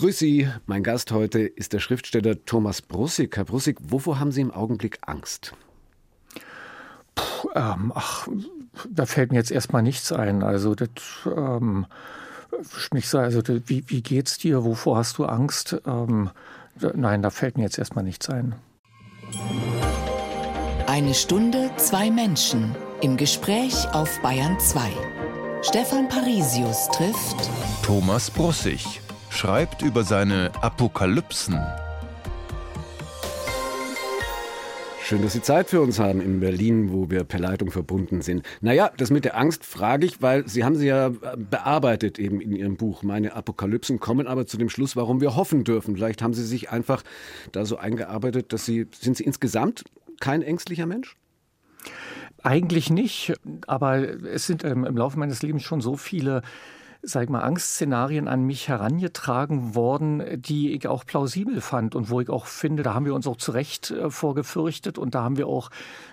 Grüß 0.00 0.18
Sie, 0.18 0.48
mein 0.64 0.82
Gast 0.82 1.12
heute 1.12 1.40
ist 1.40 1.74
der 1.74 1.78
Schriftsteller 1.78 2.42
Thomas 2.46 2.80
Brussig. 2.80 3.36
Herr 3.36 3.44
Brussig, 3.44 3.76
wovor 3.82 4.18
haben 4.18 4.32
Sie 4.32 4.40
im 4.40 4.50
Augenblick 4.50 4.96
Angst? 5.02 5.52
Puh, 7.14 7.50
ähm, 7.54 7.92
ach, 7.94 8.26
da 8.88 9.04
fällt 9.04 9.30
mir 9.30 9.36
jetzt 9.36 9.50
erstmal 9.50 9.82
nichts 9.82 10.10
ein. 10.10 10.42
Also, 10.42 10.74
das, 10.74 10.88
ähm, 11.26 11.84
mich 12.94 13.14
also, 13.14 13.42
das, 13.42 13.60
wie, 13.66 13.84
wie 13.88 14.00
geht's 14.00 14.38
dir? 14.38 14.64
Wovor 14.64 14.96
hast 14.96 15.18
du 15.18 15.26
Angst? 15.26 15.76
Ähm, 15.84 16.30
nein, 16.94 17.20
da 17.20 17.28
fällt 17.28 17.58
mir 17.58 17.64
jetzt 17.64 17.78
erstmal 17.78 18.04
nichts 18.04 18.30
ein. 18.30 18.54
Eine 20.86 21.12
Stunde, 21.12 21.72
zwei 21.76 22.10
Menschen 22.10 22.74
im 23.02 23.18
Gespräch 23.18 23.86
auf 23.92 24.18
Bayern 24.22 24.58
2. 24.58 24.80
Stefan 25.60 26.08
Parisius 26.08 26.88
trifft 26.88 27.50
Thomas 27.82 28.30
Brussig 28.30 29.02
schreibt 29.30 29.82
über 29.82 30.04
seine 30.04 30.50
Apokalypsen. 30.60 31.58
Schön, 35.02 35.22
dass 35.22 35.32
Sie 35.32 35.42
Zeit 35.42 35.70
für 35.70 35.80
uns 35.80 35.98
haben 35.98 36.20
in 36.20 36.38
Berlin, 36.38 36.92
wo 36.92 37.10
wir 37.10 37.24
per 37.24 37.40
Leitung 37.40 37.70
verbunden 37.70 38.22
sind. 38.22 38.44
Naja, 38.60 38.92
das 38.96 39.10
mit 39.10 39.24
der 39.24 39.36
Angst 39.36 39.64
frage 39.64 40.06
ich, 40.06 40.22
weil 40.22 40.46
Sie 40.46 40.62
haben 40.62 40.76
sie 40.76 40.86
ja 40.86 41.08
äh, 41.08 41.12
bearbeitet 41.36 42.18
eben 42.18 42.40
in 42.40 42.52
Ihrem 42.52 42.76
Buch. 42.76 43.02
Meine 43.02 43.34
Apokalypsen 43.34 43.98
kommen 43.98 44.26
aber 44.28 44.46
zu 44.46 44.56
dem 44.56 44.68
Schluss, 44.68 44.94
warum 44.94 45.20
wir 45.20 45.34
hoffen 45.34 45.64
dürfen. 45.64 45.96
Vielleicht 45.96 46.22
haben 46.22 46.34
Sie 46.34 46.44
sich 46.44 46.70
einfach 46.70 47.02
da 47.50 47.64
so 47.64 47.76
eingearbeitet, 47.76 48.52
dass 48.52 48.66
Sie, 48.66 48.86
sind 48.92 49.16
Sie 49.16 49.24
insgesamt 49.24 49.84
kein 50.20 50.42
ängstlicher 50.42 50.86
Mensch? 50.86 51.16
Eigentlich 52.42 52.88
nicht, 52.88 53.34
aber 53.66 53.98
es 54.24 54.46
sind 54.46 54.64
ähm, 54.64 54.84
im 54.84 54.96
Laufe 54.96 55.18
meines 55.18 55.42
Lebens 55.42 55.62
schon 55.62 55.80
so 55.80 55.96
viele 55.96 56.42
sag 57.02 57.30
mal, 57.30 57.42
Angstszenarien 57.42 58.28
an 58.28 58.44
mich 58.44 58.68
herangetragen 58.68 59.74
worden, 59.74 60.42
die 60.42 60.72
ich 60.72 60.86
auch 60.86 61.06
plausibel 61.06 61.60
fand 61.60 61.94
und 61.94 62.10
wo 62.10 62.20
ich 62.20 62.28
auch 62.28 62.46
finde, 62.46 62.82
da 62.82 62.94
haben 62.94 63.06
wir 63.06 63.14
uns 63.14 63.26
auch 63.26 63.36
zu 63.36 63.52
Recht 63.52 63.90
äh, 63.90 64.10
vorgefürchtet 64.10 64.98
und 64.98 65.14
da 65.14 65.22
haben 65.22 65.36
wir 65.36 65.46
auch 65.46 65.70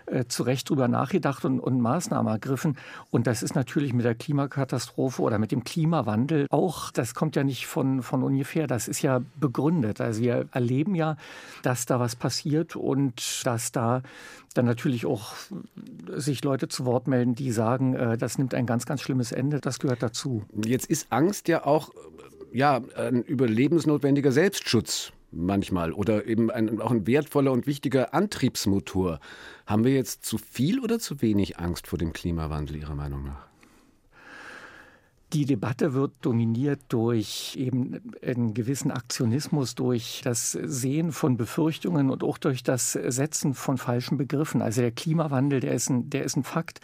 äh, 0.07 0.25
zu 0.27 0.43
Recht 0.43 0.69
drüber 0.69 0.87
nachgedacht 0.87 1.45
und, 1.45 1.59
und 1.59 1.81
Maßnahmen 1.81 2.31
ergriffen. 2.31 2.77
Und 3.11 3.27
das 3.27 3.43
ist 3.43 3.55
natürlich 3.55 3.93
mit 3.93 4.05
der 4.05 4.15
Klimakatastrophe 4.15 5.21
oder 5.21 5.37
mit 5.37 5.51
dem 5.51 5.63
Klimawandel 5.63 6.47
auch, 6.49 6.91
das 6.91 7.13
kommt 7.13 7.35
ja 7.35 7.43
nicht 7.43 7.67
von, 7.67 8.01
von 8.01 8.23
ungefähr, 8.23 8.67
das 8.67 8.87
ist 8.87 9.01
ja 9.01 9.21
begründet. 9.39 10.01
Also 10.01 10.21
wir 10.21 10.47
erleben 10.51 10.95
ja, 10.95 11.17
dass 11.63 11.85
da 11.85 11.99
was 11.99 12.15
passiert 12.15 12.75
und 12.75 13.45
dass 13.45 13.71
da 13.71 14.01
dann 14.53 14.65
natürlich 14.65 15.05
auch 15.05 15.33
sich 16.15 16.43
Leute 16.43 16.67
zu 16.67 16.85
Wort 16.85 17.07
melden, 17.07 17.35
die 17.35 17.51
sagen, 17.51 17.93
äh, 17.93 18.17
das 18.17 18.37
nimmt 18.37 18.53
ein 18.53 18.65
ganz, 18.65 18.85
ganz 18.85 19.01
schlimmes 19.01 19.31
Ende. 19.31 19.59
Das 19.59 19.79
gehört 19.79 20.01
dazu. 20.01 20.43
Jetzt 20.65 20.87
ist 20.87 21.07
Angst 21.11 21.47
ja 21.47 21.65
auch 21.65 21.91
ja, 22.53 22.81
ein 22.95 23.23
überlebensnotwendiger 23.23 24.31
Selbstschutz 24.31 25.11
manchmal 25.37 25.93
oder 25.93 26.25
eben 26.25 26.51
ein, 26.51 26.81
auch 26.81 26.91
ein 26.91 27.07
wertvoller 27.07 27.51
und 27.51 27.67
wichtiger 27.67 28.13
Antriebsmotor. 28.13 29.19
Haben 29.65 29.83
wir 29.83 29.93
jetzt 29.93 30.25
zu 30.25 30.37
viel 30.37 30.79
oder 30.79 30.99
zu 30.99 31.21
wenig 31.21 31.59
Angst 31.59 31.87
vor 31.87 31.99
dem 31.99 32.13
Klimawandel 32.13 32.77
Ihrer 32.77 32.95
Meinung 32.95 33.23
nach? 33.23 33.47
Die 35.33 35.45
Debatte 35.45 35.93
wird 35.93 36.13
dominiert 36.21 36.79
durch 36.87 37.57
eben 37.59 37.99
einen 38.25 38.53
gewissen 38.53 38.91
Aktionismus, 38.91 39.75
durch 39.75 40.21
das 40.23 40.53
Sehen 40.53 41.11
von 41.11 41.35
Befürchtungen 41.35 42.09
und 42.09 42.23
auch 42.23 42.37
durch 42.37 42.63
das 42.63 42.93
Setzen 42.93 43.53
von 43.53 43.77
falschen 43.77 44.17
Begriffen. 44.17 44.61
Also 44.61 44.79
der 44.79 44.91
Klimawandel, 44.91 45.59
der 45.59 45.73
ist 45.73 45.89
ein, 45.89 46.09
der 46.09 46.23
ist 46.23 46.37
ein 46.37 46.45
Fakt. 46.45 46.79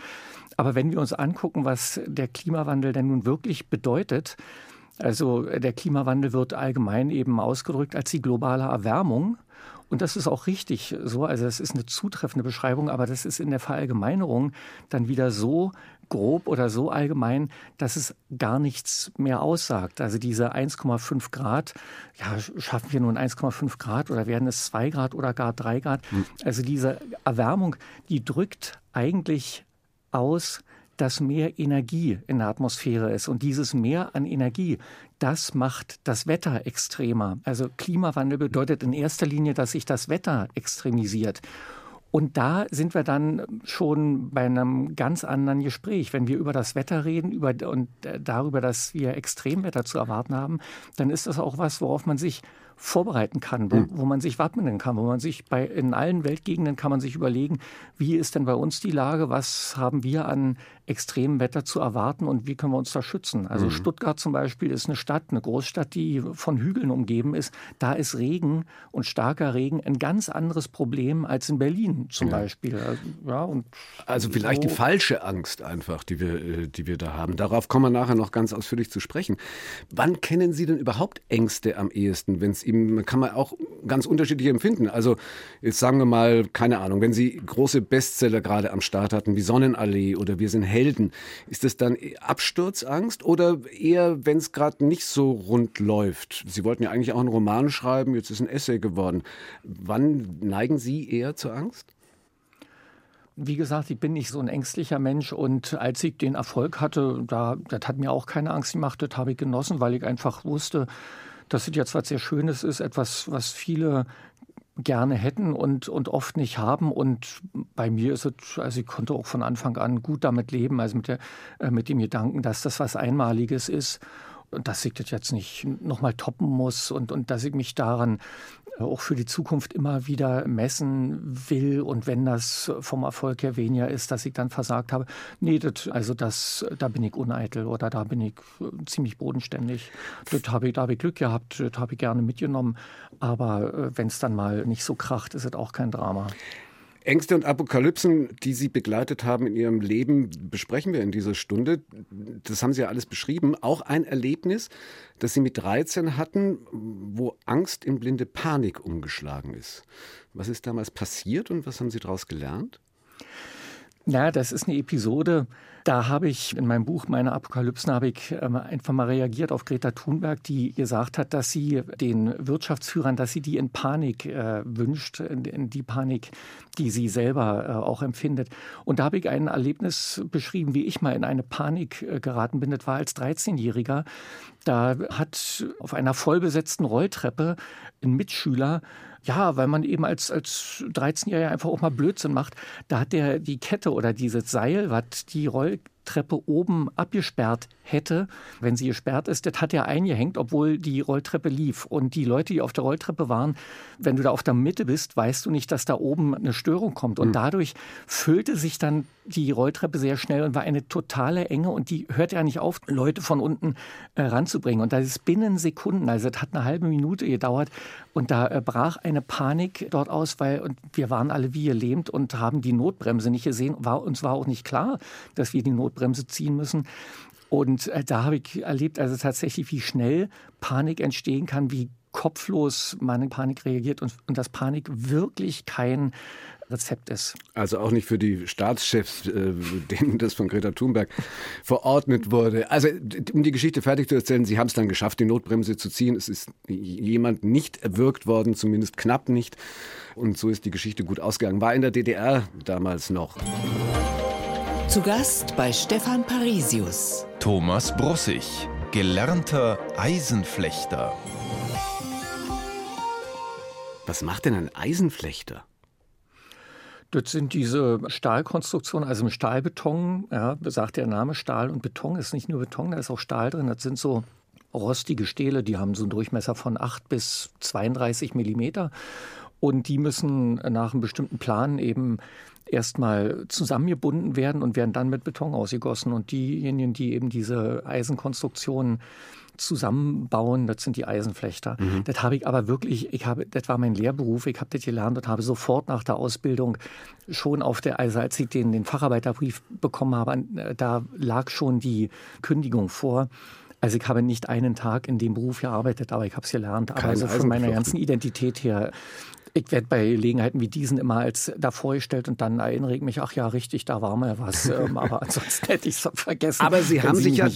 Aber 0.58 0.76
wenn 0.76 0.92
wir 0.92 1.00
uns 1.00 1.14
angucken, 1.14 1.64
was 1.64 2.02
der 2.06 2.28
Klimawandel 2.28 2.92
denn 2.92 3.08
nun 3.08 3.26
wirklich 3.26 3.70
bedeutet, 3.70 4.36
also 5.00 5.44
der 5.44 5.74
Klimawandel 5.74 6.34
wird 6.34 6.54
allgemein 6.54 7.10
eben 7.10 7.40
ausgedrückt 7.40 7.96
als 7.96 8.12
die 8.12 8.22
globale 8.22 8.64
Erwärmung. 8.64 9.38
Und 9.90 10.02
das 10.02 10.16
ist 10.16 10.28
auch 10.28 10.48
richtig 10.48 10.96
so. 11.04 11.26
Also 11.26 11.46
das 11.46 11.60
ist 11.60 11.76
eine 11.76 11.86
zutreffende 11.86 12.44
Beschreibung, 12.44 12.90
aber 12.90 13.06
das 13.06 13.26
ist 13.26 13.40
in 13.40 13.52
der 13.52 13.60
Verallgemeinerung 13.60 14.52
dann 14.90 15.08
wieder 15.08 15.30
so 15.30 15.72
grob 16.10 16.48
oder 16.48 16.70
so 16.70 16.90
allgemein, 16.90 17.50
dass 17.78 17.96
es 17.96 18.16
gar 18.38 18.60
nichts 18.60 19.12
mehr 19.18 19.42
aussagt. 19.42 20.02
Also 20.02 20.18
diese 20.18 20.56
1,5 20.56 21.32
Grad, 21.32 21.74
ja, 22.16 22.40
schaffen 22.60 22.92
wir 22.92 23.00
nun 23.02 23.18
1,5 23.18 23.78
Grad 23.78 24.10
oder 24.10 24.26
werden 24.26 24.48
es 24.48 24.66
2 24.66 24.90
Grad 24.90 25.16
oder 25.16 25.34
gar 25.34 25.54
3 25.54 25.80
Grad? 25.80 26.02
Hm. 26.10 26.26
Also 26.44 26.62
diese 26.64 27.00
Erwärmung, 27.24 27.76
die 28.10 28.24
drückt 28.24 28.80
eigentlich 28.94 29.66
aus, 30.12 30.64
dass 30.98 31.20
mehr 31.20 31.60
Energie 31.60 32.20
in 32.28 32.40
der 32.40 32.48
Atmosphäre 32.48 33.12
ist. 33.12 33.28
Und 33.28 33.44
dieses 33.44 33.74
Mehr 33.74 34.16
an 34.16 34.26
Energie, 34.26 34.78
das 35.20 35.54
macht 35.54 36.00
das 36.04 36.28
Wetter 36.28 36.66
extremer. 36.66 37.38
Also 37.44 37.70
Klimawandel 37.78 38.38
bedeutet 38.38 38.84
in 38.84 38.94
erster 38.94 39.26
Linie, 39.26 39.54
dass 39.54 39.72
sich 39.72 39.86
das 39.86 40.10
Wetter 40.10 40.48
extremisiert. 40.56 41.42
Und 42.12 42.38
da 42.38 42.68
sind 42.70 42.94
wir 42.94 43.04
dann 43.04 43.42
schon 43.64 44.30
bei 44.30 44.46
einem 44.46 44.96
ganz 44.96 45.24
anderen 45.24 45.62
Gespräch. 45.62 46.14
Wenn 46.14 46.28
wir 46.28 46.38
über 46.38 46.54
das 46.54 46.76
Wetter 46.76 47.06
reden 47.06 47.32
über, 47.32 47.56
und 47.68 47.88
äh, 48.06 48.20
darüber, 48.20 48.62
dass 48.62 48.94
wir 48.94 49.18
Extremwetter 49.18 49.84
zu 49.84 49.98
erwarten 49.98 50.36
haben, 50.36 50.60
dann 50.96 51.10
ist 51.10 51.26
das 51.26 51.40
auch 51.40 51.58
was, 51.58 51.82
worauf 51.82 52.06
man 52.06 52.20
sich 52.20 52.44
vorbereiten 52.84 53.40
kann, 53.40 53.72
wo, 53.72 53.78
hm. 53.78 53.88
wo, 53.92 54.04
man 54.04 54.20
sich 54.20 54.38
wappnen 54.40 54.78
kann, 54.78 54.98
wo 54.98 55.04
man 55.04 55.22
sich 55.22 55.46
bei 55.46 55.66
in 55.66 55.94
allen 55.94 56.26
Weltgegenden 56.26 56.76
kann 56.76 56.92
man 56.92 57.00
sich 57.00 57.16
überlegen, 57.16 57.60
wie 57.98 58.18
ist 58.18 58.36
denn 58.36 58.44
bei 58.44 58.54
uns 58.54 58.82
die 58.82 58.92
Lage, 58.92 59.30
was 59.30 59.78
haben 59.78 60.04
wir 60.04 60.28
an 60.28 60.58
extremem 60.86 61.40
Wetter 61.40 61.64
zu 61.64 61.80
erwarten 61.80 62.28
und 62.28 62.46
wie 62.46 62.56
können 62.56 62.74
wir 62.74 62.78
uns 62.78 62.92
da 62.92 63.02
schützen. 63.02 63.48
Also 63.48 63.66
mhm. 63.68 63.72
Stuttgart 63.72 64.20
zum 64.20 64.34
Beispiel 64.34 64.70
ist 64.70 64.88
eine 64.88 64.98
Stadt, 64.98 65.24
eine 65.30 65.40
Großstadt, 65.40 65.96
die 65.96 66.22
von 66.34 66.58
Hügeln 66.58 66.92
umgeben 66.92 67.36
ist. 67.36 67.54
Da 67.80 67.94
ist 67.94 68.18
Regen 68.18 68.66
und 68.92 69.06
starker 69.06 69.54
Regen 69.54 69.80
ein 69.82 69.98
ganz 69.98 70.28
anderes 70.28 70.68
Problem 70.68 71.24
als 71.24 71.48
in 71.48 71.60
Berlin 71.60 72.08
zum 72.10 72.28
ja. 72.28 72.38
Beispiel. 72.38 72.76
Also, 72.76 73.02
ja, 73.26 73.44
und 73.44 73.66
also 74.06 74.30
vielleicht 74.30 74.64
so. 74.64 74.68
die 74.68 74.76
falsche 74.76 75.24
Angst 75.24 75.62
einfach, 75.62 76.04
die 76.04 76.20
wir, 76.20 76.34
äh, 76.34 76.68
die 76.68 76.86
wir 76.86 76.98
da 76.98 77.14
haben. 77.14 77.38
Darauf 77.38 77.70
kommen 77.70 77.94
wir 77.94 78.00
nachher 78.00 78.16
noch 78.16 78.32
ganz 78.32 78.52
ausführlich 78.52 78.92
zu 78.92 79.00
sprechen. 79.00 79.38
Wann 79.90 80.20
kennen 80.20 80.52
Sie 80.52 80.66
denn 80.66 80.78
überhaupt 80.78 81.22
Ängste 81.30 81.78
am 81.78 81.90
ehesten, 81.92 82.42
wenn 82.42 82.52
es 82.52 82.62
ihm, 82.74 83.06
kann 83.06 83.20
man 83.20 83.32
auch 83.32 83.54
ganz 83.88 84.06
unterschiedlich 84.06 84.50
empfinden. 84.50 84.90
Also 84.90 85.16
jetzt 85.62 85.80
sagen 85.80 85.98
wir 86.00 86.06
mal, 86.06 86.46
keine 86.52 86.80
Ahnung, 86.80 87.02
wenn 87.02 87.14
Sie 87.14 87.42
große 87.46 87.82
Bestseller 87.82 88.42
gerade 88.42 88.72
am 88.72 88.82
Start 88.82 89.14
hatten, 89.14 89.36
wie 89.36 89.42
Sonnenallee 89.42 90.16
oder 90.16 90.40
Wir 90.40 90.50
sind 90.50 90.64
Helden, 90.64 91.12
ist 91.48 91.64
das 91.64 91.78
dann 91.78 91.98
Absturzangst 92.20 93.24
oder 93.24 93.60
eher, 93.72 94.26
wenn 94.26 94.38
es 94.38 94.52
gerade 94.52 94.86
nicht 94.86 95.06
so 95.06 95.32
rund 95.32 95.80
läuft? 95.80 96.44
Sie 96.48 96.64
wollten 96.64 96.84
ja 96.84 96.92
eigentlich 96.92 97.14
auch 97.14 97.20
einen 97.20 97.30
Roman 97.30 97.70
schreiben, 97.70 98.16
jetzt 98.16 98.32
ist 98.32 98.42
ein 98.42 98.50
Essay 98.50 98.80
geworden. 98.80 99.24
Wann 99.64 100.38
neigen 100.42 100.78
Sie 100.78 101.10
eher 101.10 101.36
zur 101.36 101.54
Angst? 101.54 101.94
Wie 103.36 103.56
gesagt, 103.56 103.90
ich 103.90 104.00
bin 104.00 104.14
nicht 104.14 104.30
so 104.30 104.40
ein 104.40 104.48
ängstlicher 104.48 105.00
Mensch 105.00 105.34
und 105.34 105.74
als 105.74 106.04
ich 106.04 106.18
den 106.18 106.36
Erfolg 106.36 106.80
hatte, 106.80 107.24
da, 107.26 107.56
das 107.68 107.88
hat 107.88 107.98
mir 107.98 108.12
auch 108.12 108.28
keine 108.28 108.52
Angst 108.52 108.74
gemacht, 108.74 109.02
das 109.02 109.18
habe 109.18 109.32
ich 109.32 109.38
genossen, 109.38 109.80
weil 109.80 109.96
ich 109.96 110.06
einfach 110.06 110.46
wusste, 110.46 110.86
dass 111.50 111.68
es 111.68 111.76
jetzt 111.76 111.96
was 111.96 112.08
sehr 112.08 112.20
Schönes 112.20 112.64
ist, 112.64 112.80
etwas, 112.80 113.32
was 113.32 113.52
viele 113.52 114.06
gerne 114.78 115.16
hätten 115.16 115.54
und, 115.54 115.88
und 115.88 116.10
oft 116.10 116.38
nicht 116.38 116.58
haben. 116.58 116.92
Und 116.92 117.42
bei 117.76 117.92
mir 117.92 118.14
ist 118.14 118.26
es, 118.26 118.58
also 118.58 118.80
ich 118.80 118.88
konnte 118.88 119.14
auch 119.14 119.26
von 119.26 119.44
Anfang 119.44 119.78
an 119.78 120.02
gut 120.02 120.24
damit 120.24 120.52
leben, 120.52 120.80
also 120.80 120.98
mit, 120.98 121.08
der, 121.08 121.20
äh, 121.60 121.70
mit 121.70 121.90
dem 121.90 122.00
Gedanken, 122.00 122.42
dass 122.42 122.64
das 122.64 122.80
was 122.80 122.96
Einmaliges 122.96 123.70
ist 123.70 124.00
dass 124.64 124.84
ich 124.86 124.94
das 124.94 125.12
jetzt 125.12 125.32
nicht 125.32 125.66
nochmal 125.82 126.14
toppen 126.14 126.48
muss 126.48 126.92
und, 126.92 127.12
und 127.12 127.32
dass 127.32 127.44
ich 127.44 127.54
mich 127.54 127.76
daran 127.76 128.20
auch 128.80 129.02
für 129.02 129.16
die 129.16 129.26
Zukunft 129.26 129.74
immer 129.74 130.08
wieder 130.08 130.48
messen 130.48 131.20
will 131.50 131.82
und 131.82 132.08
wenn 132.08 132.26
das 132.26 132.72
vom 132.80 133.04
Erfolg 133.04 133.44
her 133.44 133.56
weniger 133.56 133.88
ist, 133.88 134.12
dass 134.12 134.26
ich 134.26 134.34
dann 134.34 134.50
versagt 134.50 134.92
habe. 134.92 135.06
Nee, 135.40 135.60
das, 135.60 135.88
also 135.88 136.14
das, 136.14 136.66
da 136.78 136.88
bin 136.88 137.04
ich 137.04 137.16
uneitel 137.16 137.68
oder 137.68 137.90
da 137.90 138.04
bin 138.04 138.22
ich 138.22 138.34
äh, 138.60 138.86
ziemlich 138.86 139.18
bodenständig. 139.18 139.92
Das 140.32 140.52
habe 140.52 140.68
ich, 140.68 140.74
da 140.74 140.82
habe 140.82 140.94
ich 140.94 141.00
Glück 141.00 141.16
gehabt, 141.16 141.60
das 141.60 141.80
habe 141.80 141.94
ich 141.94 142.00
gerne 142.00 142.22
mitgenommen. 142.22 142.78
Aber 143.20 143.74
äh, 143.74 143.98
wenn 143.98 144.08
es 144.08 144.20
dann 144.20 144.36
mal 144.36 144.66
nicht 144.66 144.84
so 144.84 144.96
kracht, 144.96 145.36
ist 145.36 145.46
es 145.46 145.54
auch 145.54 145.72
kein 145.72 145.92
Drama. 145.92 146.28
Ängste 147.06 147.36
und 147.36 147.46
Apokalypsen, 147.46 148.36
die 148.44 148.54
Sie 148.54 148.70
begleitet 148.70 149.24
haben 149.24 149.48
in 149.48 149.56
Ihrem 149.56 149.82
Leben, 149.82 150.30
besprechen 150.50 150.94
wir 150.94 151.02
in 151.02 151.12
dieser 151.12 151.36
Stunde. 151.36 151.82
Das 152.44 152.64
haben 152.64 152.74
Sie 152.74 152.82
ja 152.82 152.88
alles 152.88 153.06
beschrieben. 153.06 153.56
Auch 153.56 153.82
ein 153.82 154.06
Erlebnis, 154.06 154.70
das 155.20 155.34
Sie 155.34 155.42
mit 155.42 155.58
13 155.58 156.18
hatten, 156.18 156.60
wo 156.72 157.38
Angst 157.46 157.84
in 157.86 158.00
blinde 158.00 158.26
Panik 158.26 158.86
umgeschlagen 158.86 159.54
ist. 159.54 159.84
Was 160.34 160.48
ist 160.48 160.66
damals 160.66 160.92
passiert 160.92 161.52
und 161.52 161.66
was 161.66 161.80
haben 161.80 161.92
Sie 161.92 162.00
daraus 162.00 162.28
gelernt? 162.28 162.80
Na, 164.06 164.32
das 164.32 164.52
ist 164.52 164.68
eine 164.68 164.78
Episode, 164.78 165.48
Da 165.84 166.08
habe 166.08 166.30
ich 166.30 166.56
in 166.56 166.66
meinem 166.66 166.86
Buch 166.86 167.08
Meine 167.10 167.34
Apokalypsen 167.34 167.92
habe 167.94 168.08
ich 168.08 168.34
ähm, 168.40 168.56
einfach 168.56 168.94
mal 168.94 169.08
reagiert 169.08 169.52
auf 169.52 169.66
Greta 169.66 169.92
Thunberg, 169.92 170.42
die 170.44 170.72
gesagt 170.72 171.18
hat, 171.18 171.34
dass 171.34 171.52
sie 171.52 171.82
den 172.00 172.34
Wirtschaftsführern, 172.38 173.18
dass 173.18 173.34
sie 173.34 173.42
die 173.42 173.58
in 173.58 173.70
Panik 173.70 174.26
äh, 174.26 174.62
wünscht, 174.64 175.20
in, 175.20 175.44
in, 175.44 175.70
die 175.70 175.84
Panik, 175.84 176.32
die 176.78 176.90
sie 176.90 177.10
selber 177.10 177.66
äh, 177.68 177.72
auch 177.74 178.02
empfindet. 178.02 178.48
Und 178.86 179.00
da 179.00 179.04
habe 179.06 179.18
ich 179.18 179.28
ein 179.28 179.48
Erlebnis 179.48 180.22
beschrieben, 180.32 180.74
wie 180.74 180.86
ich 180.86 181.02
mal 181.02 181.12
in 181.12 181.26
eine 181.26 181.44
Panik 181.44 182.02
äh, 182.04 182.22
geraten 182.22 182.62
bin. 182.62 182.72
Das 182.72 182.88
war 182.88 182.96
als 182.96 183.14
13-Jähriger. 183.18 184.06
Da 184.64 184.96
hat 185.10 185.66
auf 185.80 185.94
einer 185.94 186.14
vollbesetzten 186.14 186.86
Rolltreppe 186.86 187.58
ein 188.02 188.14
Mitschüler 188.14 188.82
ja, 189.24 189.56
weil 189.56 189.68
man 189.68 189.84
eben 189.84 190.06
als, 190.06 190.32
als 190.32 190.84
13-Jähriger 190.90 191.50
einfach 191.50 191.70
auch 191.70 191.82
mal 191.82 191.92
Blödsinn 191.92 192.34
macht. 192.34 192.56
Da 192.88 193.00
hat 193.00 193.14
der 193.14 193.40
die 193.40 193.58
Kette 193.58 193.92
oder 193.92 194.14
dieses 194.14 194.52
Seil, 194.52 194.90
was 194.90 195.26
die 195.26 195.48
Rolltreppe 195.48 196.42
oben 196.48 196.90
abgesperrt 196.96 197.68
hätte, 197.84 198.28
wenn 198.60 198.76
sie 198.76 198.88
gesperrt 198.88 199.28
ist, 199.28 199.46
das 199.46 199.62
hat 199.62 199.74
er 199.74 199.86
eingehängt, 199.86 200.38
obwohl 200.38 200.78
die 200.78 201.02
Rolltreppe 201.02 201.50
lief. 201.50 201.86
Und 201.86 202.16
die 202.16 202.26
Leute, 202.26 202.54
die 202.54 202.62
auf 202.62 202.74
der 202.74 202.84
Rolltreppe 202.84 203.30
waren, 203.30 203.56
wenn 204.00 204.16
du 204.16 204.24
da 204.24 204.32
auf 204.32 204.42
der 204.42 204.54
Mitte 204.54 204.86
bist, 204.86 205.16
weißt 205.16 205.46
du 205.46 205.52
nicht, 205.52 205.72
dass 205.72 205.86
da 205.86 205.96
oben 205.96 206.34
eine 206.34 206.54
Störung 206.54 206.94
kommt. 206.94 207.20
Und 207.20 207.28
hm. 207.28 207.34
dadurch 207.34 207.74
füllte 208.08 208.58
sich 208.58 208.80
dann 208.80 209.06
die 209.26 209.52
Rolltreppe 209.52 209.98
sehr 209.98 210.18
schnell 210.18 210.44
und 210.44 210.56
war 210.56 210.64
eine 210.64 210.88
totale 210.88 211.46
Enge 211.46 211.70
und 211.70 211.90
die 211.90 212.08
hört 212.14 212.32
ja 212.32 212.44
nicht 212.44 212.60
auf, 212.60 212.80
Leute 212.88 213.22
von 213.22 213.40
unten 213.40 213.76
äh, 214.16 214.24
ranzubringen. 214.24 214.82
Und 214.82 214.94
das 214.94 215.06
ist 215.06 215.26
binnen 215.26 215.58
Sekunden, 215.58 216.10
also 216.10 216.30
es 216.30 216.42
hat 216.42 216.50
eine 216.52 216.64
halbe 216.64 216.88
Minute 216.88 217.26
gedauert 217.26 217.70
und 218.14 218.32
da 218.32 218.48
äh, 218.48 218.62
brach 218.62 218.98
eine 218.98 219.22
Panik 219.22 219.88
dort 219.92 220.10
aus, 220.10 220.40
weil 220.40 220.60
und 220.60 220.78
wir 220.94 221.10
waren 221.10 221.32
alle 221.32 221.54
wie 221.54 221.66
gelähmt 221.66 222.10
und 222.10 222.40
haben 222.40 222.62
die 222.62 222.74
Notbremse 222.74 223.30
nicht 223.30 223.44
gesehen. 223.44 223.76
War, 223.80 224.04
uns 224.04 224.24
war 224.24 224.34
auch 224.34 224.48
nicht 224.48 224.66
klar, 224.66 225.00
dass 225.36 225.54
wir 225.54 225.64
die 225.64 225.72
Notbremse 225.72 226.28
ziehen 226.28 226.56
müssen. 226.56 226.86
Und 227.54 227.88
äh, 227.90 228.04
da 228.04 228.24
habe 228.24 228.38
ich 228.38 228.64
erlebt, 228.64 228.98
also 228.98 229.16
tatsächlich, 229.16 229.72
wie 229.72 229.80
schnell 229.80 230.28
Panik 230.60 231.00
entstehen 231.00 231.46
kann, 231.46 231.70
wie 231.70 231.92
kopflos 232.12 232.98
man 233.00 233.22
in 233.22 233.30
Panik 233.30 233.64
reagiert 233.66 234.02
und, 234.02 234.12
und 234.26 234.40
dass 234.40 234.50
Panik 234.50 234.90
wirklich 234.92 235.68
kein 235.68 236.14
Rezept 236.72 237.12
ist. 237.12 237.36
Also 237.54 237.78
auch 237.78 237.92
nicht 237.92 238.08
für 238.08 238.18
die 238.18 238.48
Staatschefs, 238.48 239.28
äh, 239.28 239.54
denen 239.92 240.18
das 240.18 240.34
von 240.34 240.48
Greta 240.48 240.72
Thunberg 240.72 241.10
verordnet 241.64 242.32
wurde. 242.32 242.72
Also 242.72 242.88
um 243.34 243.44
die 243.44 243.52
Geschichte 243.52 243.84
fertig 243.84 244.10
zu 244.10 244.16
erzählen, 244.16 244.46
Sie 244.46 244.58
haben 244.58 244.66
es 244.66 244.74
dann 244.74 244.88
geschafft, 244.88 245.20
die 245.20 245.26
Notbremse 245.26 245.78
zu 245.78 245.92
ziehen. 245.92 246.16
Es 246.16 246.30
ist 246.30 246.50
jemand 246.68 247.44
nicht 247.44 247.84
erwürgt 247.84 248.26
worden, 248.26 248.56
zumindest 248.56 248.98
knapp 248.98 249.30
nicht. 249.30 249.58
Und 250.16 250.40
so 250.40 250.50
ist 250.50 250.66
die 250.66 250.72
Geschichte 250.72 251.04
gut 251.04 251.20
ausgegangen. 251.20 251.62
War 251.62 251.76
in 251.76 251.82
der 251.82 251.92
DDR 251.92 252.48
damals 252.66 253.12
noch. 253.12 253.38
Zu 254.88 255.02
Gast 255.02 255.56
bei 255.56 255.72
Stefan 255.72 256.24
Parisius. 256.24 257.26
Thomas 257.40 257.96
Brussig, 257.96 258.68
gelernter 258.92 259.80
Eisenflechter. 259.98 261.14
Was 264.06 264.22
macht 264.22 264.46
denn 264.46 264.54
ein 264.54 264.76
Eisenflechter? 264.76 265.64
Das 267.10 267.32
sind 267.32 267.54
diese 267.54 268.00
Stahlkonstruktionen, 268.08 269.08
also 269.08 269.24
im 269.24 269.32
Stahlbeton, 269.32 270.28
ja, 270.32 270.58
sagt 270.62 270.98
der 270.98 271.08
Name 271.08 271.34
Stahl 271.34 271.72
und 271.72 271.82
Beton 271.82 272.18
ist 272.18 272.34
nicht 272.34 272.50
nur 272.50 272.60
Beton, 272.60 272.92
da 272.92 272.98
ist 272.98 273.10
auch 273.10 273.20
Stahl 273.20 273.50
drin. 273.50 273.68
Das 273.68 273.82
sind 273.82 273.98
so 273.98 274.24
rostige 274.74 275.26
Stähle, 275.26 275.64
die 275.64 275.78
haben 275.78 275.96
so 275.96 276.04
einen 276.04 276.10
Durchmesser 276.10 276.56
von 276.56 276.80
8 276.80 277.08
bis 277.10 277.52
32 277.60 278.36
Millimeter. 278.36 278.92
Und 279.64 279.88
die 279.88 279.98
müssen 279.98 280.56
nach 280.56 280.94
einem 280.94 281.00
bestimmten 281.00 281.38
Plan 281.38 281.80
eben 281.80 282.18
erstmal 282.66 283.46
zusammengebunden 283.48 284.36
werden 284.36 284.62
und 284.62 284.76
werden 284.76 284.92
dann 284.92 285.08
mit 285.08 285.24
Beton 285.24 285.54
ausgegossen. 285.54 286.12
Und 286.12 286.32
diejenigen, 286.32 286.92
die 286.92 287.14
eben 287.14 287.30
diese 287.30 287.82
Eisenkonstruktionen 287.86 289.00
zusammenbauen, 289.56 290.68
das 290.68 290.84
sind 290.84 290.98
die 290.98 291.06
Eisenflechter. 291.06 291.78
Mhm. 291.80 292.04
Das 292.04 292.22
habe 292.22 292.36
ich 292.36 292.46
aber 292.46 292.68
wirklich, 292.68 293.14
ich 293.14 293.26
habe, 293.26 293.46
das 293.46 293.70
war 293.70 293.78
mein 293.78 293.96
Lehrberuf, 293.96 294.48
ich 294.48 294.60
habe 294.60 294.70
das 294.70 294.84
gelernt 294.84 295.18
und 295.18 295.30
habe 295.30 295.42
sofort 295.42 295.88
nach 295.88 296.04
der 296.04 296.18
Ausbildung 296.18 296.78
schon 297.30 297.62
auf 297.62 297.80
der, 297.80 298.02
also 298.02 298.20
als 298.20 298.38
ich 298.42 298.50
den, 298.50 298.74
den 298.74 298.84
Facharbeiterbrief 298.84 299.62
bekommen 299.80 300.16
habe, 300.16 300.44
da 300.76 301.06
lag 301.16 301.50
schon 301.50 301.80
die 301.80 302.10
Kündigung 302.42 302.90
vor. 302.90 303.30
Also 303.84 303.98
ich 303.98 304.08
habe 304.08 304.22
nicht 304.22 304.48
einen 304.48 304.76
Tag 304.76 305.10
in 305.10 305.18
dem 305.18 305.34
Beruf 305.34 305.60
gearbeitet, 305.60 306.14
aber 306.14 306.26
ich 306.26 306.38
habe 306.38 306.46
es 306.46 306.52
gelernt. 306.54 306.92
Aber 306.92 307.04
also 307.04 307.28
von 307.28 307.50
meiner 307.50 307.70
ganzen 307.70 307.98
Identität 307.98 308.64
her 308.64 308.92
ich 309.56 309.72
werde 309.72 309.88
bei 309.88 310.10
Gelegenheiten 310.10 310.60
wie 310.60 310.68
diesen 310.68 310.98
immer 310.98 311.18
als 311.18 311.52
da 311.58 311.70
vorgestellt 311.70 312.28
und 312.28 312.42
dann 312.42 312.60
erinnere 312.60 312.96
ich 312.96 313.02
mich, 313.02 313.22
ach 313.22 313.34
ja, 313.34 313.46
richtig, 313.48 313.86
da 313.86 314.02
war 314.02 314.16
mal 314.16 314.40
was. 314.40 314.64
Ähm, 314.74 314.98
aber 314.98 315.22
ansonsten 315.22 315.68
hätte 315.68 315.88
ich 315.88 315.96
es 315.96 316.10
vergessen. 316.16 316.66
Aber 316.66 316.82
Sie 316.82 317.02
haben 317.02 317.16
sich 317.16 317.38
ja, 317.38 317.48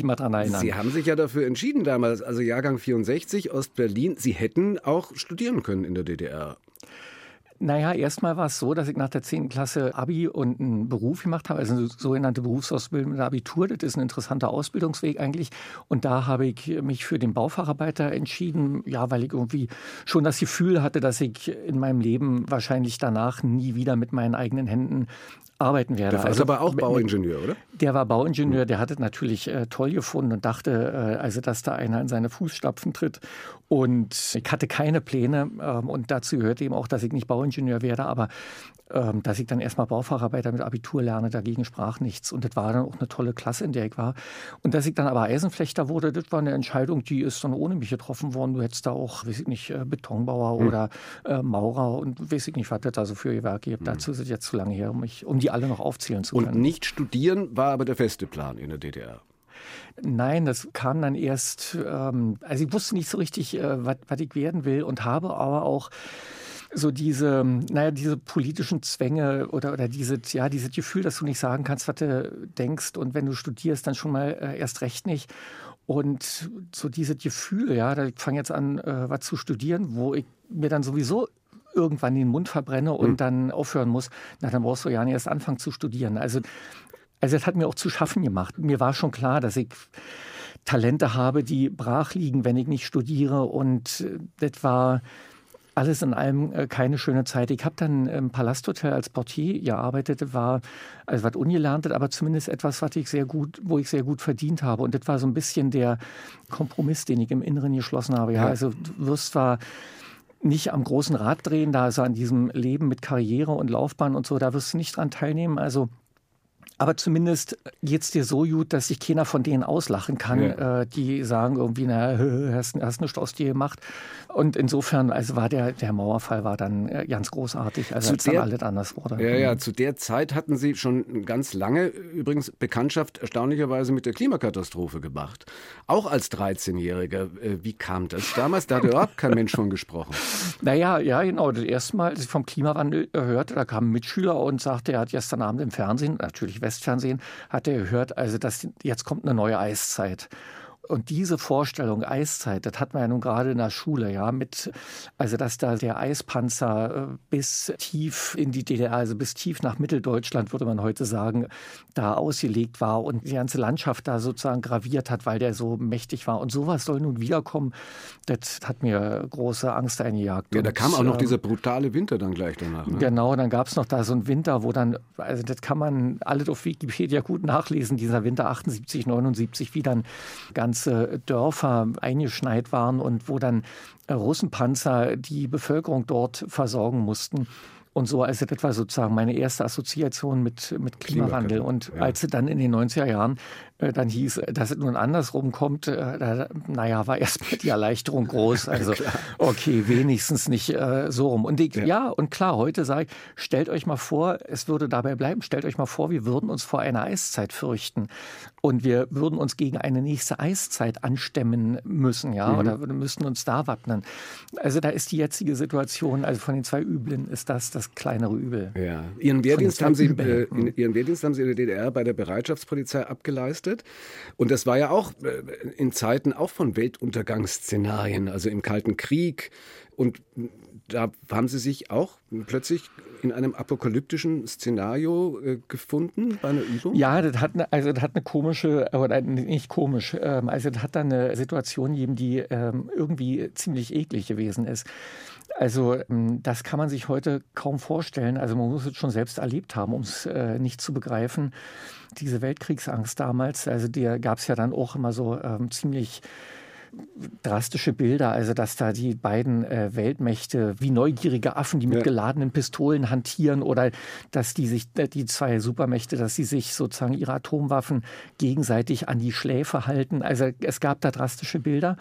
Sie 0.60 0.74
haben 0.76 0.92
sich 0.92 1.06
ja 1.08 1.16
dafür 1.16 1.48
entschieden 1.48 1.84
damals, 1.84 2.22
also 2.22 2.42
Jahrgang 2.42 2.78
64, 2.78 3.52
Ostberlin. 3.52 4.18
Sie 4.18 4.34
hätten 4.34 4.78
auch 4.78 5.16
studieren 5.16 5.64
können 5.64 5.84
in 5.84 5.96
der 5.96 6.04
DDR. 6.04 6.58
Naja, 7.60 7.92
erstmal 7.94 8.38
war 8.38 8.46
es 8.46 8.60
so, 8.60 8.76
dass 8.76 8.88
ich 8.88 8.96
nach 8.96 9.10
der 9.10 9.24
10. 9.24 9.50
Klasse 9.50 9.96
Abi 9.96 10.28
und 10.28 10.60
einen 10.60 10.90
Beruf 10.90 11.24
gemacht 11.24 11.50
habe, 11.50 11.60
also 11.60 11.74
eine 11.74 11.88
sogenannte 11.88 12.42
Berufsausbildung 12.42 13.14
mit 13.14 13.20
Abitur. 13.20 13.68
Das 13.68 13.78
ist 13.82 13.98
ein 13.98 14.02
interessanter 14.02 14.50
Ausbildungsweg 14.50 15.20
eigentlich. 15.20 15.50
Und 15.88 16.06
da 16.06 16.28
habe 16.28 16.46
ich 16.46 16.68
mich 16.82 17.06
für 17.06 17.18
den 17.18 17.34
Baufacharbeiter 17.34 18.12
entschieden, 18.12 18.84
ja, 18.86 19.10
weil 19.10 19.24
ich 19.24 19.34
irgendwie 19.34 19.70
schon 20.06 20.24
das 20.24 20.40
Gefühl 20.40 20.84
hatte, 20.84 21.00
dass 21.00 21.20
ich 21.20 21.48
in 21.66 21.80
meinem 21.80 22.00
Leben 22.00 22.46
wahrscheinlich 22.50 23.00
danach 23.00 23.42
nie 23.42 23.74
wieder 23.74 23.96
mit 23.96 24.14
meinen 24.14 24.36
eigenen 24.36 24.68
Händen 24.68 25.08
arbeiten 25.60 25.98
werde. 25.98 26.18
Der 26.18 26.24
war 26.24 26.30
also, 26.30 26.44
aber 26.44 26.62
auch 26.62 26.76
Bauingenieur, 26.76 27.44
oder? 27.44 27.56
Der 27.74 27.94
war 27.94 28.06
Bauingenieur, 28.06 28.66
der 28.66 28.80
hat 28.80 28.92
es 28.92 29.00
natürlich 29.00 29.48
äh, 29.48 29.68
toll 29.68 29.92
gefunden 29.92 30.32
und 30.32 30.46
dachte, 30.46 31.18
äh, 31.18 31.22
also 31.22 31.42
dass 31.42 31.64
da 31.64 31.74
einer 31.74 32.00
in 32.02 32.08
seine 32.08 32.30
Fußstapfen 32.30 32.94
tritt. 32.94 33.20
Und 33.68 34.36
ich 34.36 34.52
hatte 34.52 34.68
keine 34.68 35.02
Pläne 35.02 35.50
ähm, 35.62 35.90
und 35.90 36.12
dazu 36.12 36.38
gehört 36.38 36.62
eben 36.62 36.74
auch, 36.74 36.88
dass 36.88 37.04
ich 37.04 37.12
nicht 37.12 37.28
Bauingenieur 37.28 37.82
werde, 37.82 38.06
aber 38.06 38.30
ähm, 38.92 39.22
dass 39.22 39.40
ich 39.40 39.48
dann 39.48 39.60
erstmal 39.60 39.88
Baufacharbeiter 39.88 40.52
mit 40.52 40.62
Abitur 40.62 41.04
lerne, 41.04 41.30
dagegen 41.30 41.66
sprach 41.66 42.00
nichts. 42.00 42.32
Und 42.32 42.46
das 42.46 42.56
war 42.56 42.72
dann 42.72 42.86
auch 42.86 42.98
eine 42.98 43.08
tolle 43.10 43.34
Klasse, 43.34 43.66
in 43.66 43.74
der 43.74 43.86
ich 43.86 43.98
war. 43.98 44.14
Und 44.64 44.74
dass 44.74 44.86
ich 44.86 44.96
dann 44.96 45.08
aber 45.08 45.24
Eisenflechter 45.24 45.90
wurde, 45.90 46.14
das 46.14 46.32
war 46.32 46.40
eine 46.40 46.52
Entscheidung, 46.52 47.04
die 47.04 47.22
ist 47.22 47.44
dann 47.44 47.54
ohne 47.54 47.76
mich 47.76 47.90
getroffen 47.90 48.34
worden. 48.34 48.54
Du 48.54 48.62
hättest 48.62 48.86
da 48.86 48.92
auch, 48.92 49.26
weiß 49.26 49.42
ich 49.42 49.48
nicht, 49.48 49.72
äh, 49.72 49.84
Betonbauer 49.86 50.62
mhm. 50.62 50.68
oder 50.68 50.90
äh, 51.26 51.42
Maurer 51.42 51.98
und 51.98 52.32
weiß 52.32 52.48
ich 52.48 52.56
nicht, 52.56 52.72
was 52.72 52.80
das 52.82 52.94
da 52.94 53.06
so 53.06 53.16
für 53.16 53.34
Gewerke 53.34 53.72
gibt. 53.72 53.82
Mhm. 53.82 53.86
Dazu 53.86 54.12
ist 54.12 54.20
es 54.20 54.30
jetzt 54.30 54.46
zu 54.46 54.56
lange 54.56 54.74
her, 54.74 54.92
um, 54.92 55.02
mich, 55.02 55.26
um 55.26 55.40
die 55.40 55.47
alle 55.52 55.68
noch 55.68 55.80
aufzählen 55.80 56.24
zu 56.24 56.36
können. 56.36 56.54
Und 56.54 56.62
nicht 56.62 56.86
studieren 56.86 57.56
war 57.56 57.72
aber 57.72 57.86
der 57.86 57.96
feste 57.96 58.28
Plan 58.28 58.58
in 58.58 58.70
der 58.70 58.78
DDR. 58.78 59.22
Nein, 60.02 60.46
das 60.46 60.68
kam 60.74 61.02
dann 61.02 61.16
erst, 61.16 61.78
ähm, 61.84 62.38
also 62.42 62.64
ich 62.64 62.72
wusste 62.72 62.96
nicht 62.96 63.10
so 63.10 63.18
richtig, 63.18 63.58
äh, 63.58 63.86
was 63.86 64.20
ich 64.20 64.36
werden 64.36 64.66
will 64.66 64.84
und 64.84 65.04
habe 65.06 65.36
aber 65.36 65.64
auch 65.64 65.90
so 66.74 66.92
diese, 66.92 67.44
naja, 67.44 67.92
diese 67.92 68.18
politischen 68.18 68.84
Zwänge 68.84 69.48
oder, 69.50 69.74
oder 69.74 69.88
diese, 69.88 70.20
ja, 70.32 70.50
dieses 70.50 70.72
Gefühl, 70.72 71.02
dass 71.02 71.20
du 71.20 71.26
nicht 71.26 71.40
sagen 71.40 71.64
kannst, 71.64 71.88
was 71.88 71.96
du 71.96 72.32
denkst 72.58 72.98
und 72.98 73.14
wenn 73.14 73.26
du 73.26 73.34
studierst, 73.34 73.88
dann 73.88 73.96
schon 73.96 74.12
mal 74.12 74.38
äh, 74.40 74.60
erst 74.60 74.82
recht 74.82 75.08
nicht. 75.08 75.34
Und 75.86 76.52
so 76.76 76.90
dieses 76.90 77.18
Gefühl, 77.18 77.74
ja, 77.74 77.96
da 77.96 78.10
fange 78.18 78.38
jetzt 78.38 78.52
an, 78.52 78.78
äh, 78.80 79.10
was 79.10 79.22
zu 79.22 79.38
studieren, 79.38 79.96
wo 79.96 80.14
ich 80.14 80.26
mir 80.50 80.70
dann 80.70 80.84
sowieso 80.84 81.30
irgendwann 81.78 82.16
den 82.16 82.28
Mund 82.28 82.50
verbrenne 82.50 82.94
und 82.94 83.12
mhm. 83.12 83.18
dann 83.18 83.52
aufhören 83.52 83.90
muss, 83.90 84.10
na, 84.42 84.50
dann 84.50 84.64
brauchst 84.64 84.86
du 84.86 84.90
ja 84.90 85.06
nicht 85.06 85.14
erst 85.14 85.28
anfangen 85.28 85.60
zu 85.60 85.72
studieren. 85.72 86.18
Also, 86.18 86.42
also 87.22 87.36
das 87.36 87.48
hat 87.48 87.56
mir 87.56 87.68
auch 87.68 87.76
zu 87.76 87.90
schaffen 87.90 88.24
gemacht. 88.24 88.58
Mir 88.58 88.80
war 88.80 88.94
schon 88.94 89.12
klar, 89.12 89.40
dass 89.40 89.56
ich 89.56 89.70
Talente 90.66 91.14
habe, 91.14 91.44
die 91.44 91.70
brach 91.70 92.14
liegen, 92.14 92.44
wenn 92.44 92.58
ich 92.58 92.68
nicht 92.68 92.86
studiere. 92.86 93.44
Und 93.44 94.02
äh, 94.02 94.20
das 94.40 94.64
war 94.64 95.02
alles 95.78 96.02
in 96.02 96.14
allem 96.14 96.52
äh, 96.54 96.68
keine 96.68 96.98
schöne 96.98 97.24
Zeit. 97.24 97.52
Ich 97.52 97.64
habe 97.64 97.76
dann 97.78 98.08
im 98.08 98.32
Palasthotel 98.32 98.94
als 98.94 99.10
Portier 99.10 99.62
gearbeitet, 99.62 100.34
war 100.34 100.62
also 101.06 101.24
was 101.24 101.36
ungelerntes, 101.36 101.92
aber 101.92 102.10
zumindest 102.10 102.50
etwas, 102.50 102.82
was 102.82 102.96
ich 102.96 103.10
sehr 103.10 103.26
gut, 103.26 103.62
wo 103.64 103.78
ich 103.78 103.88
sehr 103.88 104.04
gut 104.04 104.22
verdient 104.22 104.64
habe. 104.64 104.84
Und 104.84 104.96
das 104.96 105.08
war 105.08 105.20
so 105.20 105.28
ein 105.28 105.36
bisschen 105.36 105.70
der 105.70 106.00
Kompromiss, 106.50 107.06
den 107.06 107.22
ich 107.22 107.30
im 107.30 107.44
Inneren 107.44 107.74
geschlossen 107.74 108.18
habe. 108.18 108.34
Ja, 108.34 108.44
ja. 108.44 108.48
also 108.48 108.72
du 108.72 109.08
wirst 109.08 109.34
zwar 109.34 109.60
nicht 110.48 110.74
am 110.74 110.84
großen 110.84 111.16
Rad 111.16 111.40
drehen, 111.44 111.72
da 111.72 111.84
also 111.84 112.02
an 112.02 112.14
diesem 112.14 112.50
Leben 112.50 112.88
mit 112.88 113.02
Karriere 113.02 113.52
und 113.52 113.70
Laufbahn 113.70 114.16
und 114.16 114.26
so, 114.26 114.38
da 114.40 114.54
wirst 114.54 114.74
du 114.74 114.78
nicht 114.78 114.96
dran 114.98 115.12
teilnehmen. 115.12 115.60
Also 115.60 115.90
aber 116.78 116.96
zumindest 116.96 117.58
geht 117.82 118.04
es 118.04 118.12
dir 118.12 118.24
so 118.24 118.44
gut, 118.44 118.74
dass 118.74 118.90
sich 118.90 119.00
keiner 119.00 119.26
von 119.26 119.42
denen 119.44 119.64
auslachen 119.64 120.18
kann, 120.18 120.44
ja. 120.44 120.82
äh, 120.82 120.86
die 120.86 121.24
sagen 121.24 121.56
irgendwie, 121.56 121.86
na, 121.88 122.18
hast, 122.54 122.76
hast 122.80 123.02
nichts 123.02 123.18
aus 123.18 123.34
dir 123.34 123.48
gemacht. 123.48 123.80
Und 124.34 124.56
insofern, 124.56 125.10
also 125.10 125.36
war 125.36 125.50
der, 125.50 125.72
der 125.72 125.92
Mauerfall 125.94 126.44
war 126.44 126.58
dann 126.58 126.90
äh, 126.90 127.08
ganz 127.08 127.32
großartig, 127.32 127.96
also 127.96 128.12
als 128.12 128.24
der, 128.24 128.34
dann 128.34 128.42
alles 128.44 128.62
anders 128.62 128.96
wurde. 128.96 129.22
Ja, 129.22 129.36
ja, 129.36 129.54
mhm. 129.54 129.60
zu 129.60 129.72
der 129.72 129.96
Zeit 129.96 130.36
hatten 130.36 130.58
Sie 130.58 130.76
schon 130.76 131.26
ganz 131.26 131.54
lange 131.54 131.88
übrigens 131.88 132.52
Bekanntschaft 132.52 133.18
erstaunlicherweise 133.18 133.92
mit 133.92 134.06
der 134.06 134.14
Klimakatastrophe 134.14 135.02
gemacht. 135.02 135.46
Auch 135.88 136.06
als 136.06 136.32
13-Jähriger. 136.32 137.30
Äh, 137.42 137.64
wie 137.64 137.74
kam 137.74 138.08
das 138.08 138.34
damals? 138.36 138.68
Da 138.68 138.76
hat 138.76 138.84
überhaupt 138.84 139.18
kein 139.18 139.32
Mensch 139.32 139.54
von 139.54 139.72
gesprochen. 139.72 140.14
Naja, 140.62 141.00
ja, 141.00 141.24
genau. 141.24 141.52
Das 141.52 141.64
erste 141.64 141.98
Mal, 141.98 142.12
als 142.12 142.22
ich 142.22 142.28
vom 142.28 142.46
Klimawandel 142.46 143.10
hörte, 143.14 143.56
da 143.56 143.66
kam 143.66 143.90
ein 143.90 143.92
Mitschüler 143.92 144.40
und 144.40 144.62
sagte, 144.62 144.92
er 144.92 145.00
hat 145.00 145.10
gestern 145.10 145.42
Abend 145.42 145.62
im 145.62 145.72
Fernsehen, 145.72 146.18
natürlich 146.22 146.62
Westfernsehen, 146.68 147.22
hat 147.50 147.68
er 147.68 147.78
gehört, 147.78 148.18
also 148.18 148.38
dass 148.38 148.68
jetzt 148.84 149.06
kommt 149.06 149.24
eine 149.24 149.34
neue 149.34 149.58
Eiszeit. 149.58 150.30
Und 150.88 151.10
diese 151.10 151.38
Vorstellung 151.38 152.04
Eiszeit, 152.04 152.66
das 152.66 152.80
hat 152.80 152.94
man 152.94 153.04
ja 153.04 153.08
nun 153.08 153.22
gerade 153.22 153.52
in 153.52 153.58
der 153.58 153.70
Schule, 153.70 154.12
ja, 154.12 154.32
mit, 154.32 154.72
also 155.18 155.38
dass 155.38 155.58
da 155.58 155.76
der 155.76 155.98
Eispanzer 155.98 156.96
äh, 156.96 157.18
bis 157.30 157.74
tief 157.78 158.36
in 158.38 158.52
die 158.52 158.64
DDR, 158.64 158.94
also 158.94 159.16
bis 159.16 159.34
tief 159.34 159.62
nach 159.62 159.80
Mitteldeutschland, 159.80 160.52
würde 160.52 160.66
man 160.66 160.82
heute 160.82 161.06
sagen, 161.06 161.48
da 161.94 162.14
ausgelegt 162.14 162.80
war 162.82 163.04
und 163.04 163.28
die 163.28 163.34
ganze 163.34 163.58
Landschaft 163.58 164.08
da 164.08 164.20
sozusagen 164.20 164.62
graviert 164.62 165.10
hat, 165.10 165.26
weil 165.26 165.40
der 165.40 165.54
so 165.54 165.78
mächtig 165.78 166.28
war. 166.28 166.40
Und 166.40 166.52
sowas 166.52 166.86
soll 166.86 167.00
nun 167.00 167.20
wiederkommen, 167.20 167.74
das 168.26 168.60
hat 168.64 168.84
mir 168.84 169.26
große 169.30 169.74
Angst 169.74 170.02
eingejagt. 170.02 170.54
Ja, 170.54 170.62
da 170.62 170.72
kam 170.72 170.94
auch 170.94 171.04
noch 171.04 171.14
ähm, 171.14 171.20
dieser 171.20 171.38
brutale 171.38 171.94
Winter 171.94 172.18
dann 172.18 172.34
gleich 172.34 172.58
danach. 172.58 172.88
Ne? 172.88 172.98
Genau, 172.98 173.36
dann 173.36 173.50
gab 173.50 173.68
es 173.68 173.76
noch 173.76 173.86
da 173.86 174.04
so 174.04 174.14
einen 174.14 174.28
Winter, 174.28 174.64
wo 174.64 174.72
dann, 174.72 174.98
also 175.18 175.44
das 175.44 175.62
kann 175.62 175.78
man 175.78 176.18
alles 176.22 176.50
auf 176.50 176.66
Wikipedia 176.66 177.22
gut 177.22 177.44
nachlesen, 177.44 177.98
dieser 177.98 178.24
Winter 178.24 178.50
78, 178.50 179.06
79, 179.06 179.76
wie 179.76 179.82
dann 179.82 180.04
ganz 180.54 180.77
ganze 180.78 181.20
Dörfer 181.26 181.88
eingeschneit 182.02 182.72
waren 182.72 183.00
und 183.00 183.28
wo 183.28 183.40
dann 183.40 183.64
Russenpanzer 184.10 185.18
die 185.18 185.48
Bevölkerung 185.48 186.06
dort 186.06 186.46
versorgen 186.48 187.00
mussten. 187.00 187.48
Und 187.98 188.06
so, 188.06 188.22
also 188.22 188.46
das 188.46 188.62
war 188.62 188.74
sozusagen 188.74 189.16
meine 189.16 189.34
erste 189.36 189.66
Assoziation 189.66 190.44
mit, 190.44 190.76
mit 190.80 191.00
Klimawandel. 191.00 191.62
Und 191.62 191.92
ja. 191.96 192.04
als 192.04 192.22
es 192.22 192.30
dann 192.30 192.48
in 192.48 192.60
den 192.60 192.76
90er 192.76 193.06
Jahren 193.06 193.40
äh, 193.80 193.94
dann 193.94 194.08
hieß, 194.08 194.42
dass 194.52 194.72
es 194.72 194.78
nun 194.78 194.96
andersrum 194.96 195.52
kommt, 195.52 195.88
äh, 195.88 196.18
da, 196.18 196.48
naja, 196.68 197.06
war 197.08 197.18
erstmal 197.18 197.58
die 197.58 197.70
Erleichterung 197.70 198.28
groß. 198.28 198.68
Also, 198.78 198.94
okay, 199.40 199.88
wenigstens 199.88 200.48
nicht 200.48 200.70
äh, 200.70 201.12
so 201.12 201.30
rum. 201.30 201.46
Und 201.46 201.60
ich, 201.60 201.74
ja. 201.74 201.86
ja. 201.86 202.10
und 202.10 202.30
klar, 202.30 202.56
heute 202.58 202.86
sage 202.86 203.04
ich, 203.04 203.10
stellt 203.36 203.70
euch 203.70 203.88
mal 203.88 203.98
vor, 203.98 204.38
es 204.48 204.68
würde 204.68 204.88
dabei 204.88 205.16
bleiben, 205.16 205.42
stellt 205.42 205.66
euch 205.66 205.80
mal 205.80 205.88
vor, 205.88 206.12
wir 206.12 206.26
würden 206.26 206.52
uns 206.52 206.64
vor 206.64 206.80
einer 206.82 207.02
Eiszeit 207.02 207.54
fürchten. 207.54 208.10
Und 208.62 208.84
wir 208.84 209.08
würden 209.10 209.40
uns 209.40 209.58
gegen 209.58 209.78
eine 209.78 210.04
nächste 210.04 210.40
Eiszeit 210.40 211.04
anstemmen 211.04 211.80
müssen, 211.84 212.34
ja, 212.34 212.50
mhm. 212.50 212.60
oder 212.60 212.78
müssten 212.78 213.26
uns 213.26 213.46
da 213.46 213.66
wappnen. 213.66 214.04
Also 214.58 214.80
da 214.80 214.90
ist 214.90 215.12
die 215.12 215.18
jetzige 215.18 215.56
Situation, 215.56 216.24
also 216.26 216.40
von 216.40 216.54
den 216.54 216.64
zwei 216.64 216.82
Üblen 216.82 217.28
ist 217.30 217.50
das 217.50 217.72
das 217.72 217.87
kleinere 217.96 218.36
Übel. 218.36 218.72
Ja. 218.76 219.06
Ihren 219.20 219.44
Wehrdienst 219.44 219.82
haben 219.82 219.96
Sie, 219.96 220.06
äh, 220.06 220.48
Ihren 220.76 220.94
Wehrdienst 220.94 221.24
haben 221.24 221.34
Sie 221.34 221.42
in 221.42 221.48
der 221.48 221.56
DDR 221.56 221.92
bei 221.92 222.04
der 222.04 222.14
Bereitschaftspolizei 222.14 223.06
abgeleistet. 223.06 223.84
Und 224.36 224.52
das 224.52 224.66
war 224.66 224.78
ja 224.78 224.90
auch 224.90 225.14
äh, 225.24 225.42
in 225.78 225.92
Zeiten 225.92 226.34
auch 226.34 226.50
von 226.50 226.76
Weltuntergangsszenarien, 226.78 228.28
also 228.28 228.50
im 228.50 228.62
Kalten 228.62 228.98
Krieg. 228.98 229.52
Und 229.96 230.22
da 230.88 231.12
haben 231.32 231.48
Sie 231.48 231.60
sich 231.60 231.92
auch 231.92 232.20
plötzlich 232.46 232.90
in 233.22 233.32
einem 233.32 233.56
apokalyptischen 233.56 234.48
Szenario 234.48 235.40
äh, 235.40 235.60
gefunden 235.68 236.38
bei 236.42 236.50
einer 236.50 236.62
Übung? 236.62 236.96
Ja, 236.96 237.22
das 237.22 237.42
hat 237.42 237.56
eine, 237.56 237.72
also 237.72 237.92
das 237.92 238.04
hat 238.04 238.12
eine 238.16 238.24
komische, 238.24 238.90
oder 238.94 239.20
nicht 239.22 239.70
komisch, 239.70 240.16
ähm, 240.20 240.50
also 240.50 240.70
das 240.70 240.84
hat 240.84 240.96
dann 240.96 241.12
eine 241.12 241.36
Situation 241.36 241.94
gegeben, 241.94 242.16
die 242.16 242.38
ähm, 242.38 242.90
irgendwie 242.96 243.52
ziemlich 243.54 243.94
eklig 243.94 244.28
gewesen 244.28 244.66
ist. 244.66 244.86
Also 245.58 245.96
ähm, 246.10 246.44
das 246.44 246.64
kann 246.64 246.78
man 246.78 246.88
sich 246.88 247.08
heute 247.08 247.42
kaum 247.56 247.80
vorstellen. 247.80 248.38
Also 248.38 248.56
man 248.56 248.70
muss 248.70 248.86
es 248.86 248.96
schon 248.96 249.10
selbst 249.10 249.40
erlebt 249.40 249.76
haben, 249.76 249.94
um 249.94 250.02
es 250.02 250.28
äh, 250.28 250.60
nicht 250.60 250.80
zu 250.80 250.94
begreifen. 250.94 251.52
Diese 252.20 252.42
Weltkriegsangst 252.42 253.20
damals, 253.20 253.68
also 253.68 253.88
der 253.88 254.20
gab 254.20 254.38
es 254.38 254.48
ja 254.48 254.56
dann 254.56 254.72
auch 254.72 254.96
immer 254.96 255.12
so 255.12 255.42
ähm, 255.42 255.72
ziemlich 255.72 256.22
drastische 257.44 257.94
Bilder, 257.94 258.32
also 258.32 258.54
dass 258.54 258.76
da 258.76 258.94
die 258.94 259.16
beiden 259.16 259.64
äh, 259.64 259.96
Weltmächte 259.96 260.76
wie 260.80 260.92
neugierige 260.92 261.56
Affen, 261.56 261.80
die 261.80 261.88
mit 261.88 262.00
ja. 262.00 262.04
geladenen 262.04 262.52
Pistolen 262.52 263.10
hantieren 263.10 263.62
oder 263.62 263.92
dass 264.32 264.54
die 264.54 264.68
sich, 264.68 264.88
äh, 264.98 265.08
die 265.08 265.26
zwei 265.26 265.60
Supermächte, 265.60 266.18
dass 266.18 266.36
sie 266.36 266.44
sich 266.44 266.74
sozusagen 266.74 267.14
ihre 267.14 267.34
Atomwaffen 267.34 268.04
gegenseitig 268.38 269.10
an 269.10 269.20
die 269.20 269.32
Schläfe 269.32 269.88
halten. 269.88 270.22
Also 270.22 270.50
es 270.62 270.80
gab 270.80 271.02
da 271.02 271.12
drastische 271.12 271.60
Bilder. 271.60 271.98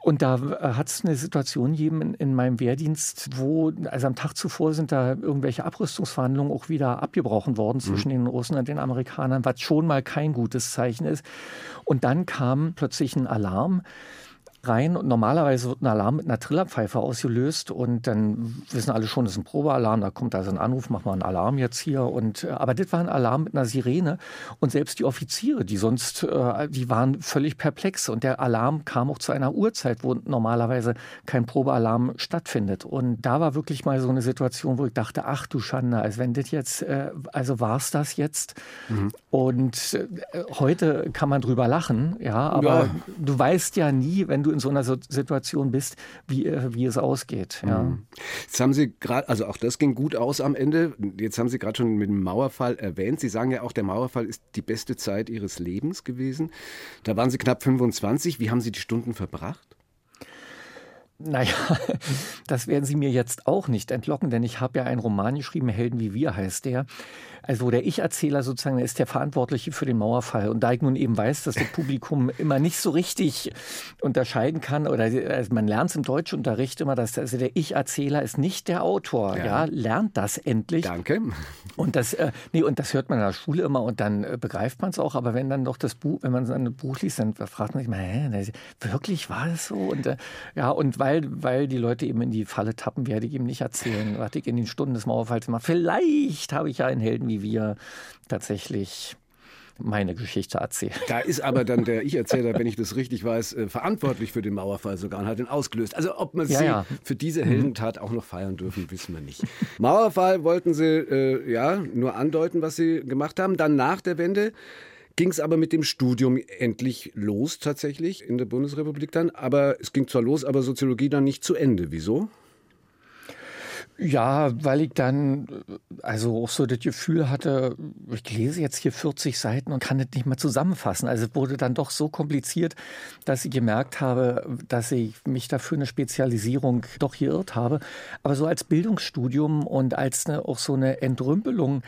Und 0.00 0.22
da 0.22 0.36
äh, 0.36 0.74
hat 0.74 0.88
es 0.88 1.04
eine 1.04 1.16
Situation 1.16 1.72
gegeben 1.72 2.02
in, 2.02 2.14
in, 2.14 2.34
meinem 2.34 2.60
Wehrdienst, 2.60 3.30
wo, 3.36 3.72
also 3.86 4.06
am 4.06 4.14
Tag 4.14 4.34
zuvor 4.34 4.72
sind 4.72 4.92
da 4.92 5.10
irgendwelche 5.10 5.64
Abrüstungsverhandlungen 5.64 6.52
auch 6.52 6.68
wieder 6.68 7.02
abgebrochen 7.02 7.56
worden 7.56 7.80
zwischen 7.80 8.08
mhm. 8.08 8.24
den 8.24 8.26
Russen 8.26 8.56
und 8.56 8.68
den 8.68 8.78
Amerikanern, 8.78 9.44
was 9.44 9.60
schon 9.60 9.86
mal 9.86 10.02
kein 10.02 10.32
gutes 10.32 10.72
Zeichen 10.72 11.06
ist. 11.06 11.24
Und 11.84 12.04
dann 12.04 12.26
kam 12.26 12.74
plötzlich 12.74 13.16
ein 13.16 13.26
Alarm 13.26 13.82
rein 14.64 14.96
und 14.96 15.06
normalerweise 15.06 15.68
wird 15.68 15.82
ein 15.82 15.86
Alarm 15.86 16.16
mit 16.16 16.26
einer 16.26 16.38
Trillerpfeife 16.38 16.98
ausgelöst 16.98 17.70
und 17.70 18.06
dann 18.06 18.62
wissen 18.70 18.90
alle 18.90 19.06
schon, 19.06 19.24
das 19.24 19.32
ist 19.32 19.38
ein 19.38 19.44
Probealarm, 19.44 20.00
da 20.00 20.10
kommt 20.10 20.34
also 20.34 20.50
ein 20.50 20.58
Anruf, 20.58 20.90
mach 20.90 21.04
mal 21.04 21.12
einen 21.12 21.22
Alarm 21.22 21.58
jetzt 21.58 21.78
hier 21.78 22.02
und 22.02 22.44
äh, 22.44 22.50
aber 22.50 22.74
das 22.74 22.92
war 22.92 23.00
ein 23.00 23.08
Alarm 23.08 23.44
mit 23.44 23.54
einer 23.54 23.64
Sirene 23.64 24.18
und 24.60 24.72
selbst 24.72 24.98
die 24.98 25.04
Offiziere, 25.04 25.64
die 25.64 25.76
sonst, 25.76 26.24
äh, 26.24 26.68
die 26.68 26.90
waren 26.90 27.22
völlig 27.22 27.56
perplex 27.56 28.08
und 28.08 28.24
der 28.24 28.40
Alarm 28.40 28.84
kam 28.84 29.10
auch 29.10 29.18
zu 29.18 29.32
einer 29.32 29.54
Uhrzeit, 29.54 30.02
wo 30.02 30.14
normalerweise 30.14 30.94
kein 31.24 31.46
Probealarm 31.46 32.14
stattfindet 32.16 32.84
und 32.84 33.22
da 33.22 33.40
war 33.40 33.54
wirklich 33.54 33.84
mal 33.84 34.00
so 34.00 34.08
eine 34.08 34.22
Situation, 34.22 34.78
wo 34.78 34.86
ich 34.86 34.92
dachte, 34.92 35.24
ach 35.24 35.46
du 35.46 35.60
Schande, 35.60 35.98
als 35.98 36.18
wenn 36.18 36.34
das 36.34 36.50
jetzt, 36.50 36.82
äh, 36.82 37.10
also 37.32 37.60
war 37.60 37.76
es 37.76 37.90
das 37.90 38.16
jetzt 38.16 38.54
mhm. 38.88 39.12
und 39.30 39.98
heute 40.58 41.10
kann 41.12 41.28
man 41.28 41.40
drüber 41.40 41.68
lachen, 41.68 42.16
ja, 42.20 42.50
aber 42.50 42.84
ja. 42.84 42.90
du 43.18 43.38
weißt 43.38 43.76
ja 43.76 43.92
nie, 43.92 44.28
wenn 44.28 44.42
du 44.42 44.50
in 44.50 44.57
so 44.58 44.68
einer 44.68 44.84
Situation 44.84 45.70
bist, 45.70 45.96
wie, 46.26 46.46
äh, 46.46 46.74
wie 46.74 46.84
es 46.84 46.98
ausgeht. 46.98 47.62
Ja. 47.66 47.82
Mhm. 47.82 48.06
Jetzt 48.46 48.60
haben 48.60 48.72
Sie 48.72 48.92
gerade, 48.98 49.28
also 49.28 49.46
auch 49.46 49.56
das 49.56 49.78
ging 49.78 49.94
gut 49.94 50.16
aus 50.16 50.40
am 50.40 50.54
Ende. 50.54 50.94
Jetzt 51.18 51.38
haben 51.38 51.48
Sie 51.48 51.58
gerade 51.58 51.78
schon 51.78 51.96
mit 51.96 52.08
dem 52.08 52.22
Mauerfall 52.22 52.76
erwähnt. 52.76 53.20
Sie 53.20 53.28
sagen 53.28 53.50
ja 53.50 53.62
auch, 53.62 53.72
der 53.72 53.84
Mauerfall 53.84 54.26
ist 54.26 54.42
die 54.54 54.62
beste 54.62 54.96
Zeit 54.96 55.30
Ihres 55.30 55.58
Lebens 55.58 56.04
gewesen. 56.04 56.50
Da 57.04 57.16
waren 57.16 57.30
Sie 57.30 57.38
knapp 57.38 57.62
25. 57.62 58.40
Wie 58.40 58.50
haben 58.50 58.60
Sie 58.60 58.72
die 58.72 58.80
Stunden 58.80 59.14
verbracht? 59.14 59.77
Naja, 61.18 61.54
das 62.46 62.68
werden 62.68 62.84
Sie 62.84 62.94
mir 62.94 63.10
jetzt 63.10 63.46
auch 63.46 63.66
nicht 63.66 63.90
entlocken, 63.90 64.30
denn 64.30 64.44
ich 64.44 64.60
habe 64.60 64.78
ja 64.78 64.84
einen 64.84 65.00
Roman 65.00 65.34
geschrieben, 65.34 65.68
Helden 65.68 65.98
wie 65.98 66.14
wir 66.14 66.36
heißt 66.36 66.64
der. 66.64 66.86
Also 67.48 67.70
der 67.70 67.86
Ich-Erzähler 67.86 68.42
sozusagen 68.42 68.78
ist 68.78 68.98
der 68.98 69.06
Verantwortliche 69.06 69.72
für 69.72 69.86
den 69.86 69.96
Mauerfall. 69.96 70.50
Und 70.50 70.60
da 70.60 70.72
ich 70.72 70.82
nun 70.82 70.96
eben 70.96 71.16
weiß, 71.16 71.44
dass 71.44 71.54
das 71.54 71.66
Publikum 71.72 72.28
immer 72.38 72.58
nicht 72.58 72.76
so 72.76 72.90
richtig 72.90 73.52
unterscheiden 74.02 74.60
kann, 74.60 74.86
oder 74.86 75.04
also 75.04 75.54
man 75.54 75.66
lernt 75.66 75.88
es 75.88 75.96
im 75.96 76.02
Deutschunterricht 76.02 76.80
immer, 76.82 76.94
dass 76.94 77.18
also 77.18 77.38
der 77.38 77.56
Ich-Erzähler 77.56 78.22
ist 78.22 78.36
nicht 78.36 78.68
der 78.68 78.82
Autor. 78.82 79.38
Ja. 79.38 79.44
ja. 79.44 79.64
lernt 79.64 80.18
das 80.18 80.36
endlich. 80.36 80.84
Danke. 80.84 81.22
Und 81.74 81.96
das, 81.96 82.12
äh, 82.12 82.32
nee, 82.52 82.62
und 82.62 82.78
das 82.78 82.92
hört 82.92 83.08
man 83.08 83.18
in 83.18 83.24
der 83.24 83.32
Schule 83.32 83.62
immer 83.62 83.82
und 83.82 84.00
dann 84.00 84.24
äh, 84.24 84.36
begreift 84.38 84.82
man 84.82 84.90
es 84.90 84.98
auch. 84.98 85.14
Aber 85.14 85.32
wenn 85.32 85.48
dann 85.48 85.64
doch 85.64 85.78
das 85.78 85.94
Buch, 85.94 86.18
wenn 86.22 86.32
man 86.32 86.50
ein 86.50 86.74
Buch 86.74 87.00
liest, 87.00 87.18
dann 87.18 87.34
fragt 87.34 87.74
man 87.74 87.82
sich 87.82 87.88
mal, 87.88 87.98
hä, 87.98 88.52
wirklich 88.82 89.30
war 89.30 89.48
das 89.48 89.68
so? 89.68 89.76
Und 89.76 90.06
äh, 90.06 90.18
ja, 90.54 90.68
und 90.68 90.98
weil, 90.98 91.07
weil 91.28 91.68
die 91.68 91.78
Leute 91.78 92.06
eben 92.06 92.22
in 92.22 92.30
die 92.30 92.44
Falle 92.44 92.74
tappen, 92.74 93.06
werde 93.06 93.26
ich 93.26 93.34
eben 93.34 93.44
nicht 93.44 93.60
erzählen, 93.60 94.16
was 94.18 94.34
ich 94.34 94.46
in 94.46 94.56
den 94.56 94.66
Stunden 94.66 94.94
des 94.94 95.06
Mauerfalls 95.06 95.48
mache. 95.48 95.62
Vielleicht 95.62 96.52
habe 96.52 96.70
ich 96.70 96.78
ja 96.78 96.86
einen 96.86 97.00
Helden 97.00 97.28
wie 97.28 97.42
wir 97.42 97.76
tatsächlich 98.28 99.16
meine 99.78 100.14
Geschichte 100.14 100.58
erzählen. 100.58 100.92
Da 101.06 101.20
ist 101.20 101.40
aber 101.40 101.64
dann 101.64 101.84
der 101.84 102.02
Ich-Erzähler, 102.02 102.58
wenn 102.58 102.66
ich 102.66 102.76
das 102.76 102.96
richtig 102.96 103.22
weiß, 103.22 103.52
äh, 103.54 103.68
verantwortlich 103.68 104.32
für 104.32 104.42
den 104.42 104.54
Mauerfall 104.54 104.96
sogar 104.96 105.20
und 105.20 105.26
hat 105.26 105.38
ihn 105.38 105.46
ausgelöst. 105.46 105.94
Also 105.96 106.18
ob 106.18 106.34
man 106.34 106.48
ja, 106.48 106.58
sie 106.58 106.64
ja. 106.64 106.86
für 107.04 107.14
diese 107.14 107.44
mhm. 107.44 107.48
Heldentat 107.48 107.98
auch 107.98 108.10
noch 108.10 108.24
feiern 108.24 108.56
dürfen, 108.56 108.90
wissen 108.90 109.14
wir 109.14 109.20
nicht. 109.20 109.42
Mauerfall 109.78 110.42
wollten 110.42 110.74
sie 110.74 110.84
äh, 110.84 111.50
ja 111.50 111.76
nur 111.76 112.16
andeuten, 112.16 112.60
was 112.60 112.76
sie 112.76 113.00
gemacht 113.00 113.38
haben. 113.38 113.56
Dann 113.56 113.76
nach 113.76 114.00
der 114.00 114.18
Wende 114.18 114.52
ging 115.18 115.30
es 115.30 115.40
aber 115.40 115.56
mit 115.56 115.72
dem 115.72 115.82
Studium 115.82 116.38
endlich 116.60 117.10
los 117.16 117.58
tatsächlich 117.58 118.24
in 118.24 118.38
der 118.38 118.44
Bundesrepublik 118.44 119.10
dann. 119.10 119.30
Aber 119.30 119.80
es 119.80 119.92
ging 119.92 120.06
zwar 120.06 120.22
los, 120.22 120.44
aber 120.44 120.62
Soziologie 120.62 121.08
dann 121.08 121.24
nicht 121.24 121.42
zu 121.42 121.56
Ende. 121.56 121.90
Wieso? 121.90 122.28
Ja, 123.98 124.52
weil 124.62 124.82
ich 124.82 124.90
dann 124.94 125.48
also 126.02 126.44
auch 126.44 126.48
so 126.48 126.66
das 126.66 126.78
Gefühl 126.78 127.28
hatte, 127.28 127.74
ich 128.12 128.32
lese 128.32 128.60
jetzt 128.60 128.76
hier 128.76 128.92
40 128.92 129.36
Seiten 129.36 129.72
und 129.72 129.82
kann 129.82 129.98
das 129.98 130.06
nicht 130.14 130.24
mehr 130.24 130.36
zusammenfassen. 130.36 131.08
Also 131.08 131.24
es 131.26 131.34
wurde 131.34 131.56
dann 131.56 131.74
doch 131.74 131.90
so 131.90 132.08
kompliziert, 132.08 132.76
dass 133.24 133.44
ich 133.44 133.50
gemerkt 133.50 134.00
habe, 134.00 134.56
dass 134.68 134.92
ich 134.92 135.14
mich 135.26 135.48
dafür 135.48 135.78
eine 135.78 135.86
Spezialisierung 135.86 136.86
doch 137.00 137.16
geirrt 137.16 137.56
habe. 137.56 137.80
Aber 138.22 138.36
so 138.36 138.46
als 138.46 138.62
Bildungsstudium 138.62 139.66
und 139.66 139.98
als 139.98 140.26
eine, 140.26 140.44
auch 140.44 140.58
so 140.58 140.74
eine 140.74 141.02
Entrümpelung 141.02 141.82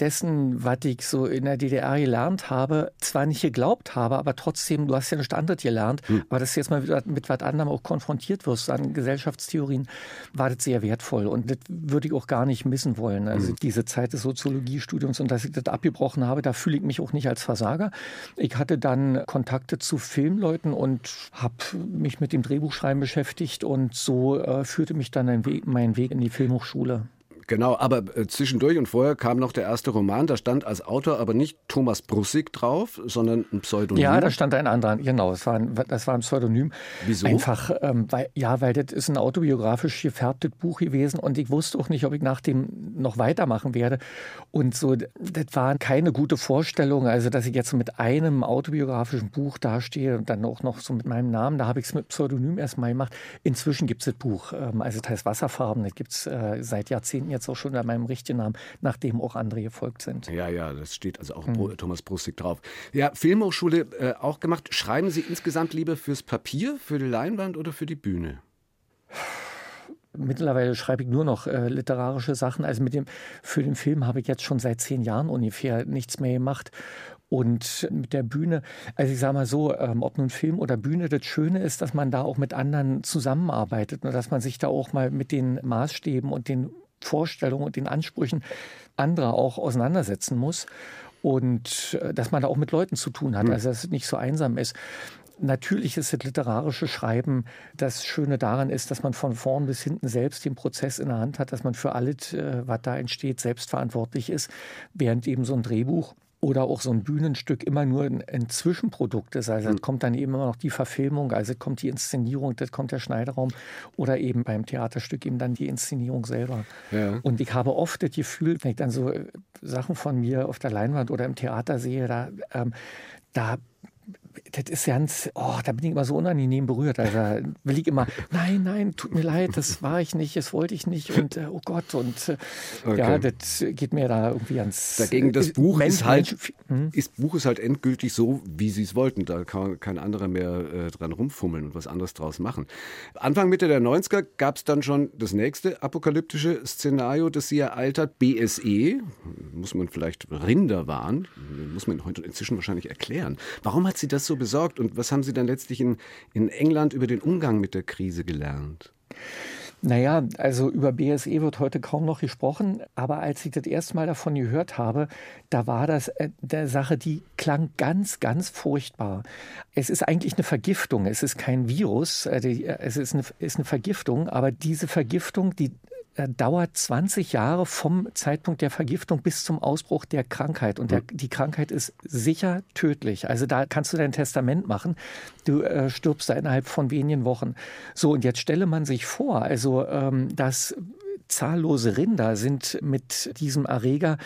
dessen, 0.00 0.62
was 0.64 0.78
ich 0.84 1.02
so 1.02 1.26
in 1.26 1.44
der 1.44 1.56
DDR 1.56 1.98
gelernt 1.98 2.50
habe, 2.50 2.92
zwar 2.98 3.26
nicht 3.26 3.42
geglaubt 3.42 3.94
habe, 3.94 4.18
aber 4.18 4.36
trotzdem, 4.36 4.86
du 4.86 4.94
hast 4.94 5.10
ja 5.10 5.16
einen 5.16 5.24
Standard 5.24 5.62
gelernt, 5.62 6.02
hm. 6.06 6.24
aber 6.28 6.38
dass 6.38 6.54
du 6.54 6.60
jetzt 6.60 6.70
mal 6.70 6.80
mit, 6.80 7.06
mit 7.06 7.28
was 7.28 7.40
anderem 7.40 7.68
auch 7.68 7.82
konfrontiert 7.82 8.46
wirst 8.46 8.70
an 8.70 8.92
Gesellschaftstheorien, 8.92 9.88
war 10.32 10.50
das 10.50 10.64
sehr 10.64 10.82
wertvoll 10.82 11.26
und 11.26 11.50
das 11.50 11.58
würde 11.68 12.08
ich 12.08 12.14
auch 12.14 12.26
gar 12.26 12.46
nicht 12.46 12.64
missen 12.64 12.98
wollen. 12.98 13.28
Also 13.28 13.48
hm. 13.48 13.56
diese 13.62 13.84
Zeit 13.84 14.12
des 14.12 14.22
Soziologiestudiums 14.22 15.20
und 15.20 15.30
dass 15.30 15.44
ich 15.44 15.52
das 15.52 15.66
abgebrochen 15.66 16.26
habe, 16.26 16.42
da 16.42 16.52
fühle 16.52 16.76
ich 16.76 16.82
mich 16.82 17.00
auch 17.00 17.12
nicht 17.12 17.28
als 17.28 17.42
Versager. 17.42 17.90
Ich 18.36 18.56
hatte 18.56 18.78
dann 18.78 19.24
Kontakte 19.26 19.78
zu 19.78 19.98
Filmleuten 19.98 20.72
und 20.72 21.10
habe 21.32 21.54
mich 21.86 22.20
mit 22.20 22.32
dem 22.32 22.42
Drehbuchschreiben 22.42 23.00
beschäftigt 23.00 23.64
und 23.64 23.94
so 23.94 24.38
äh, 24.38 24.64
führte 24.64 24.94
mich 24.94 25.10
dann 25.10 25.44
Weg, 25.44 25.66
mein 25.66 25.96
Weg 25.96 26.10
in 26.10 26.20
die 26.20 26.30
Filmhochschule. 26.30 27.06
Genau, 27.48 27.76
aber 27.78 28.02
äh, 28.16 28.26
zwischendurch 28.26 28.76
und 28.76 28.88
vorher 28.88 29.14
kam 29.14 29.38
noch 29.38 29.52
der 29.52 29.64
erste 29.64 29.90
Roman, 29.90 30.26
da 30.26 30.36
stand 30.36 30.66
als 30.66 30.84
Autor 30.84 31.20
aber 31.20 31.32
nicht 31.32 31.58
Thomas 31.68 32.02
Brussig 32.02 32.52
drauf, 32.52 33.00
sondern 33.06 33.44
ein 33.52 33.60
Pseudonym. 33.60 34.02
Ja, 34.02 34.20
da 34.20 34.30
stand 34.30 34.52
ein 34.54 34.66
anderer, 34.66 34.96
genau, 34.96 35.30
das 35.30 35.46
war 35.46 35.54
ein, 35.54 35.74
das 35.86 36.06
war 36.08 36.14
ein 36.14 36.20
Pseudonym. 36.20 36.72
Wieso? 37.06 37.28
Einfach, 37.28 37.70
ähm, 37.82 38.06
weil, 38.10 38.30
ja, 38.34 38.60
weil 38.60 38.72
das 38.72 38.92
ist 38.92 39.08
ein 39.08 39.16
autobiografisch 39.16 40.02
gefärbtes 40.02 40.50
Buch 40.58 40.80
gewesen 40.80 41.20
und 41.20 41.38
ich 41.38 41.48
wusste 41.48 41.78
auch 41.78 41.88
nicht, 41.88 42.04
ob 42.04 42.14
ich 42.14 42.22
nach 42.22 42.40
dem 42.40 42.94
noch 42.96 43.16
weitermachen 43.16 43.74
werde. 43.74 43.98
Und 44.50 44.74
so, 44.74 44.96
das 44.96 45.06
war 45.52 45.78
keine 45.78 46.12
gute 46.12 46.36
Vorstellung, 46.36 47.06
also 47.06 47.30
dass 47.30 47.46
ich 47.46 47.54
jetzt 47.54 47.72
mit 47.74 48.00
einem 48.00 48.42
autobiografischen 48.42 49.30
Buch 49.30 49.58
dastehe 49.58 50.18
und 50.18 50.28
dann 50.30 50.44
auch 50.44 50.64
noch 50.64 50.80
so 50.80 50.94
mit 50.94 51.06
meinem 51.06 51.30
Namen, 51.30 51.58
da 51.58 51.66
habe 51.66 51.78
ich 51.78 51.86
es 51.86 51.94
mit 51.94 52.08
Pseudonym 52.08 52.58
erstmal 52.58 52.90
gemacht. 52.90 53.14
Inzwischen 53.44 53.86
gibt 53.86 54.02
es 54.02 54.06
das 54.06 54.14
Buch, 54.14 54.52
ähm, 54.52 54.82
also 54.82 55.00
das 55.00 55.10
heißt 55.10 55.24
Wasserfarben, 55.26 55.84
das 55.84 55.94
gibt 55.94 56.10
es 56.10 56.26
äh, 56.26 56.58
seit 56.60 56.90
Jahrzehnten 56.90 57.35
jetzt 57.36 57.48
auch 57.48 57.54
schon 57.54 57.72
unter 57.72 57.84
meinem 57.84 58.06
richtigen 58.06 58.38
Namen, 58.38 58.56
nachdem 58.80 59.20
auch 59.20 59.36
andere 59.36 59.62
gefolgt 59.62 60.02
sind. 60.02 60.28
Ja, 60.28 60.48
ja, 60.48 60.72
das 60.72 60.94
steht 60.94 61.18
also 61.18 61.34
auch 61.34 61.46
mhm. 61.46 61.76
Thomas 61.76 62.02
Brustig 62.02 62.36
drauf. 62.36 62.60
Ja, 62.92 63.10
Filmhochschule 63.14 63.86
äh, 63.98 64.14
auch 64.14 64.40
gemacht. 64.40 64.74
Schreiben 64.74 65.10
Sie 65.10 65.20
insgesamt 65.20 65.72
lieber 65.72 65.96
fürs 65.96 66.22
Papier, 66.22 66.76
für 66.78 66.98
die 66.98 67.06
Leinwand 67.06 67.56
oder 67.56 67.72
für 67.72 67.86
die 67.86 67.96
Bühne? 67.96 68.40
Mittlerweile 70.18 70.74
schreibe 70.74 71.02
ich 71.02 71.08
nur 71.08 71.24
noch 71.24 71.46
äh, 71.46 71.68
literarische 71.68 72.34
Sachen. 72.34 72.64
Also 72.64 72.82
mit 72.82 72.94
dem, 72.94 73.04
für 73.42 73.62
den 73.62 73.74
Film 73.74 74.06
habe 74.06 74.20
ich 74.20 74.26
jetzt 74.26 74.42
schon 74.42 74.58
seit 74.58 74.80
zehn 74.80 75.02
Jahren 75.02 75.28
ungefähr 75.28 75.84
nichts 75.84 76.20
mehr 76.20 76.32
gemacht. 76.32 76.70
Und 77.28 77.88
mit 77.90 78.12
der 78.12 78.22
Bühne, 78.22 78.62
also 78.94 79.12
ich 79.12 79.18
sage 79.18 79.34
mal 79.34 79.46
so, 79.46 79.76
ähm, 79.76 80.02
ob 80.02 80.16
nun 80.16 80.30
Film 80.30 80.60
oder 80.60 80.76
Bühne, 80.76 81.08
das 81.08 81.24
Schöne 81.24 81.58
ist, 81.58 81.82
dass 81.82 81.92
man 81.92 82.12
da 82.12 82.22
auch 82.22 82.36
mit 82.36 82.54
anderen 82.54 83.02
zusammenarbeitet 83.02 84.04
und 84.04 84.14
dass 84.14 84.30
man 84.30 84.40
sich 84.40 84.58
da 84.58 84.68
auch 84.68 84.92
mal 84.92 85.10
mit 85.10 85.32
den 85.32 85.58
Maßstäben 85.62 86.30
und 86.30 86.48
den 86.48 86.70
Vorstellungen 87.02 87.64
und 87.64 87.76
den 87.76 87.88
Ansprüchen 87.88 88.42
anderer 88.96 89.34
auch 89.34 89.58
auseinandersetzen 89.58 90.36
muss 90.36 90.66
und 91.22 91.98
äh, 92.00 92.14
dass 92.14 92.30
man 92.30 92.42
da 92.42 92.48
auch 92.48 92.56
mit 92.56 92.72
Leuten 92.72 92.96
zu 92.96 93.10
tun 93.10 93.36
hat, 93.36 93.46
hm. 93.46 93.52
also 93.52 93.68
dass 93.68 93.84
es 93.84 93.90
nicht 93.90 94.06
so 94.06 94.16
einsam 94.16 94.58
ist. 94.58 94.74
Natürlich 95.38 95.98
ist 95.98 96.14
das 96.14 96.22
literarische 96.22 96.88
Schreiben 96.88 97.44
das 97.76 98.06
Schöne 98.06 98.38
daran 98.38 98.70
ist, 98.70 98.90
dass 98.90 99.02
man 99.02 99.12
von 99.12 99.34
vorn 99.34 99.66
bis 99.66 99.82
hinten 99.82 100.08
selbst 100.08 100.46
den 100.46 100.54
Prozess 100.54 100.98
in 100.98 101.08
der 101.08 101.18
Hand 101.18 101.38
hat, 101.38 101.52
dass 101.52 101.62
man 101.62 101.74
für 101.74 101.94
alles, 101.94 102.32
äh, 102.32 102.66
was 102.66 102.80
da 102.82 102.96
entsteht, 102.96 103.40
selbst 103.40 103.68
verantwortlich 103.68 104.30
ist, 104.30 104.50
während 104.94 105.26
eben 105.26 105.44
so 105.44 105.54
ein 105.54 105.62
Drehbuch 105.62 106.14
oder 106.46 106.62
auch 106.62 106.80
so 106.80 106.92
ein 106.92 107.02
Bühnenstück 107.02 107.64
immer 107.64 107.84
nur 107.84 108.04
ein, 108.04 108.22
ein 108.28 108.48
Zwischenprodukt 108.48 109.34
ist. 109.34 109.50
Also 109.50 109.70
mhm. 109.70 109.80
kommt 109.80 110.04
dann 110.04 110.14
eben 110.14 110.32
immer 110.32 110.46
noch 110.46 110.54
die 110.54 110.70
Verfilmung, 110.70 111.32
also 111.32 111.54
kommt 111.58 111.82
die 111.82 111.88
Inszenierung, 111.88 112.54
das 112.54 112.70
kommt 112.70 112.92
der 112.92 113.00
Schneideraum 113.00 113.48
oder 113.96 114.18
eben 114.18 114.44
beim 114.44 114.64
Theaterstück 114.64 115.26
eben 115.26 115.38
dann 115.38 115.54
die 115.54 115.66
Inszenierung 115.66 116.24
selber. 116.24 116.64
Ja. 116.92 117.18
Und 117.22 117.40
ich 117.40 117.52
habe 117.52 117.74
oft 117.74 118.00
das 118.00 118.12
Gefühl, 118.12 118.58
wenn 118.60 118.70
ich 118.70 118.76
dann 118.76 118.90
so 118.90 119.10
äh, 119.10 119.24
Sachen 119.60 119.96
von 119.96 120.20
mir 120.20 120.48
auf 120.48 120.60
der 120.60 120.70
Leinwand 120.70 121.10
oder 121.10 121.24
im 121.24 121.34
Theater 121.34 121.80
sehe, 121.80 122.06
da, 122.06 122.28
ähm, 122.52 122.72
da 123.32 123.56
das 124.52 124.64
ist 124.70 124.86
ganz, 124.86 125.30
oh, 125.34 125.58
da 125.64 125.72
bin 125.72 125.84
ich 125.84 125.90
immer 125.92 126.04
so 126.04 126.16
unangenehm 126.16 126.66
berührt. 126.66 126.98
Also 126.98 127.46
will 127.64 127.78
ich 127.78 127.86
immer, 127.86 128.06
nein, 128.30 128.62
nein, 128.62 128.96
tut 128.96 129.14
mir 129.14 129.22
leid, 129.22 129.50
das 129.54 129.82
war 129.82 130.00
ich 130.00 130.14
nicht, 130.14 130.36
das 130.36 130.52
wollte 130.52 130.74
ich 130.74 130.86
nicht 130.86 131.10
und 131.10 131.36
äh, 131.36 131.46
oh 131.50 131.60
Gott 131.64 131.94
und 131.94 132.28
äh, 132.28 132.36
okay. 132.84 132.98
ja, 132.98 133.18
das 133.18 133.64
geht 133.70 133.92
mir 133.92 134.08
da 134.08 134.30
irgendwie 134.30 134.54
ganz. 134.54 134.96
Dagegen 134.96 135.32
das 135.32 135.48
äh, 135.48 135.52
Buch 135.52 135.78
Mensch, 135.78 135.94
ist 135.94 136.04
halt, 136.04 136.30
Mensch, 136.30 136.52
hm? 136.68 136.90
ist 136.92 137.16
Buch 137.16 137.34
ist 137.34 137.46
halt 137.46 137.58
endgültig 137.58 138.12
so, 138.12 138.42
wie 138.46 138.70
sie 138.70 138.82
es 138.82 138.94
wollten. 138.94 139.24
Da 139.24 139.44
kann 139.44 139.80
kein 139.80 139.98
anderer 139.98 140.28
mehr 140.28 140.72
äh, 140.72 140.90
dran 140.90 141.12
rumfummeln 141.12 141.66
und 141.66 141.74
was 141.74 141.86
anderes 141.86 142.14
draus 142.14 142.38
machen. 142.38 142.66
Anfang 143.14 143.48
Mitte 143.48 143.68
der 143.68 143.80
90er 143.80 144.26
gab 144.36 144.56
es 144.56 144.64
dann 144.64 144.82
schon 144.82 145.10
das 145.16 145.32
nächste 145.32 145.82
apokalyptische 145.82 146.64
Szenario, 146.66 147.30
das 147.30 147.48
sie 147.48 147.58
ereilt 147.58 147.98
hat, 147.98 148.18
BSE. 148.18 149.00
Muss 149.52 149.74
man 149.74 149.88
vielleicht 149.88 150.26
Rinder 150.30 150.86
waren, 150.86 151.28
muss 151.72 151.86
man 151.86 152.04
heute 152.04 152.22
inzwischen 152.22 152.56
wahrscheinlich 152.56 152.88
erklären. 152.88 153.36
Warum 153.62 153.86
hat 153.86 153.98
sie 153.98 154.08
das 154.08 154.25
so 154.26 154.36
besorgt 154.36 154.80
und 154.80 154.96
was 154.96 155.12
haben 155.12 155.22
Sie 155.22 155.32
dann 155.32 155.46
letztlich 155.46 155.80
in, 155.80 155.96
in 156.34 156.48
England 156.48 156.92
über 156.92 157.06
den 157.06 157.20
Umgang 157.20 157.60
mit 157.60 157.74
der 157.74 157.82
Krise 157.82 158.24
gelernt? 158.24 158.92
Naja, 159.82 160.26
also 160.38 160.70
über 160.70 160.90
BSE 160.90 161.42
wird 161.42 161.60
heute 161.60 161.80
kaum 161.80 162.06
noch 162.06 162.20
gesprochen, 162.20 162.82
aber 162.94 163.20
als 163.20 163.44
ich 163.44 163.52
das 163.52 163.66
erste 163.66 163.94
Mal 163.94 164.06
davon 164.06 164.34
gehört 164.34 164.78
habe, 164.78 165.06
da 165.50 165.66
war 165.66 165.86
das 165.86 166.08
äh, 166.08 166.30
der 166.40 166.66
Sache, 166.66 166.96
die 166.96 167.22
klang 167.36 167.70
ganz, 167.76 168.18
ganz 168.18 168.48
furchtbar. 168.48 169.22
Es 169.74 169.90
ist 169.90 170.02
eigentlich 170.02 170.34
eine 170.34 170.44
Vergiftung, 170.44 171.06
es 171.06 171.22
ist 171.22 171.36
kein 171.36 171.68
Virus, 171.68 172.24
äh, 172.24 172.38
äh, 172.38 172.78
es 172.80 172.96
ist 172.96 173.14
eine, 173.14 173.22
ist 173.38 173.56
eine 173.56 173.64
Vergiftung, 173.66 174.28
aber 174.28 174.50
diese 174.50 174.88
Vergiftung, 174.88 175.54
die 175.54 175.72
dauert 176.36 176.76
20 176.76 177.32
Jahre 177.32 177.66
vom 177.66 178.08
Zeitpunkt 178.14 178.62
der 178.62 178.70
Vergiftung 178.70 179.22
bis 179.22 179.44
zum 179.44 179.58
Ausbruch 179.58 180.04
der 180.04 180.24
Krankheit. 180.24 180.78
Und 180.78 180.90
der, 180.90 181.00
mhm. 181.00 181.16
die 181.16 181.28
Krankheit 181.28 181.70
ist 181.70 181.92
sicher 182.02 182.62
tödlich. 182.74 183.28
Also 183.28 183.46
da 183.46 183.66
kannst 183.66 183.92
du 183.92 183.96
dein 183.96 184.12
Testament 184.12 184.66
machen. 184.66 184.96
Du 185.44 185.62
äh, 185.62 185.90
stirbst 185.90 186.28
da 186.28 186.34
innerhalb 186.34 186.66
von 186.66 186.90
wenigen 186.90 187.24
Wochen. 187.24 187.54
So, 187.94 188.12
und 188.12 188.24
jetzt 188.24 188.38
stelle 188.38 188.66
man 188.66 188.84
sich 188.84 189.06
vor, 189.06 189.42
also 189.42 189.86
ähm, 189.86 190.34
dass 190.34 190.74
zahllose 191.28 191.96
Rinder 191.96 192.36
sind 192.36 192.78
mit 192.82 193.38
diesem 193.40 193.66
Erreger 193.66 194.16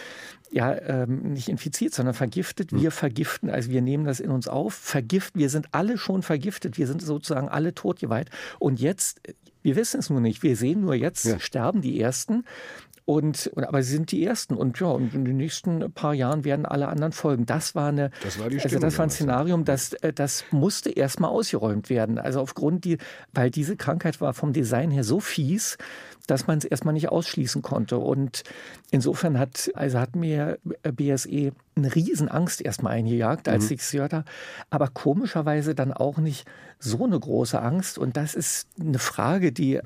ja 0.50 0.74
ähm, 0.74 1.32
nicht 1.32 1.48
infiziert, 1.48 1.94
sondern 1.94 2.14
vergiftet. 2.14 2.72
Wir 2.72 2.90
mhm. 2.90 2.94
vergiften, 2.94 3.50
also 3.50 3.70
wir 3.70 3.82
nehmen 3.82 4.04
das 4.04 4.20
in 4.20 4.30
uns 4.30 4.48
auf, 4.48 4.74
vergift. 4.74 5.34
Wir 5.36 5.48
sind 5.48 5.68
alle 5.72 5.96
schon 5.96 6.22
vergiftet. 6.22 6.76
Wir 6.76 6.86
sind 6.86 7.02
sozusagen 7.02 7.48
alle 7.48 7.74
totgeweiht. 7.74 8.30
Und 8.58 8.80
jetzt 8.80 9.20
wir 9.62 9.76
wissen 9.76 10.00
es 10.00 10.10
nur 10.10 10.20
nicht. 10.20 10.42
Wir 10.42 10.56
sehen 10.56 10.80
nur 10.80 10.94
jetzt, 10.94 11.24
ja. 11.24 11.38
sterben 11.38 11.80
die 11.82 12.00
Ersten. 12.00 12.44
Und, 13.04 13.50
aber 13.56 13.82
sie 13.82 13.92
sind 13.92 14.12
die 14.12 14.24
Ersten. 14.24 14.54
Und 14.54 14.78
ja, 14.78 14.86
und 14.86 15.14
in 15.14 15.24
den 15.24 15.36
nächsten 15.36 15.92
paar 15.92 16.14
Jahren 16.14 16.44
werden 16.44 16.64
alle 16.64 16.86
anderen 16.86 17.12
folgen. 17.12 17.44
Das 17.44 17.74
war 17.74 17.88
eine, 17.88 18.10
das 18.22 18.38
war, 18.38 18.48
die 18.48 18.60
also 18.60 18.78
das 18.78 18.98
war 18.98 19.06
ein 19.06 19.10
Szenarium, 19.10 19.64
das, 19.64 19.94
äh, 19.94 20.12
das 20.12 20.44
musste 20.52 20.90
erstmal 20.90 21.30
ausgeräumt 21.30 21.90
werden. 21.90 22.18
Also 22.18 22.40
aufgrund 22.40 22.84
die, 22.84 22.98
weil 23.32 23.50
diese 23.50 23.76
Krankheit 23.76 24.20
war 24.20 24.32
vom 24.32 24.52
Design 24.52 24.92
her 24.92 25.02
so 25.02 25.18
fies, 25.18 25.76
dass 26.30 26.46
man 26.46 26.58
es 26.58 26.64
erstmal 26.64 26.94
nicht 26.94 27.08
ausschließen 27.08 27.62
konnte. 27.62 27.98
Und 27.98 28.44
insofern 28.90 29.38
hat, 29.38 29.70
also 29.74 29.98
hat 29.98 30.14
mir 30.14 30.58
BSE 30.82 31.52
eine 31.76 31.94
Riesenangst 31.94 32.60
erstmal 32.60 32.94
eingejagt, 32.94 33.48
als 33.48 33.68
mhm. 33.68 33.74
ich 33.74 33.80
es 33.80 33.90
gehört 33.90 34.12
habe. 34.12 34.24
Aber 34.70 34.88
komischerweise 34.88 35.74
dann 35.74 35.92
auch 35.92 36.18
nicht 36.18 36.46
so 36.78 37.04
eine 37.04 37.18
große 37.18 37.60
Angst. 37.60 37.98
Und 37.98 38.16
das 38.16 38.34
ist 38.34 38.68
eine 38.80 38.98
Frage, 38.98 39.52
die 39.52 39.80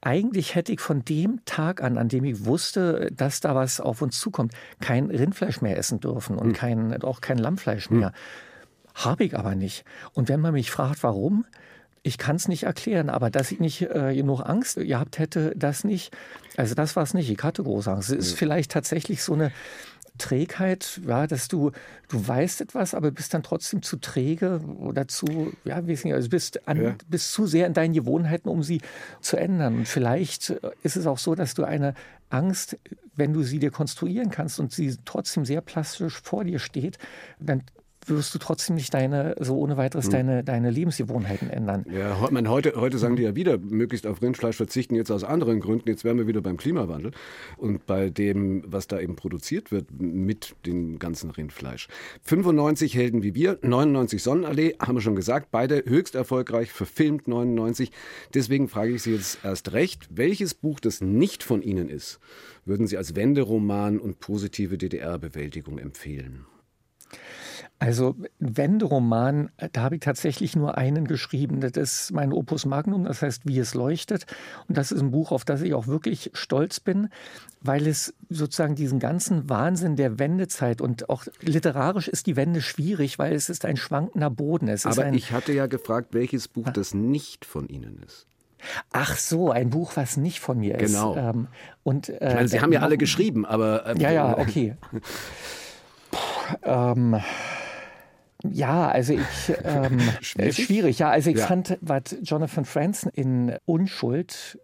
eigentlich 0.00 0.54
hätte 0.54 0.72
ich 0.72 0.80
von 0.80 1.04
dem 1.04 1.40
Tag 1.44 1.82
an, 1.82 1.98
an 1.98 2.08
dem 2.08 2.24
ich 2.24 2.44
wusste, 2.44 3.10
dass 3.12 3.40
da 3.40 3.54
was 3.54 3.80
auf 3.80 4.00
uns 4.00 4.20
zukommt, 4.20 4.52
kein 4.80 5.10
Rindfleisch 5.10 5.60
mehr 5.60 5.76
essen 5.76 6.00
dürfen 6.00 6.38
und 6.38 6.48
mhm. 6.48 6.52
kein, 6.52 7.02
auch 7.02 7.20
kein 7.20 7.38
Lammfleisch 7.38 7.90
mehr. 7.90 8.10
Mhm. 8.10 9.04
Habe 9.04 9.24
ich 9.24 9.36
aber 9.36 9.54
nicht. 9.54 9.84
Und 10.12 10.28
wenn 10.28 10.40
man 10.40 10.52
mich 10.52 10.70
fragt, 10.70 11.02
warum, 11.02 11.44
ich 12.08 12.18
kann 12.18 12.36
es 12.36 12.48
nicht 12.48 12.64
erklären, 12.64 13.10
aber 13.10 13.30
dass 13.30 13.52
ich 13.52 13.60
nicht 13.60 13.82
äh, 13.82 14.14
genug 14.14 14.40
Angst 14.40 14.76
gehabt 14.76 15.18
hätte, 15.18 15.52
das 15.54 15.84
nicht. 15.84 16.16
Also 16.56 16.74
das 16.74 16.96
war 16.96 17.02
es 17.02 17.14
nicht. 17.14 17.30
Ich 17.30 17.42
hatte 17.42 17.62
große 17.62 17.90
Angst. 17.90 18.10
Es 18.10 18.16
ist 18.16 18.38
vielleicht 18.38 18.72
tatsächlich 18.72 19.22
so 19.22 19.34
eine 19.34 19.52
Trägheit, 20.16 21.00
ja, 21.06 21.26
dass 21.26 21.48
du, 21.48 21.70
du 22.08 22.26
weißt 22.26 22.60
etwas, 22.60 22.94
aber 22.94 23.10
bist 23.10 23.34
dann 23.34 23.42
trotzdem 23.42 23.82
zu 23.82 23.98
träge 23.98 24.60
oder 24.80 25.06
zu, 25.06 25.52
ja, 25.64 25.86
weiß 25.86 26.04
nicht, 26.04 26.14
also 26.14 26.28
bist, 26.28 26.66
an, 26.66 26.82
ja. 26.82 26.94
bist 27.08 27.32
zu 27.32 27.46
sehr 27.46 27.66
in 27.66 27.74
deinen 27.74 27.92
Gewohnheiten, 27.92 28.48
um 28.48 28.62
sie 28.62 28.80
zu 29.20 29.36
ändern. 29.36 29.76
Und 29.76 29.88
vielleicht 29.88 30.50
ist 30.82 30.96
es 30.96 31.06
auch 31.06 31.18
so, 31.18 31.34
dass 31.34 31.54
du 31.54 31.62
eine 31.62 31.94
Angst, 32.30 32.78
wenn 33.14 33.32
du 33.32 33.42
sie 33.42 33.58
dir 33.58 33.70
konstruieren 33.70 34.30
kannst 34.30 34.58
und 34.58 34.72
sie 34.72 34.96
trotzdem 35.04 35.44
sehr 35.44 35.60
plastisch 35.60 36.20
vor 36.20 36.44
dir 36.44 36.58
steht, 36.58 36.98
dann 37.38 37.62
wirst 38.16 38.34
du 38.34 38.38
trotzdem 38.38 38.76
nicht 38.76 38.92
deine, 38.94 39.34
so 39.40 39.58
ohne 39.58 39.76
weiteres 39.76 40.06
hm. 40.06 40.12
deine, 40.12 40.44
deine 40.44 40.70
Lebensgewohnheiten 40.70 41.50
ändern. 41.50 41.84
Ja, 41.90 42.28
meine, 42.30 42.50
heute, 42.50 42.74
heute 42.76 42.98
sagen 42.98 43.16
die 43.16 43.22
ja 43.22 43.34
wieder, 43.34 43.58
möglichst 43.58 44.06
auf 44.06 44.22
Rindfleisch 44.22 44.56
verzichten, 44.56 44.94
jetzt 44.94 45.10
aus 45.10 45.24
anderen 45.24 45.60
Gründen. 45.60 45.88
Jetzt 45.88 46.04
wären 46.04 46.18
wir 46.18 46.26
wieder 46.26 46.40
beim 46.40 46.56
Klimawandel 46.56 47.12
und 47.56 47.86
bei 47.86 48.10
dem, 48.10 48.62
was 48.66 48.86
da 48.86 49.00
eben 49.00 49.16
produziert 49.16 49.72
wird 49.72 49.86
mit 49.98 50.54
dem 50.66 50.98
ganzen 50.98 51.30
Rindfleisch. 51.30 51.88
95 52.22 52.94
Helden 52.94 53.22
wie 53.22 53.34
wir, 53.34 53.58
99 53.62 54.22
Sonnenallee, 54.22 54.76
haben 54.80 54.96
wir 54.96 55.02
schon 55.02 55.16
gesagt, 55.16 55.48
beide 55.50 55.84
höchst 55.86 56.14
erfolgreich, 56.14 56.72
verfilmt 56.72 57.28
99. 57.28 57.90
Deswegen 58.34 58.68
frage 58.68 58.94
ich 58.94 59.02
Sie 59.02 59.14
jetzt 59.14 59.38
erst 59.42 59.72
recht, 59.72 60.08
welches 60.10 60.54
Buch, 60.54 60.80
das 60.80 61.00
nicht 61.00 61.42
von 61.42 61.62
Ihnen 61.62 61.88
ist, 61.88 62.20
würden 62.64 62.86
Sie 62.86 62.96
als 62.96 63.14
Wenderoman 63.16 63.98
und 63.98 64.20
positive 64.20 64.78
DDR-Bewältigung 64.78 65.78
empfehlen? 65.78 66.46
Also 67.80 68.16
Wenderoman, 68.40 69.50
da 69.72 69.82
habe 69.82 69.96
ich 69.96 70.00
tatsächlich 70.00 70.56
nur 70.56 70.76
einen 70.76 71.06
geschrieben. 71.06 71.60
Das 71.60 71.72
ist 71.76 72.12
mein 72.12 72.32
Opus 72.32 72.66
Magnum, 72.66 73.04
das 73.04 73.22
heißt 73.22 73.42
Wie 73.46 73.58
es 73.58 73.74
leuchtet. 73.74 74.26
Und 74.66 74.76
das 74.76 74.90
ist 74.90 75.00
ein 75.00 75.12
Buch, 75.12 75.30
auf 75.30 75.44
das 75.44 75.62
ich 75.62 75.74
auch 75.74 75.86
wirklich 75.86 76.30
stolz 76.34 76.80
bin, 76.80 77.08
weil 77.60 77.86
es 77.86 78.14
sozusagen 78.28 78.74
diesen 78.74 78.98
ganzen 78.98 79.48
Wahnsinn 79.48 79.94
der 79.94 80.18
Wendezeit 80.18 80.80
und 80.80 81.08
auch 81.08 81.26
literarisch 81.40 82.08
ist 82.08 82.26
die 82.26 82.34
Wende 82.34 82.62
schwierig, 82.62 83.20
weil 83.20 83.32
es 83.32 83.48
ist 83.48 83.64
ein 83.64 83.76
schwankender 83.76 84.30
Boden. 84.30 84.66
Es 84.66 84.84
Aber 84.84 85.12
ich 85.12 85.30
hatte 85.30 85.52
ja 85.52 85.66
gefragt, 85.66 86.08
welches 86.14 86.48
Buch 86.48 86.68
das 86.70 86.94
nicht 86.94 87.44
von 87.44 87.68
Ihnen 87.68 88.02
ist. 88.04 88.26
Ach 88.90 89.16
so, 89.16 89.52
ein 89.52 89.70
Buch, 89.70 89.92
was 89.94 90.16
nicht 90.16 90.40
von 90.40 90.58
mir 90.58 90.80
ist. 90.80 90.94
Genau. 90.94 91.14
Ähm, 91.14 91.46
und, 91.84 92.08
äh, 92.08 92.28
ich 92.28 92.34
meine, 92.34 92.48
Sie 92.48 92.60
haben 92.60 92.72
ja 92.72 92.80
alle 92.80 92.98
geschrieben, 92.98 93.46
aber. 93.46 93.86
Äh, 93.86 94.00
ja, 94.00 94.10
ja, 94.10 94.38
okay. 94.38 94.76
Ähm, 96.62 97.20
ja, 98.44 98.88
also 98.88 99.14
ich 99.14 99.52
ähm, 99.64 100.00
schwierig? 100.20 100.54
schwierig. 100.56 100.98
Ja, 100.98 101.10
also 101.10 101.30
ich 101.30 101.38
ja. 101.38 101.46
fand, 101.46 101.78
was 101.80 102.16
Jonathan 102.22 102.64
Franzen 102.64 103.10
in 103.10 103.56
Unschuld 103.66 104.58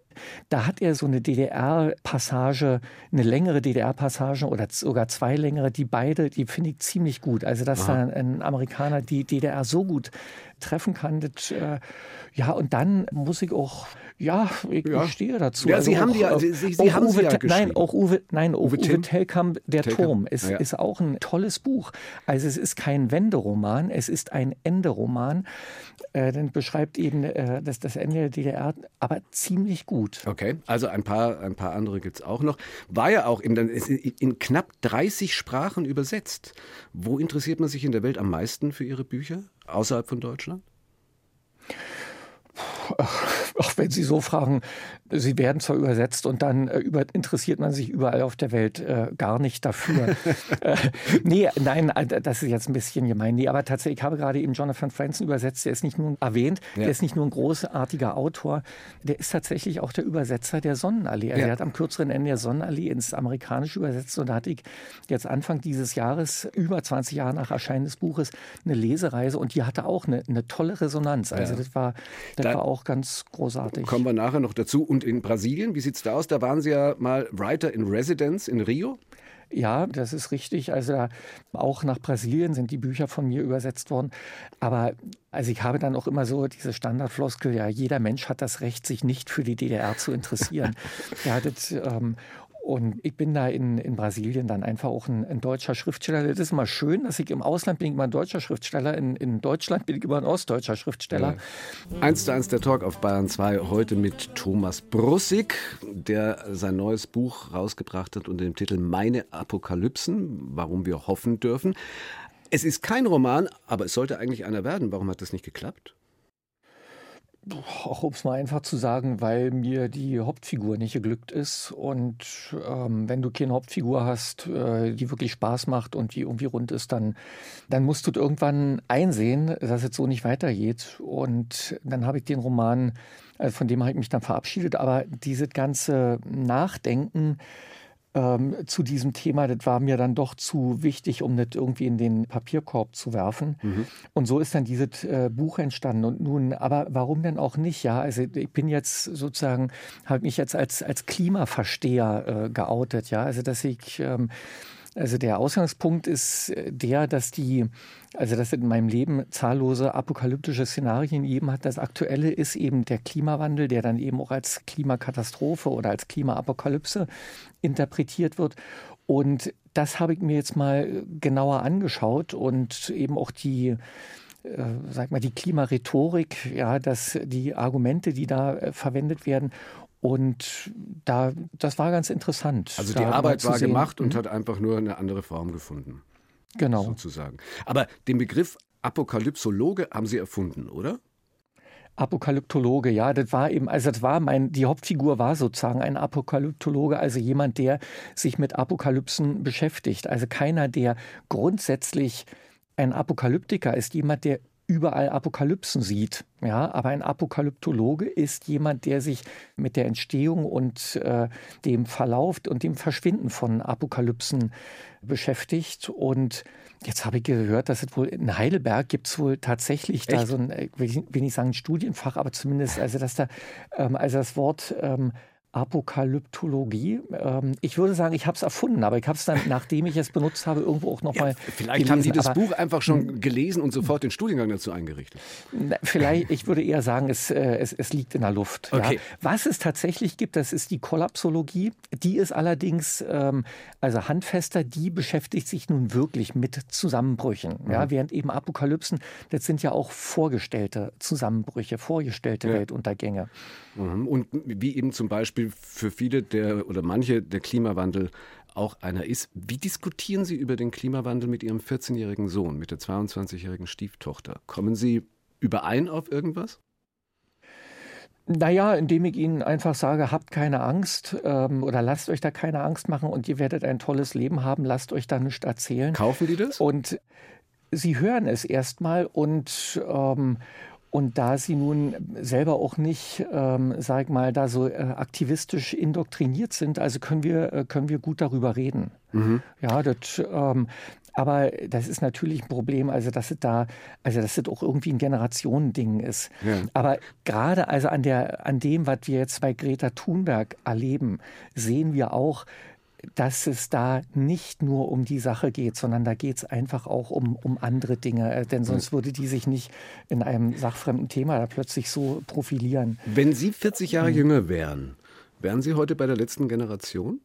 da 0.48 0.66
hat 0.66 0.80
er 0.80 0.94
so 0.94 1.06
eine 1.06 1.20
DDR-Passage, 1.20 2.80
eine 3.12 3.22
längere 3.22 3.60
DDR-Passage 3.60 4.46
oder 4.46 4.66
sogar 4.70 5.08
zwei 5.08 5.36
längere, 5.36 5.70
die 5.70 5.84
beide, 5.84 6.30
die 6.30 6.46
finde 6.46 6.70
ich 6.70 6.78
ziemlich 6.78 7.20
gut. 7.20 7.44
Also, 7.44 7.64
dass 7.64 7.88
Aha. 7.88 8.06
da 8.06 8.12
ein 8.12 8.42
Amerikaner 8.42 9.02
die 9.02 9.24
DDR 9.24 9.64
so 9.64 9.84
gut 9.84 10.10
treffen 10.60 10.94
kann, 10.94 11.20
das, 11.20 11.50
äh, 11.50 11.78
ja, 12.32 12.50
und 12.50 12.72
dann 12.72 13.06
muss 13.12 13.42
ich 13.42 13.52
auch 13.52 13.86
ja, 14.16 14.48
ich, 14.70 14.86
ja. 14.86 15.04
ich 15.04 15.12
stehe 15.12 15.38
dazu. 15.38 15.68
Ja, 15.68 15.76
also 15.76 15.90
Sie, 15.90 15.96
auch, 15.96 16.00
haben 16.00 16.12
die, 16.12 16.20
ja, 16.20 16.38
Sie, 16.38 16.52
Sie, 16.52 16.72
Sie 16.72 16.92
haben 16.92 17.06
Uwe, 17.06 17.24
ja 17.24 17.38
Nein, 17.42 17.74
auch 17.74 17.92
Uwe, 17.92 18.22
nein, 18.30 18.54
Uwe, 18.54 18.76
Uwe 18.78 19.00
Telkamp, 19.00 19.60
Der 19.66 19.82
Telkamp. 19.82 20.06
Turm, 20.06 20.26
ist, 20.28 20.48
ja. 20.48 20.56
ist 20.56 20.78
auch 20.78 21.00
ein 21.00 21.18
tolles 21.18 21.58
Buch. 21.58 21.90
Also 22.24 22.46
es 22.46 22.56
ist 22.56 22.76
kein 22.76 23.10
Wenderoman, 23.10 23.90
es 23.90 24.08
ist 24.08 24.32
ein 24.32 24.54
Enderoman. 24.62 25.46
Äh, 26.12 26.30
dann 26.30 26.52
beschreibt 26.52 26.96
eben 26.96 27.24
äh, 27.24 27.60
das, 27.60 27.80
das 27.80 27.96
Ende 27.96 28.14
der 28.16 28.30
DDR, 28.30 28.74
aber 29.00 29.20
ziemlich 29.32 29.84
gut. 29.84 30.22
Okay, 30.26 30.56
also 30.66 30.86
ein 30.86 31.02
paar, 31.02 31.40
ein 31.40 31.56
paar 31.56 31.72
andere 31.72 32.00
gibt 32.00 32.16
es 32.16 32.22
auch 32.22 32.42
noch. 32.42 32.56
War 32.88 33.10
ja 33.10 33.26
auch 33.26 33.40
in, 33.40 33.56
in 33.56 34.38
knapp 34.38 34.72
30 34.82 35.34
Sprachen 35.34 35.84
übersetzt. 35.84 36.54
Wo 36.92 37.18
interessiert 37.18 37.58
man 37.58 37.68
sich 37.68 37.84
in 37.84 37.90
der 37.90 38.04
Welt 38.04 38.18
am 38.18 38.30
meisten 38.30 38.70
für 38.70 38.84
Ihre 38.84 39.04
Bücher 39.04 39.42
außerhalb 39.66 40.06
von 40.06 40.20
Deutschland? 40.20 40.62
Auch 43.58 43.76
wenn 43.76 43.90
Sie 43.90 44.02
so 44.02 44.20
fragen, 44.20 44.62
sie 45.10 45.36
werden 45.38 45.60
zwar 45.60 45.76
übersetzt 45.76 46.26
und 46.26 46.42
dann 46.42 46.68
äh, 46.68 46.78
über, 46.78 47.04
interessiert 47.12 47.60
man 47.60 47.72
sich 47.72 47.90
überall 47.90 48.22
auf 48.22 48.36
der 48.36 48.52
Welt 48.52 48.80
äh, 48.80 49.08
gar 49.16 49.38
nicht 49.38 49.64
dafür. 49.64 50.16
äh, 50.60 50.76
nee, 51.22 51.48
nein, 51.62 51.90
äh, 51.90 52.06
das 52.06 52.42
ist 52.42 52.48
jetzt 52.48 52.68
ein 52.68 52.72
bisschen 52.72 53.06
gemein. 53.06 53.34
Nee, 53.34 53.48
aber 53.48 53.64
tatsächlich, 53.64 53.98
ich 53.98 54.02
habe 54.02 54.16
gerade 54.16 54.40
eben 54.40 54.54
Jonathan 54.54 54.90
Franzen 54.90 55.24
übersetzt. 55.24 55.64
Der 55.64 55.72
ist 55.72 55.84
nicht 55.84 55.98
nur 55.98 56.16
erwähnt, 56.20 56.60
ja. 56.74 56.82
der 56.82 56.90
ist 56.90 57.02
nicht 57.02 57.16
nur 57.16 57.26
ein 57.26 57.30
großartiger 57.30 58.16
Autor, 58.16 58.62
der 59.02 59.18
ist 59.18 59.30
tatsächlich 59.30 59.80
auch 59.80 59.92
der 59.92 60.04
Übersetzer 60.04 60.60
der 60.60 60.76
Sonnenallee. 60.76 61.32
Also 61.32 61.40
ja. 61.40 61.46
Er 61.48 61.52
hat 61.52 61.60
am 61.60 61.72
kürzeren 61.72 62.10
Ende 62.10 62.28
der 62.28 62.38
Sonnenallee 62.38 62.88
ins 62.88 63.12
Amerikanische 63.12 63.78
übersetzt 63.78 64.18
und 64.18 64.28
da 64.28 64.34
hatte 64.34 64.50
ich 64.50 64.62
jetzt 65.08 65.26
Anfang 65.26 65.60
dieses 65.60 65.94
Jahres, 65.94 66.48
über 66.54 66.82
20 66.82 67.16
Jahre 67.16 67.34
nach 67.34 67.50
Erscheinen 67.50 67.84
des 67.84 67.96
Buches, 67.96 68.30
eine 68.64 68.74
Lesereise 68.74 69.38
und 69.38 69.54
die 69.54 69.62
hatte 69.62 69.84
auch 69.84 70.06
eine, 70.06 70.22
eine 70.28 70.46
tolle 70.46 70.80
Resonanz. 70.80 71.32
Also 71.32 71.52
ja. 71.52 71.58
das 71.58 71.74
war, 71.74 71.94
das 72.36 72.44
da 72.44 72.54
war 72.54 72.62
auch 72.62 72.83
ganz 72.84 73.24
großartig. 73.32 73.86
Kommen 73.86 74.04
wir 74.04 74.12
nachher 74.12 74.40
noch 74.40 74.54
dazu. 74.54 74.84
Und 74.84 75.04
in 75.04 75.22
Brasilien, 75.22 75.74
wie 75.74 75.80
sieht 75.80 75.96
es 75.96 76.02
da 76.02 76.14
aus? 76.14 76.26
Da 76.26 76.40
waren 76.40 76.60
Sie 76.60 76.70
ja 76.70 76.94
mal 76.98 77.28
Writer 77.32 77.72
in 77.72 77.86
Residence 77.86 78.48
in 78.48 78.60
Rio. 78.60 78.98
Ja, 79.50 79.86
das 79.86 80.12
ist 80.12 80.32
richtig. 80.32 80.72
Also 80.72 81.06
auch 81.52 81.84
nach 81.84 82.00
Brasilien 82.00 82.54
sind 82.54 82.70
die 82.70 82.76
Bücher 82.76 83.06
von 83.06 83.28
mir 83.28 83.42
übersetzt 83.42 83.90
worden. 83.90 84.10
Aber 84.58 84.94
also 85.30 85.50
ich 85.50 85.62
habe 85.62 85.78
dann 85.78 85.94
auch 85.94 86.06
immer 86.06 86.26
so 86.26 86.46
diese 86.48 86.72
Standardfloskel, 86.72 87.54
ja, 87.54 87.68
jeder 87.68 88.00
Mensch 88.00 88.28
hat 88.28 88.42
das 88.42 88.60
Recht, 88.60 88.86
sich 88.86 89.04
nicht 89.04 89.30
für 89.30 89.44
die 89.44 89.56
DDR 89.56 89.96
zu 89.96 90.12
interessieren. 90.12 90.74
ja, 91.24 91.40
das, 91.40 91.70
ähm, 91.70 92.16
und 92.64 92.98
ich 93.02 93.14
bin 93.14 93.34
da 93.34 93.46
in, 93.46 93.76
in 93.76 93.94
Brasilien 93.94 94.46
dann 94.46 94.62
einfach 94.62 94.88
auch 94.88 95.06
ein, 95.06 95.26
ein, 95.26 95.42
deutscher 95.42 95.74
Schriftsteller. 95.74 96.26
Das 96.26 96.38
ist 96.38 96.50
immer 96.50 96.64
schön, 96.64 97.04
dass 97.04 97.18
ich 97.18 97.30
im 97.30 97.42
Ausland 97.42 97.78
bin 97.78 97.88
ich 97.88 97.92
immer 97.92 98.04
ein 98.04 98.10
deutscher 98.10 98.40
Schriftsteller, 98.40 98.96
in, 98.96 99.16
in 99.16 99.42
Deutschland 99.42 99.84
bin 99.84 99.96
ich 99.96 100.04
immer 100.04 100.16
ein 100.16 100.24
ostdeutscher 100.24 100.74
Schriftsteller. 100.74 101.36
Ja. 101.90 102.00
Eins 102.00 102.24
zu 102.24 102.32
eins 102.32 102.48
der 102.48 102.60
Talk 102.60 102.82
auf 102.82 103.02
Bayern 103.02 103.28
2 103.28 103.58
heute 103.58 103.96
mit 103.96 104.34
Thomas 104.34 104.80
Brussig, 104.80 105.56
der 105.92 106.42
sein 106.52 106.76
neues 106.76 107.06
Buch 107.06 107.52
rausgebracht 107.52 108.16
hat 108.16 108.28
unter 108.28 108.46
dem 108.46 108.56
Titel 108.56 108.78
Meine 108.78 109.26
Apokalypsen, 109.30 110.56
warum 110.56 110.86
wir 110.86 111.06
hoffen 111.06 111.40
dürfen. 111.40 111.74
Es 112.48 112.64
ist 112.64 112.82
kein 112.82 113.04
Roman, 113.04 113.46
aber 113.66 113.84
es 113.84 113.92
sollte 113.92 114.18
eigentlich 114.18 114.46
einer 114.46 114.64
werden. 114.64 114.90
Warum 114.90 115.10
hat 115.10 115.20
das 115.20 115.34
nicht 115.34 115.44
geklappt? 115.44 115.94
Auch 117.52 118.02
um 118.02 118.12
es 118.12 118.24
mal 118.24 118.32
einfach 118.32 118.62
zu 118.62 118.76
sagen, 118.76 119.20
weil 119.20 119.50
mir 119.50 119.88
die 119.88 120.20
Hauptfigur 120.20 120.78
nicht 120.78 120.94
geglückt 120.94 121.30
ist. 121.30 121.72
Und 121.72 122.54
ähm, 122.66 123.08
wenn 123.08 123.22
du 123.22 123.30
keine 123.30 123.52
Hauptfigur 123.52 124.04
hast, 124.04 124.46
äh, 124.46 124.92
die 124.92 125.10
wirklich 125.10 125.32
Spaß 125.32 125.66
macht 125.66 125.94
und 125.94 126.14
die 126.14 126.20
irgendwie 126.20 126.46
rund 126.46 126.72
ist, 126.72 126.92
dann, 126.92 127.16
dann 127.68 127.84
musst 127.84 128.06
du 128.06 128.18
irgendwann 128.18 128.80
einsehen, 128.88 129.56
dass 129.60 129.84
es 129.84 129.94
so 129.94 130.06
nicht 130.06 130.24
weitergeht. 130.24 131.00
Und 131.00 131.78
dann 131.84 132.06
habe 132.06 132.18
ich 132.18 132.24
den 132.24 132.38
Roman, 132.38 132.92
also 133.38 133.56
von 133.56 133.68
dem 133.68 133.82
habe 133.82 133.90
ich 133.90 133.98
mich 133.98 134.08
dann 134.08 134.22
verabschiedet. 134.22 134.76
Aber 134.76 135.04
dieses 135.06 135.50
ganze 135.50 136.18
Nachdenken, 136.24 137.38
ähm, 138.14 138.54
zu 138.66 138.82
diesem 138.82 139.12
Thema, 139.12 139.48
das 139.48 139.66
war 139.66 139.80
mir 139.80 139.96
dann 139.96 140.14
doch 140.14 140.34
zu 140.34 140.82
wichtig, 140.82 141.22
um 141.22 141.36
das 141.36 141.48
irgendwie 141.54 141.86
in 141.86 141.98
den 141.98 142.26
Papierkorb 142.26 142.94
zu 142.94 143.12
werfen. 143.12 143.56
Mhm. 143.62 143.86
Und 144.12 144.26
so 144.26 144.38
ist 144.38 144.54
dann 144.54 144.64
dieses 144.64 145.04
äh, 145.04 145.30
Buch 145.32 145.58
entstanden. 145.58 146.04
Und 146.04 146.20
nun, 146.20 146.52
aber 146.52 146.86
warum 146.90 147.22
denn 147.22 147.38
auch 147.38 147.56
nicht? 147.56 147.82
Ja, 147.82 148.00
also 148.00 148.22
ich 148.22 148.50
bin 148.50 148.68
jetzt 148.68 149.04
sozusagen, 149.04 149.70
habe 150.04 150.22
mich 150.22 150.36
jetzt 150.36 150.54
als, 150.54 150.82
als 150.82 151.06
Klimaversteher 151.06 152.44
äh, 152.44 152.50
geoutet, 152.50 153.10
ja, 153.10 153.24
also 153.24 153.42
dass 153.42 153.64
ich 153.64 154.00
ähm, 154.00 154.30
also 154.96 155.18
der 155.18 155.38
Ausgangspunkt 155.38 156.06
ist 156.06 156.50
äh, 156.50 156.72
der, 156.72 157.06
dass 157.06 157.30
die, 157.30 157.66
also 158.16 158.36
dass 158.36 158.52
in 158.52 158.66
meinem 158.66 158.88
Leben 158.88 159.24
zahllose 159.30 159.94
apokalyptische 159.94 160.66
Szenarien 160.66 161.22
gegeben 161.22 161.50
hat. 161.50 161.64
Das 161.64 161.78
aktuelle 161.78 162.30
ist 162.30 162.54
eben 162.54 162.84
der 162.84 162.98
Klimawandel, 162.98 163.68
der 163.68 163.82
dann 163.82 163.98
eben 163.98 164.20
auch 164.20 164.30
als 164.30 164.62
Klimakatastrophe 164.66 165.70
oder 165.70 165.90
als 165.90 166.06
Klimaapokalypse 166.06 167.08
interpretiert 167.64 168.38
wird. 168.38 168.56
Und 169.06 169.52
das 169.74 170.00
habe 170.00 170.14
ich 170.14 170.20
mir 170.20 170.36
jetzt 170.36 170.56
mal 170.56 171.04
genauer 171.20 171.62
angeschaut 171.62 172.32
und 172.34 172.90
eben 172.90 173.18
auch 173.18 173.30
die 173.30 173.76
äh, 174.44 174.64
sag 174.90 175.10
mal, 175.10 175.20
die 175.20 175.30
Klimarhetorik, 175.30 176.54
ja, 176.54 176.78
dass 176.78 177.18
die 177.24 177.54
Argumente, 177.54 178.12
die 178.12 178.26
da 178.26 178.56
äh, 178.56 178.72
verwendet 178.72 179.26
werden 179.26 179.52
und 180.04 180.70
da, 181.06 181.32
das 181.52 181.78
war 181.78 181.90
ganz 181.90 182.10
interessant. 182.10 182.74
Also 182.76 182.92
die 182.92 183.04
Arbeit 183.04 183.42
war 183.46 183.56
sehen. 183.56 183.68
gemacht 183.68 184.02
und 184.02 184.12
mhm. 184.12 184.18
hat 184.18 184.26
einfach 184.26 184.60
nur 184.60 184.76
eine 184.76 184.98
andere 184.98 185.22
Form 185.22 185.50
gefunden. 185.50 186.02
Genau. 186.58 186.82
Sozusagen. 186.82 187.38
Aber 187.64 187.86
den 188.06 188.18
Begriff 188.18 188.58
Apokalypsologe 188.82 189.88
haben 189.90 190.04
Sie 190.04 190.18
erfunden, 190.18 190.68
oder? 190.68 190.98
Apokalyptologe, 191.96 192.90
ja, 192.90 193.12
das 193.12 193.32
war 193.32 193.50
eben, 193.50 193.68
also 193.68 193.90
das 193.90 194.02
war 194.02 194.18
mein, 194.20 194.50
die 194.50 194.66
Hauptfigur 194.66 195.18
war 195.18 195.36
sozusagen 195.36 195.80
ein 195.80 195.96
Apokalyptologe, 195.96 196.98
also 196.98 197.18
jemand, 197.18 197.58
der 197.58 197.78
sich 198.14 198.38
mit 198.38 198.56
Apokalypsen 198.56 199.44
beschäftigt. 199.44 200.08
Also 200.08 200.26
keiner, 200.28 200.68
der 200.68 200.96
grundsätzlich 201.28 202.26
ein 202.76 202.92
Apokalyptiker 202.92 203.76
ist, 203.76 203.94
jemand, 203.94 204.24
der 204.24 204.40
überall 204.66 205.10
Apokalypsen 205.10 205.82
sieht. 205.82 206.24
Ja, 206.40 206.74
aber 206.74 206.88
ein 206.88 207.02
Apokalyptologe 207.02 208.06
ist 208.06 208.48
jemand, 208.48 208.86
der 208.86 209.00
sich 209.00 209.22
mit 209.56 209.76
der 209.76 209.86
Entstehung 209.86 210.46
und 210.46 210.96
äh, 210.96 211.28
dem 211.64 211.86
Verlauf 211.86 212.40
und 212.48 212.62
dem 212.62 212.74
Verschwinden 212.74 213.30
von 213.30 213.60
Apokalypsen 213.60 214.52
beschäftigt. 215.02 215.90
Und 215.90 216.44
jetzt 216.86 217.04
habe 217.04 217.18
ich 217.18 217.24
gehört, 217.24 217.68
dass 217.68 217.82
es 217.82 217.96
wohl 217.96 218.06
in 218.06 218.36
Heidelberg 218.36 218.88
gibt 218.88 219.06
es 219.06 219.18
wohl 219.18 219.36
tatsächlich 219.38 220.02
Echt? 220.02 220.12
da 220.12 220.26
so 220.26 220.36
ein, 220.36 220.50
äh, 220.50 220.68
will 220.76 221.24
ich 221.24 221.34
sagen, 221.34 221.52
Studienfach, 221.52 222.16
aber 222.16 222.32
zumindest, 222.32 222.78
also 222.78 222.98
dass 222.98 223.14
da, 223.14 223.28
ähm, 223.76 223.96
also 223.96 224.18
das 224.18 224.36
Wort 224.36 224.74
ähm, 224.80 225.12
Apokalyptologie. 225.54 227.00
Ähm, 227.12 227.52
ich 227.60 227.78
würde 227.78 227.94
sagen, 227.94 228.14
ich 228.14 228.26
habe 228.26 228.34
es 228.34 228.42
erfunden, 228.42 228.82
aber 228.82 228.98
ich 228.98 229.06
habe 229.06 229.16
es 229.16 229.24
dann, 229.24 229.40
nachdem 229.48 229.86
ich 229.86 229.96
es 229.96 230.10
benutzt 230.10 230.46
habe, 230.46 230.60
irgendwo 230.60 230.92
auch 230.92 231.02
nochmal. 231.02 231.30
Ja, 231.30 231.36
vielleicht 231.38 231.72
gelesen. 231.72 231.90
haben 231.90 232.02
Sie 232.02 232.10
das 232.10 232.26
aber, 232.26 232.40
Buch 232.40 232.52
einfach 232.52 232.82
schon 232.82 233.20
gelesen 233.20 233.62
und 233.62 233.72
sofort 233.72 234.02
den 234.02 234.10
Studiengang 234.10 234.48
dazu 234.48 234.72
eingerichtet. 234.72 235.20
Vielleicht, 235.82 236.30
ich 236.30 236.46
würde 236.46 236.62
eher 236.62 236.82
sagen, 236.82 237.08
es, 237.08 237.30
äh, 237.30 237.58
es, 237.58 237.72
es 237.72 237.92
liegt 237.92 238.14
in 238.14 238.22
der 238.22 238.32
Luft. 238.32 238.72
Okay. 238.72 238.94
Ja. 238.94 239.00
Was 239.20 239.46
es 239.46 239.58
tatsächlich 239.58 240.16
gibt, 240.16 240.36
das 240.36 240.52
ist 240.52 240.70
die 240.70 240.78
Kollapsologie. 240.78 241.72
Die 242.02 242.16
ist 242.16 242.32
allerdings 242.32 243.04
ähm, 243.08 243.44
also 243.80 244.08
handfester, 244.08 244.64
die 244.64 244.90
beschäftigt 244.90 245.46
sich 245.46 245.68
nun 245.68 245.94
wirklich 245.94 246.34
mit 246.34 246.58
Zusammenbrüchen. 246.68 247.58
Mhm. 247.64 247.70
Ja, 247.70 247.90
während 247.90 248.12
eben 248.12 248.30
Apokalypsen, 248.30 248.98
das 249.30 249.44
sind 249.44 249.62
ja 249.62 249.72
auch 249.72 249.92
vorgestellte 249.92 250.92
Zusammenbrüche, 250.98 251.78
vorgestellte 251.78 252.48
ja. 252.48 252.54
Weltuntergänge. 252.54 253.28
Mhm. 253.76 254.08
Und 254.08 254.26
wie 254.32 254.76
eben 254.76 254.92
zum 254.92 255.08
Beispiel 255.08 255.43
für 255.48 255.90
viele 255.90 256.22
der 256.22 256.68
oder 256.68 256.82
manche 256.82 257.22
der 257.22 257.40
Klimawandel 257.40 258.10
auch 258.54 258.80
einer 258.80 259.04
ist. 259.04 259.28
Wie 259.34 259.58
diskutieren 259.58 260.24
Sie 260.24 260.36
über 260.36 260.56
den 260.56 260.70
Klimawandel 260.70 261.28
mit 261.28 261.42
Ihrem 261.42 261.58
14-jährigen 261.58 262.28
Sohn, 262.28 262.58
mit 262.58 262.70
der 262.70 262.78
22-jährigen 262.78 263.66
Stieftochter? 263.66 264.40
Kommen 264.46 264.74
Sie 264.76 265.02
überein 265.40 265.88
auf 265.88 266.10
irgendwas? 266.10 266.60
Naja, 268.26 268.74
indem 268.74 269.04
ich 269.04 269.16
Ihnen 269.16 269.42
einfach 269.42 269.74
sage, 269.74 270.10
habt 270.10 270.30
keine 270.30 270.60
Angst 270.60 271.16
ähm, 271.24 271.62
oder 271.62 271.82
lasst 271.82 272.08
euch 272.08 272.22
da 272.22 272.30
keine 272.30 272.62
Angst 272.62 272.88
machen 272.88 273.10
und 273.10 273.28
ihr 273.28 273.38
werdet 273.38 273.64
ein 273.64 273.78
tolles 273.78 274.14
Leben 274.14 274.44
haben, 274.44 274.64
lasst 274.64 274.94
euch 274.94 275.06
da 275.06 275.18
nicht 275.18 275.44
erzählen. 275.44 275.92
Kaufen 275.92 276.26
die 276.26 276.36
das? 276.36 276.58
Und 276.58 276.98
Sie 277.70 277.98
hören 277.98 278.26
es 278.26 278.44
erstmal 278.44 279.04
und, 279.04 279.82
ähm, 279.86 280.38
Und 280.94 281.18
da 281.18 281.38
sie 281.38 281.56
nun 281.56 281.96
selber 282.20 282.54
auch 282.54 282.76
nicht, 282.76 283.26
ähm, 283.32 283.74
sag 283.78 284.10
mal, 284.10 284.32
da 284.32 284.46
so 284.46 284.68
äh, 284.68 284.76
aktivistisch 284.76 285.74
indoktriniert 285.74 286.52
sind, 286.52 286.78
also 286.78 287.00
können 287.00 287.24
wir, 287.24 287.52
äh, 287.52 287.64
können 287.64 287.88
wir 287.88 287.98
gut 287.98 288.20
darüber 288.20 288.54
reden. 288.54 288.92
Mhm. 289.10 289.42
Ja, 289.60 289.82
das, 289.82 290.22
ähm, 290.32 290.68
aber 291.12 291.50
das 291.68 291.88
ist 291.88 292.00
natürlich 292.00 292.44
ein 292.44 292.48
Problem, 292.48 292.90
also 292.90 293.10
dass 293.10 293.32
es 293.32 293.38
da, 293.40 293.66
also 294.04 294.20
dass 294.20 294.38
es 294.38 294.48
auch 294.48 294.62
irgendwie 294.62 294.92
ein 294.92 294.98
Generationending 294.98 295.98
ist. 295.98 296.30
Ja. 296.46 296.58
Aber 296.74 296.98
gerade 297.24 297.66
also 297.66 297.88
an 297.88 298.04
der, 298.04 298.46
an 298.46 298.60
dem, 298.60 298.86
was 298.86 298.98
wir 299.06 299.18
jetzt 299.18 299.40
bei 299.40 299.52
Greta 299.52 299.90
Thunberg 299.90 300.54
erleben, 300.64 301.18
sehen 301.56 301.92
wir 301.92 302.12
auch, 302.12 302.46
dass 303.14 303.46
es 303.46 303.68
da 303.70 304.02
nicht 304.14 304.62
nur 304.62 304.90
um 304.90 305.04
die 305.04 305.18
Sache 305.18 305.52
geht, 305.52 305.76
sondern 305.76 306.04
da 306.04 306.14
geht 306.14 306.38
es 306.38 306.44
einfach 306.44 306.86
auch 306.86 307.10
um, 307.10 307.36
um 307.36 307.58
andere 307.60 307.96
Dinge. 307.96 308.34
Äh, 308.34 308.46
denn 308.46 308.64
sonst 308.64 308.92
würde 308.92 309.12
die 309.12 309.26
sich 309.26 309.46
nicht 309.46 309.70
in 310.08 310.22
einem 310.22 310.56
sachfremden 310.56 311.08
Thema 311.08 311.38
da 311.38 311.46
plötzlich 311.46 311.90
so 311.90 312.22
profilieren. 312.26 312.98
Wenn 313.06 313.32
Sie 313.32 313.52
40 313.52 313.92
Jahre 313.92 314.10
mhm. 314.10 314.16
jünger 314.16 314.48
wären, 314.48 314.96
wären 315.40 315.62
Sie 315.62 315.74
heute 315.74 315.96
bei 315.96 316.06
der 316.06 316.16
letzten 316.16 316.48
Generation? 316.48 317.20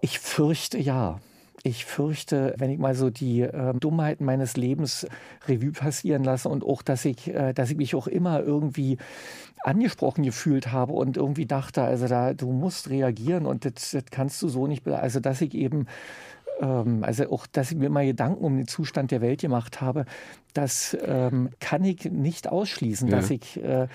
Ich 0.00 0.18
fürchte 0.18 0.78
ja. 0.78 1.20
Ich 1.64 1.84
fürchte, 1.84 2.54
wenn 2.56 2.70
ich 2.70 2.78
mal 2.78 2.94
so 2.94 3.10
die 3.10 3.40
äh, 3.40 3.74
Dummheiten 3.74 4.24
meines 4.24 4.56
Lebens 4.56 5.06
Revue 5.46 5.72
passieren 5.72 6.22
lasse 6.24 6.48
und 6.48 6.64
auch, 6.64 6.82
dass 6.82 7.04
ich, 7.04 7.28
äh, 7.28 7.52
dass 7.52 7.70
ich 7.70 7.76
mich 7.76 7.94
auch 7.94 8.06
immer 8.06 8.40
irgendwie 8.40 8.98
angesprochen 9.64 10.22
gefühlt 10.22 10.70
habe 10.72 10.92
und 10.92 11.16
irgendwie 11.16 11.46
dachte, 11.46 11.82
also 11.82 12.06
da, 12.06 12.32
du 12.32 12.52
musst 12.52 12.90
reagieren 12.90 13.44
und 13.44 13.64
das, 13.64 13.90
das 13.90 14.04
kannst 14.10 14.40
du 14.42 14.48
so 14.48 14.66
nicht, 14.66 14.86
also 14.86 15.18
dass 15.18 15.40
ich 15.40 15.54
eben 15.54 15.86
ähm, 16.60 17.02
also 17.04 17.30
auch, 17.30 17.46
dass 17.46 17.70
ich 17.70 17.76
mir 17.76 17.90
mal 17.90 18.06
Gedanken 18.06 18.44
um 18.44 18.56
den 18.56 18.68
Zustand 18.68 19.10
der 19.10 19.20
Welt 19.20 19.40
gemacht 19.40 19.80
habe, 19.80 20.04
das 20.54 20.96
ähm, 21.04 21.50
kann 21.60 21.84
ich 21.84 22.04
nicht 22.04 22.48
ausschließen, 22.48 23.08
ja. 23.08 23.16
dass 23.16 23.30
ich 23.30 23.62
äh, 23.62 23.88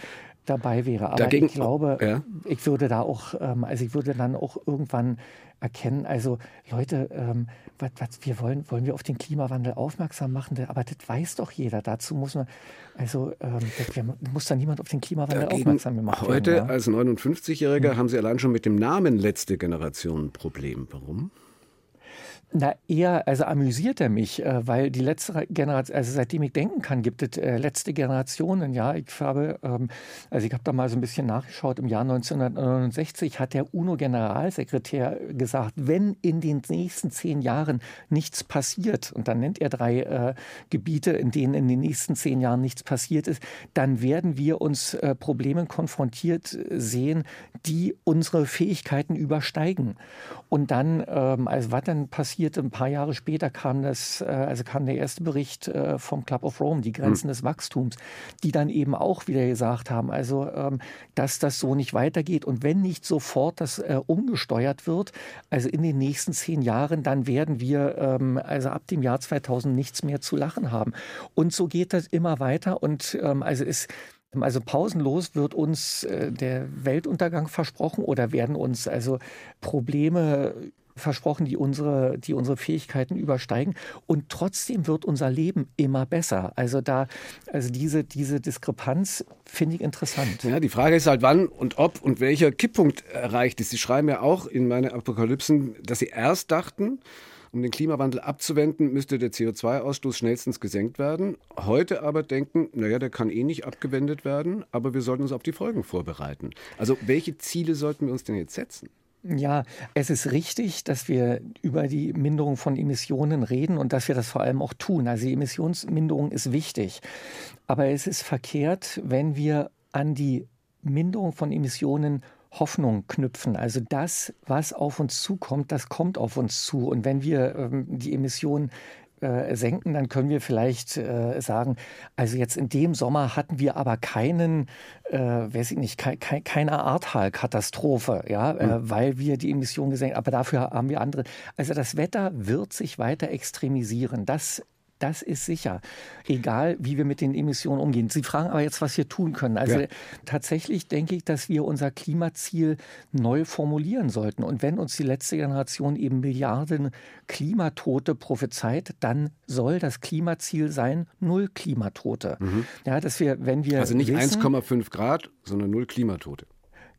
dabei 0.46 0.86
wäre. 0.86 1.08
Aber 1.08 1.18
Dagegen, 1.18 1.46
ich 1.46 1.54
glaube, 1.54 1.98
ja. 2.02 2.22
ich 2.46 2.66
würde 2.66 2.88
da 2.88 3.02
auch, 3.02 3.36
ähm, 3.40 3.64
also 3.64 3.86
ich 3.86 3.94
würde 3.94 4.14
dann 4.14 4.36
auch 4.36 4.58
irgendwann 4.66 5.18
erkennen, 5.60 6.06
also 6.06 6.40
Leute, 6.70 7.10
ähm, 7.12 7.48
was, 7.80 7.92
was 7.98 8.10
wir 8.22 8.40
wollen, 8.40 8.66
wollen 8.70 8.86
wir 8.86 8.94
auf 8.94 9.04
den 9.04 9.18
Klimawandel 9.18 9.74
aufmerksam 9.74 10.34
machen, 10.34 10.58
aber 10.68 10.84
das 10.84 10.98
weiß 11.08 11.36
doch 11.36 11.52
jeder. 11.52 11.82
Dazu 11.82 12.16
muss 12.16 12.36
man, 12.36 12.48
also 12.98 13.32
ähm, 13.40 14.14
muss 14.34 14.46
da 14.46 14.56
niemand 14.56 14.82
auf 14.82 14.90
den 14.90 15.00
Klimawandel 15.00 15.42
Dagegen 15.42 15.62
aufmerksam 15.62 15.96
gemacht 15.96 16.22
werden. 16.22 16.34
Heute 16.34 16.56
ja? 16.58 16.66
als 16.66 16.88
59-Jähriger 16.88 17.92
hm. 17.92 17.98
haben 17.98 18.10
Sie 18.10 18.18
allein 18.18 18.40
schon 18.40 18.52
mit 18.52 18.66
dem 18.66 18.76
Namen 18.76 19.18
letzte 19.18 19.58
Generation 19.58 20.26
ein 20.26 20.32
Problem. 20.32 20.88
Warum? 20.92 21.32
Na, 22.56 22.76
eher, 22.88 23.28
also 23.28 23.46
amüsiert 23.46 24.00
er 24.00 24.10
mich, 24.10 24.46
äh, 24.46 24.68
weil 24.68 24.92
die 24.92 25.00
letzte 25.00 25.48
Generation, 25.48 25.98
also 25.98 26.12
seitdem 26.12 26.44
ich 26.44 26.54
denken 26.54 26.84
kann, 26.84 27.02
gibt 27.02 27.24
es 27.24 27.36
äh, 27.42 27.58
letzte 27.58 27.94
Generationen. 27.94 28.74
Ja, 28.74 28.94
ich 28.94 29.08
habe, 29.20 29.58
ähm, 29.64 29.88
also 30.30 30.46
ich 30.46 30.54
habe 30.54 30.64
da 30.64 30.72
mal 30.72 30.88
so 30.88 30.96
ein 30.96 31.02
bisschen 31.02 31.26
nachgeschaut. 31.26 31.80
Im 31.80 31.88
Jahr 31.88 32.02
1969 32.02 33.40
hat 33.40 33.56
der 33.56 33.74
UNO-Generalsekretär 33.74 35.20
gesagt, 35.34 35.74
wenn 35.78 36.16
in 36.22 36.42
den 36.42 36.62
nächsten 36.70 37.10
zehn 37.10 37.42
Jahren 37.42 37.82
nichts 38.10 38.44
passiert, 38.44 39.12
und 39.12 39.28
dann 39.28 39.40
nennt 39.40 39.60
er 39.60 39.70
drei 39.70 40.02
äh, 40.02 40.36
Gebiete, 40.70 41.10
in 41.10 41.32
denen 41.32 41.56
in 41.56 41.68
den 41.68 41.80
nächsten 41.80 42.16
zehn 42.16 42.40
Jahren 42.40 42.62
nichts 42.62 42.84
passiert 42.84 43.28
ist, 43.28 43.42
dann 43.74 44.04
werden 44.04 44.38
wir 44.38 44.62
uns 44.62 44.94
äh, 44.94 45.16
Problemen 45.16 45.68
konfrontiert 45.68 46.56
sehen, 46.70 47.24
die 47.66 47.96
unsere 48.04 48.46
Fähigkeiten 48.46 49.16
übersteigen. 49.16 49.96
Und 50.50 50.70
dann, 50.70 51.04
ähm, 51.08 51.48
also 51.48 51.72
was 51.72 51.84
dann 51.86 52.10
passiert, 52.10 52.43
passierte. 52.44 52.60
Ein 52.60 52.72
paar 52.72 52.88
Jahre 52.88 53.14
später 53.14 53.50
kam 53.50 53.82
das, 53.82 54.22
äh, 54.22 54.26
also 54.26 54.64
kam 54.64 54.86
der 54.86 54.96
erste 54.96 55.24
Bericht 55.24 55.68
äh, 55.68 55.98
vom 55.98 56.26
Club 56.26 56.44
of 56.44 56.60
Rome, 56.60 56.82
die 56.82 56.92
Grenzen 56.92 57.28
mhm. 57.28 57.32
des 57.32 57.44
Wachstums, 57.44 57.96
die 58.44 58.52
dann 58.52 58.70
eben 58.70 58.96
auch 58.96 59.28
wieder 59.28 59.46
gesagt 59.48 59.90
haben, 59.90 60.12
also 60.12 60.50
ähm, 60.52 60.80
dass 61.16 61.40
das 61.40 61.60
so 61.60 61.76
nicht 61.76 61.94
weitergeht 61.94 62.44
und 62.46 62.64
wenn 62.64 62.82
nicht 62.82 63.06
sofort 63.06 63.62
das 63.62 63.80
äh, 63.80 64.00
umgesteuert 64.06 64.88
wird, 64.88 65.12
also 65.50 65.70
in 65.70 65.84
den 65.84 65.98
nächsten 65.98 66.34
zehn 66.34 66.62
Jahren, 66.62 67.04
dann 67.04 67.28
werden 67.28 67.60
wir 67.60 67.98
ähm, 67.98 68.40
also 68.44 68.70
ab 68.70 68.88
dem 68.88 69.02
Jahr 69.02 69.20
2000 69.20 69.74
nichts 69.74 70.04
mehr 70.04 70.20
zu 70.20 70.36
lachen 70.36 70.72
haben. 70.72 70.94
Und 71.34 71.54
so 71.54 71.68
geht 71.68 71.94
das 71.94 72.08
immer 72.08 72.40
weiter 72.40 72.84
und 72.84 73.18
ähm, 73.22 73.44
also 73.44 73.64
ist 73.64 73.88
also 74.42 74.62
pausenlos 74.62 75.36
wird 75.36 75.54
uns 75.54 76.08
der 76.10 76.68
Weltuntergang 76.84 77.48
versprochen 77.48 78.04
oder 78.04 78.32
werden 78.32 78.56
uns 78.56 78.88
also 78.88 79.20
Probleme 79.62 80.56
versprochen, 80.96 81.46
die 81.46 81.58
unsere, 81.58 82.18
die 82.18 82.34
unsere 82.34 82.58
Fähigkeiten 82.58 83.16
übersteigen. 83.16 83.76
Und 84.06 84.30
trotzdem 84.30 84.88
wird 84.88 85.06
unser 85.06 85.30
Leben 85.30 85.68
immer 85.76 86.06
besser. 86.06 86.54
Also 86.56 86.82
da, 86.82 87.08
also 87.52 87.70
diese, 87.70 88.04
diese 88.04 88.40
Diskrepanz 88.40 89.26
finde 89.46 89.76
ich 89.76 89.82
interessant. 89.82 90.44
Ja, 90.44 90.60
die 90.60 90.70
Frage 90.70 90.96
ist 90.96 91.08
halt, 91.08 91.22
wann 91.22 91.48
und 91.48 91.78
ob 91.78 92.02
und 92.02 92.20
welcher 92.20 92.52
Kipppunkt 92.52 93.06
erreicht 93.12 93.60
ist. 93.60 93.72
Sie 93.72 93.78
schreiben 93.78 94.10
ja 94.10 94.22
auch 94.22 94.46
in 94.46 94.68
meine 94.68 94.94
Apokalypsen, 94.94 95.76
dass 95.84 96.00
Sie 96.00 96.08
erst 96.08 96.52
dachten, 96.52 97.00
um 97.54 97.62
den 97.62 97.70
Klimawandel 97.70 98.20
abzuwenden, 98.20 98.92
müsste 98.94 99.20
der 99.20 99.32
CO2-Ausstoß 99.32 100.18
schnellstens 100.18 100.60
gesenkt 100.60 100.98
werden. 100.98 101.38
Heute 101.56 102.02
aber 102.02 102.24
denken, 102.24 102.70
naja, 102.74 102.98
der 102.98 103.12
kann 103.12 103.30
eh 103.30 103.44
nicht 103.44 103.66
abgewendet 103.66 104.26
werden, 104.26 104.66
aber 104.72 104.96
wir 104.96 105.02
sollten 105.02 105.22
uns 105.22 105.32
auf 105.32 105.44
die 105.44 105.52
Folgen 105.52 105.84
vorbereiten. 105.84 106.50
Also 106.80 106.98
welche 107.02 107.38
Ziele 107.38 107.76
sollten 107.76 108.08
wir 108.08 108.14
uns 108.14 108.24
denn 108.24 108.36
jetzt 108.36 108.56
setzen? 108.56 108.90
Ja, 109.26 109.64
es 109.94 110.10
ist 110.10 110.32
richtig, 110.32 110.84
dass 110.84 111.08
wir 111.08 111.40
über 111.62 111.88
die 111.88 112.12
Minderung 112.12 112.58
von 112.58 112.76
Emissionen 112.76 113.44
reden 113.44 113.78
und 113.78 113.94
dass 113.94 114.10
wir 114.10 114.16
das 114.16 114.28
vor 114.28 114.42
allem 114.42 114.62
auch 114.62 114.74
tun. 114.74 115.08
Also 115.08 115.26
die 115.26 115.34
Emissionsminderung 115.34 116.32
ist 116.32 116.52
wichtig. 116.52 117.00
Aber 117.66 117.88
es 117.88 118.06
ist 118.06 118.22
verkehrt, 118.22 119.00
wenn 119.04 119.38
wir 119.38 119.72
an 119.94 120.14
die 120.14 120.46
Minderung 120.82 121.32
von 121.32 121.54
Emissionen 121.54 122.22
Hoffnung 122.52 123.06
knüpfen. 123.08 123.56
Also 123.56 123.80
das, 123.80 124.34
was 124.46 124.74
auf 124.74 125.00
uns 125.00 125.22
zukommt, 125.22 125.72
das 125.72 125.90
kommt 125.90 126.18
auf 126.18 126.36
uns 126.38 126.66
zu. 126.66 126.88
Und 126.88 127.06
wenn 127.06 127.24
wir 127.24 127.56
ähm, 127.56 127.86
die 127.88 128.14
Emissionen 128.14 128.72
äh, 129.24 129.56
senken, 129.56 129.94
dann 129.94 130.10
können 130.10 130.30
wir 130.30 130.42
vielleicht 130.42 130.98
äh, 130.98 131.40
sagen, 131.42 131.78
also 132.16 132.38
jetzt 132.38 132.58
in 132.58 132.70
dem 132.70 132.94
Sommer 132.94 133.36
hatten 133.36 133.60
wir 133.60 133.78
aber 133.78 133.98
keinen, 133.98 134.68
äh, 135.10 135.18
weiß 135.20 135.72
ich 135.72 135.78
nicht, 135.78 135.98
ke 135.98 136.18
ke 136.18 136.42
keine 136.42 136.84
Ahrtal-Katastrophe, 136.84 138.26
ja, 138.28 138.54
mhm. 138.54 138.90
weil 138.90 139.18
wir 139.18 139.38
die 139.38 139.52
Emissionen 139.52 139.92
gesenkt, 139.92 140.16
aber 140.16 140.32
dafür 140.32 140.62
haben 140.62 140.90
wir 140.90 141.02
andere. 141.02 141.24
Also 141.58 141.74
das 141.74 141.98
Wetter 141.98 142.32
wird 142.34 142.74
sich 142.74 143.00
weiter 143.00 143.30
extremisieren. 143.30 144.26
Das 144.26 144.62
das 145.04 145.22
ist 145.22 145.46
sicher. 145.46 145.82
Egal, 146.26 146.78
wie 146.80 146.96
wir 146.96 147.04
mit 147.04 147.20
den 147.20 147.36
Emissionen 147.36 147.82
umgehen. 147.82 148.10
Sie 148.10 148.24
fragen 148.24 148.50
aber 148.50 148.62
jetzt, 148.62 148.82
was 148.82 148.98
wir 148.98 149.10
tun 149.10 149.34
können. 149.34 149.58
Also 149.58 149.82
ja. 149.82 149.88
tatsächlich 150.24 150.88
denke 150.88 151.16
ich, 151.16 151.26
dass 151.26 151.50
wir 151.50 151.66
unser 151.66 151.92
Klimaziel 151.92 152.78
neu 153.12 153.44
formulieren 153.44 154.08
sollten. 154.08 154.44
Und 154.44 154.62
wenn 154.62 154.80
uns 154.80 154.96
die 154.96 155.04
letzte 155.04 155.36
Generation 155.36 155.98
eben 155.98 156.22
Milliarden 156.22 156.92
Klimatote 157.28 158.16
prophezeit, 158.16 158.96
dann 159.02 159.32
soll 159.46 159.80
das 159.80 160.00
Klimaziel 160.00 160.72
sein, 160.72 161.08
null 161.20 161.50
Klimatote. 161.54 162.38
Mhm. 162.40 162.66
Ja, 162.86 163.02
dass 163.02 163.20
wir, 163.20 163.46
wenn 163.46 163.66
wir. 163.66 163.82
Also 163.82 163.98
nicht 163.98 164.10
1,5 164.10 164.90
Grad, 164.90 165.30
sondern 165.44 165.70
null 165.70 165.86
Klimatote. 165.86 166.46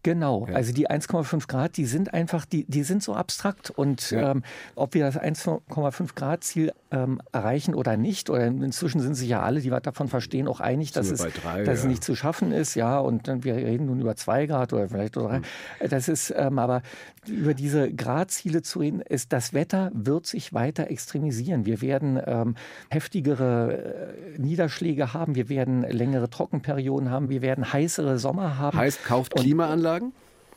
Genau, 0.05 0.47
ja. 0.47 0.55
also 0.55 0.73
die 0.73 0.89
1,5 0.89 1.49
Grad, 1.49 1.79
die 1.79 1.87
sind 1.87 2.13
einfach, 2.13 2.45
die, 2.45 2.65
die 2.65 2.83
sind 2.83 3.03
so 3.03 3.15
abstrakt. 3.15 3.71
Und 3.71 4.11
ja. 4.11 4.33
ähm, 4.33 4.43
ob 4.75 4.93
wir 4.93 5.03
das 5.03 5.19
1,5 5.19 6.15
Grad 6.15 6.45
Ziel 6.45 6.73
ähm, 6.91 7.23
erreichen 7.33 7.75
oder 7.75 7.97
nicht, 7.97 8.29
oder 8.29 8.47
inzwischen 8.47 9.01
sind 9.01 9.15
sich 9.15 9.31
ja 9.31 9.43
alle, 9.43 9.63
die 9.63 9.71
was 9.71 9.81
davon 9.81 10.09
verstehen, 10.09 10.47
auch 10.47 10.61
einig, 10.61 10.93
dass, 10.93 11.11
es, 11.11 11.21
drei, 11.21 11.65
dass 11.65 11.67
ja. 11.67 11.73
es 11.73 11.85
nicht 11.85 12.05
zu 12.05 12.15
schaffen 12.15 12.53
ist. 12.53 12.75
Ja, 12.75 12.99
und 12.99 13.29
dann, 13.29 13.45
wir 13.45 13.57
reden 13.57 13.87
nun 13.87 13.99
über 13.99 14.15
2 14.15 14.45
Grad 14.45 14.75
oder 14.75 14.91
vielleicht 14.91 15.17
oder 15.17 15.29
drei. 15.29 15.39
Mhm. 15.39 15.89
Das 15.89 16.09
ist, 16.09 16.35
ähm, 16.37 16.59
aber 16.59 16.83
über 17.27 17.55
diese 17.55 17.91
Gradziele 17.91 18.61
zu 18.61 18.81
reden, 18.81 19.01
ist, 19.01 19.33
das 19.33 19.55
Wetter 19.55 19.91
wird 19.95 20.27
sich 20.27 20.53
weiter 20.53 20.91
extremisieren. 20.91 21.65
Wir 21.65 21.81
werden 21.81 22.21
ähm, 22.27 22.57
heftigere 22.91 24.15
äh, 24.37 24.39
Niederschläge 24.39 25.15
haben, 25.15 25.35
wir 25.35 25.49
werden 25.49 25.81
längere 25.81 26.29
Trockenperioden 26.29 27.11
haben, 27.11 27.31
wir 27.31 27.41
werden 27.41 27.73
heißere 27.73 28.19
Sommer 28.19 28.59
haben. 28.59 28.77
Heißt, 28.77 29.03
kauft 29.07 29.35
Klimaanlagen? 29.35 29.94
Klimaanlagen? 29.95 30.13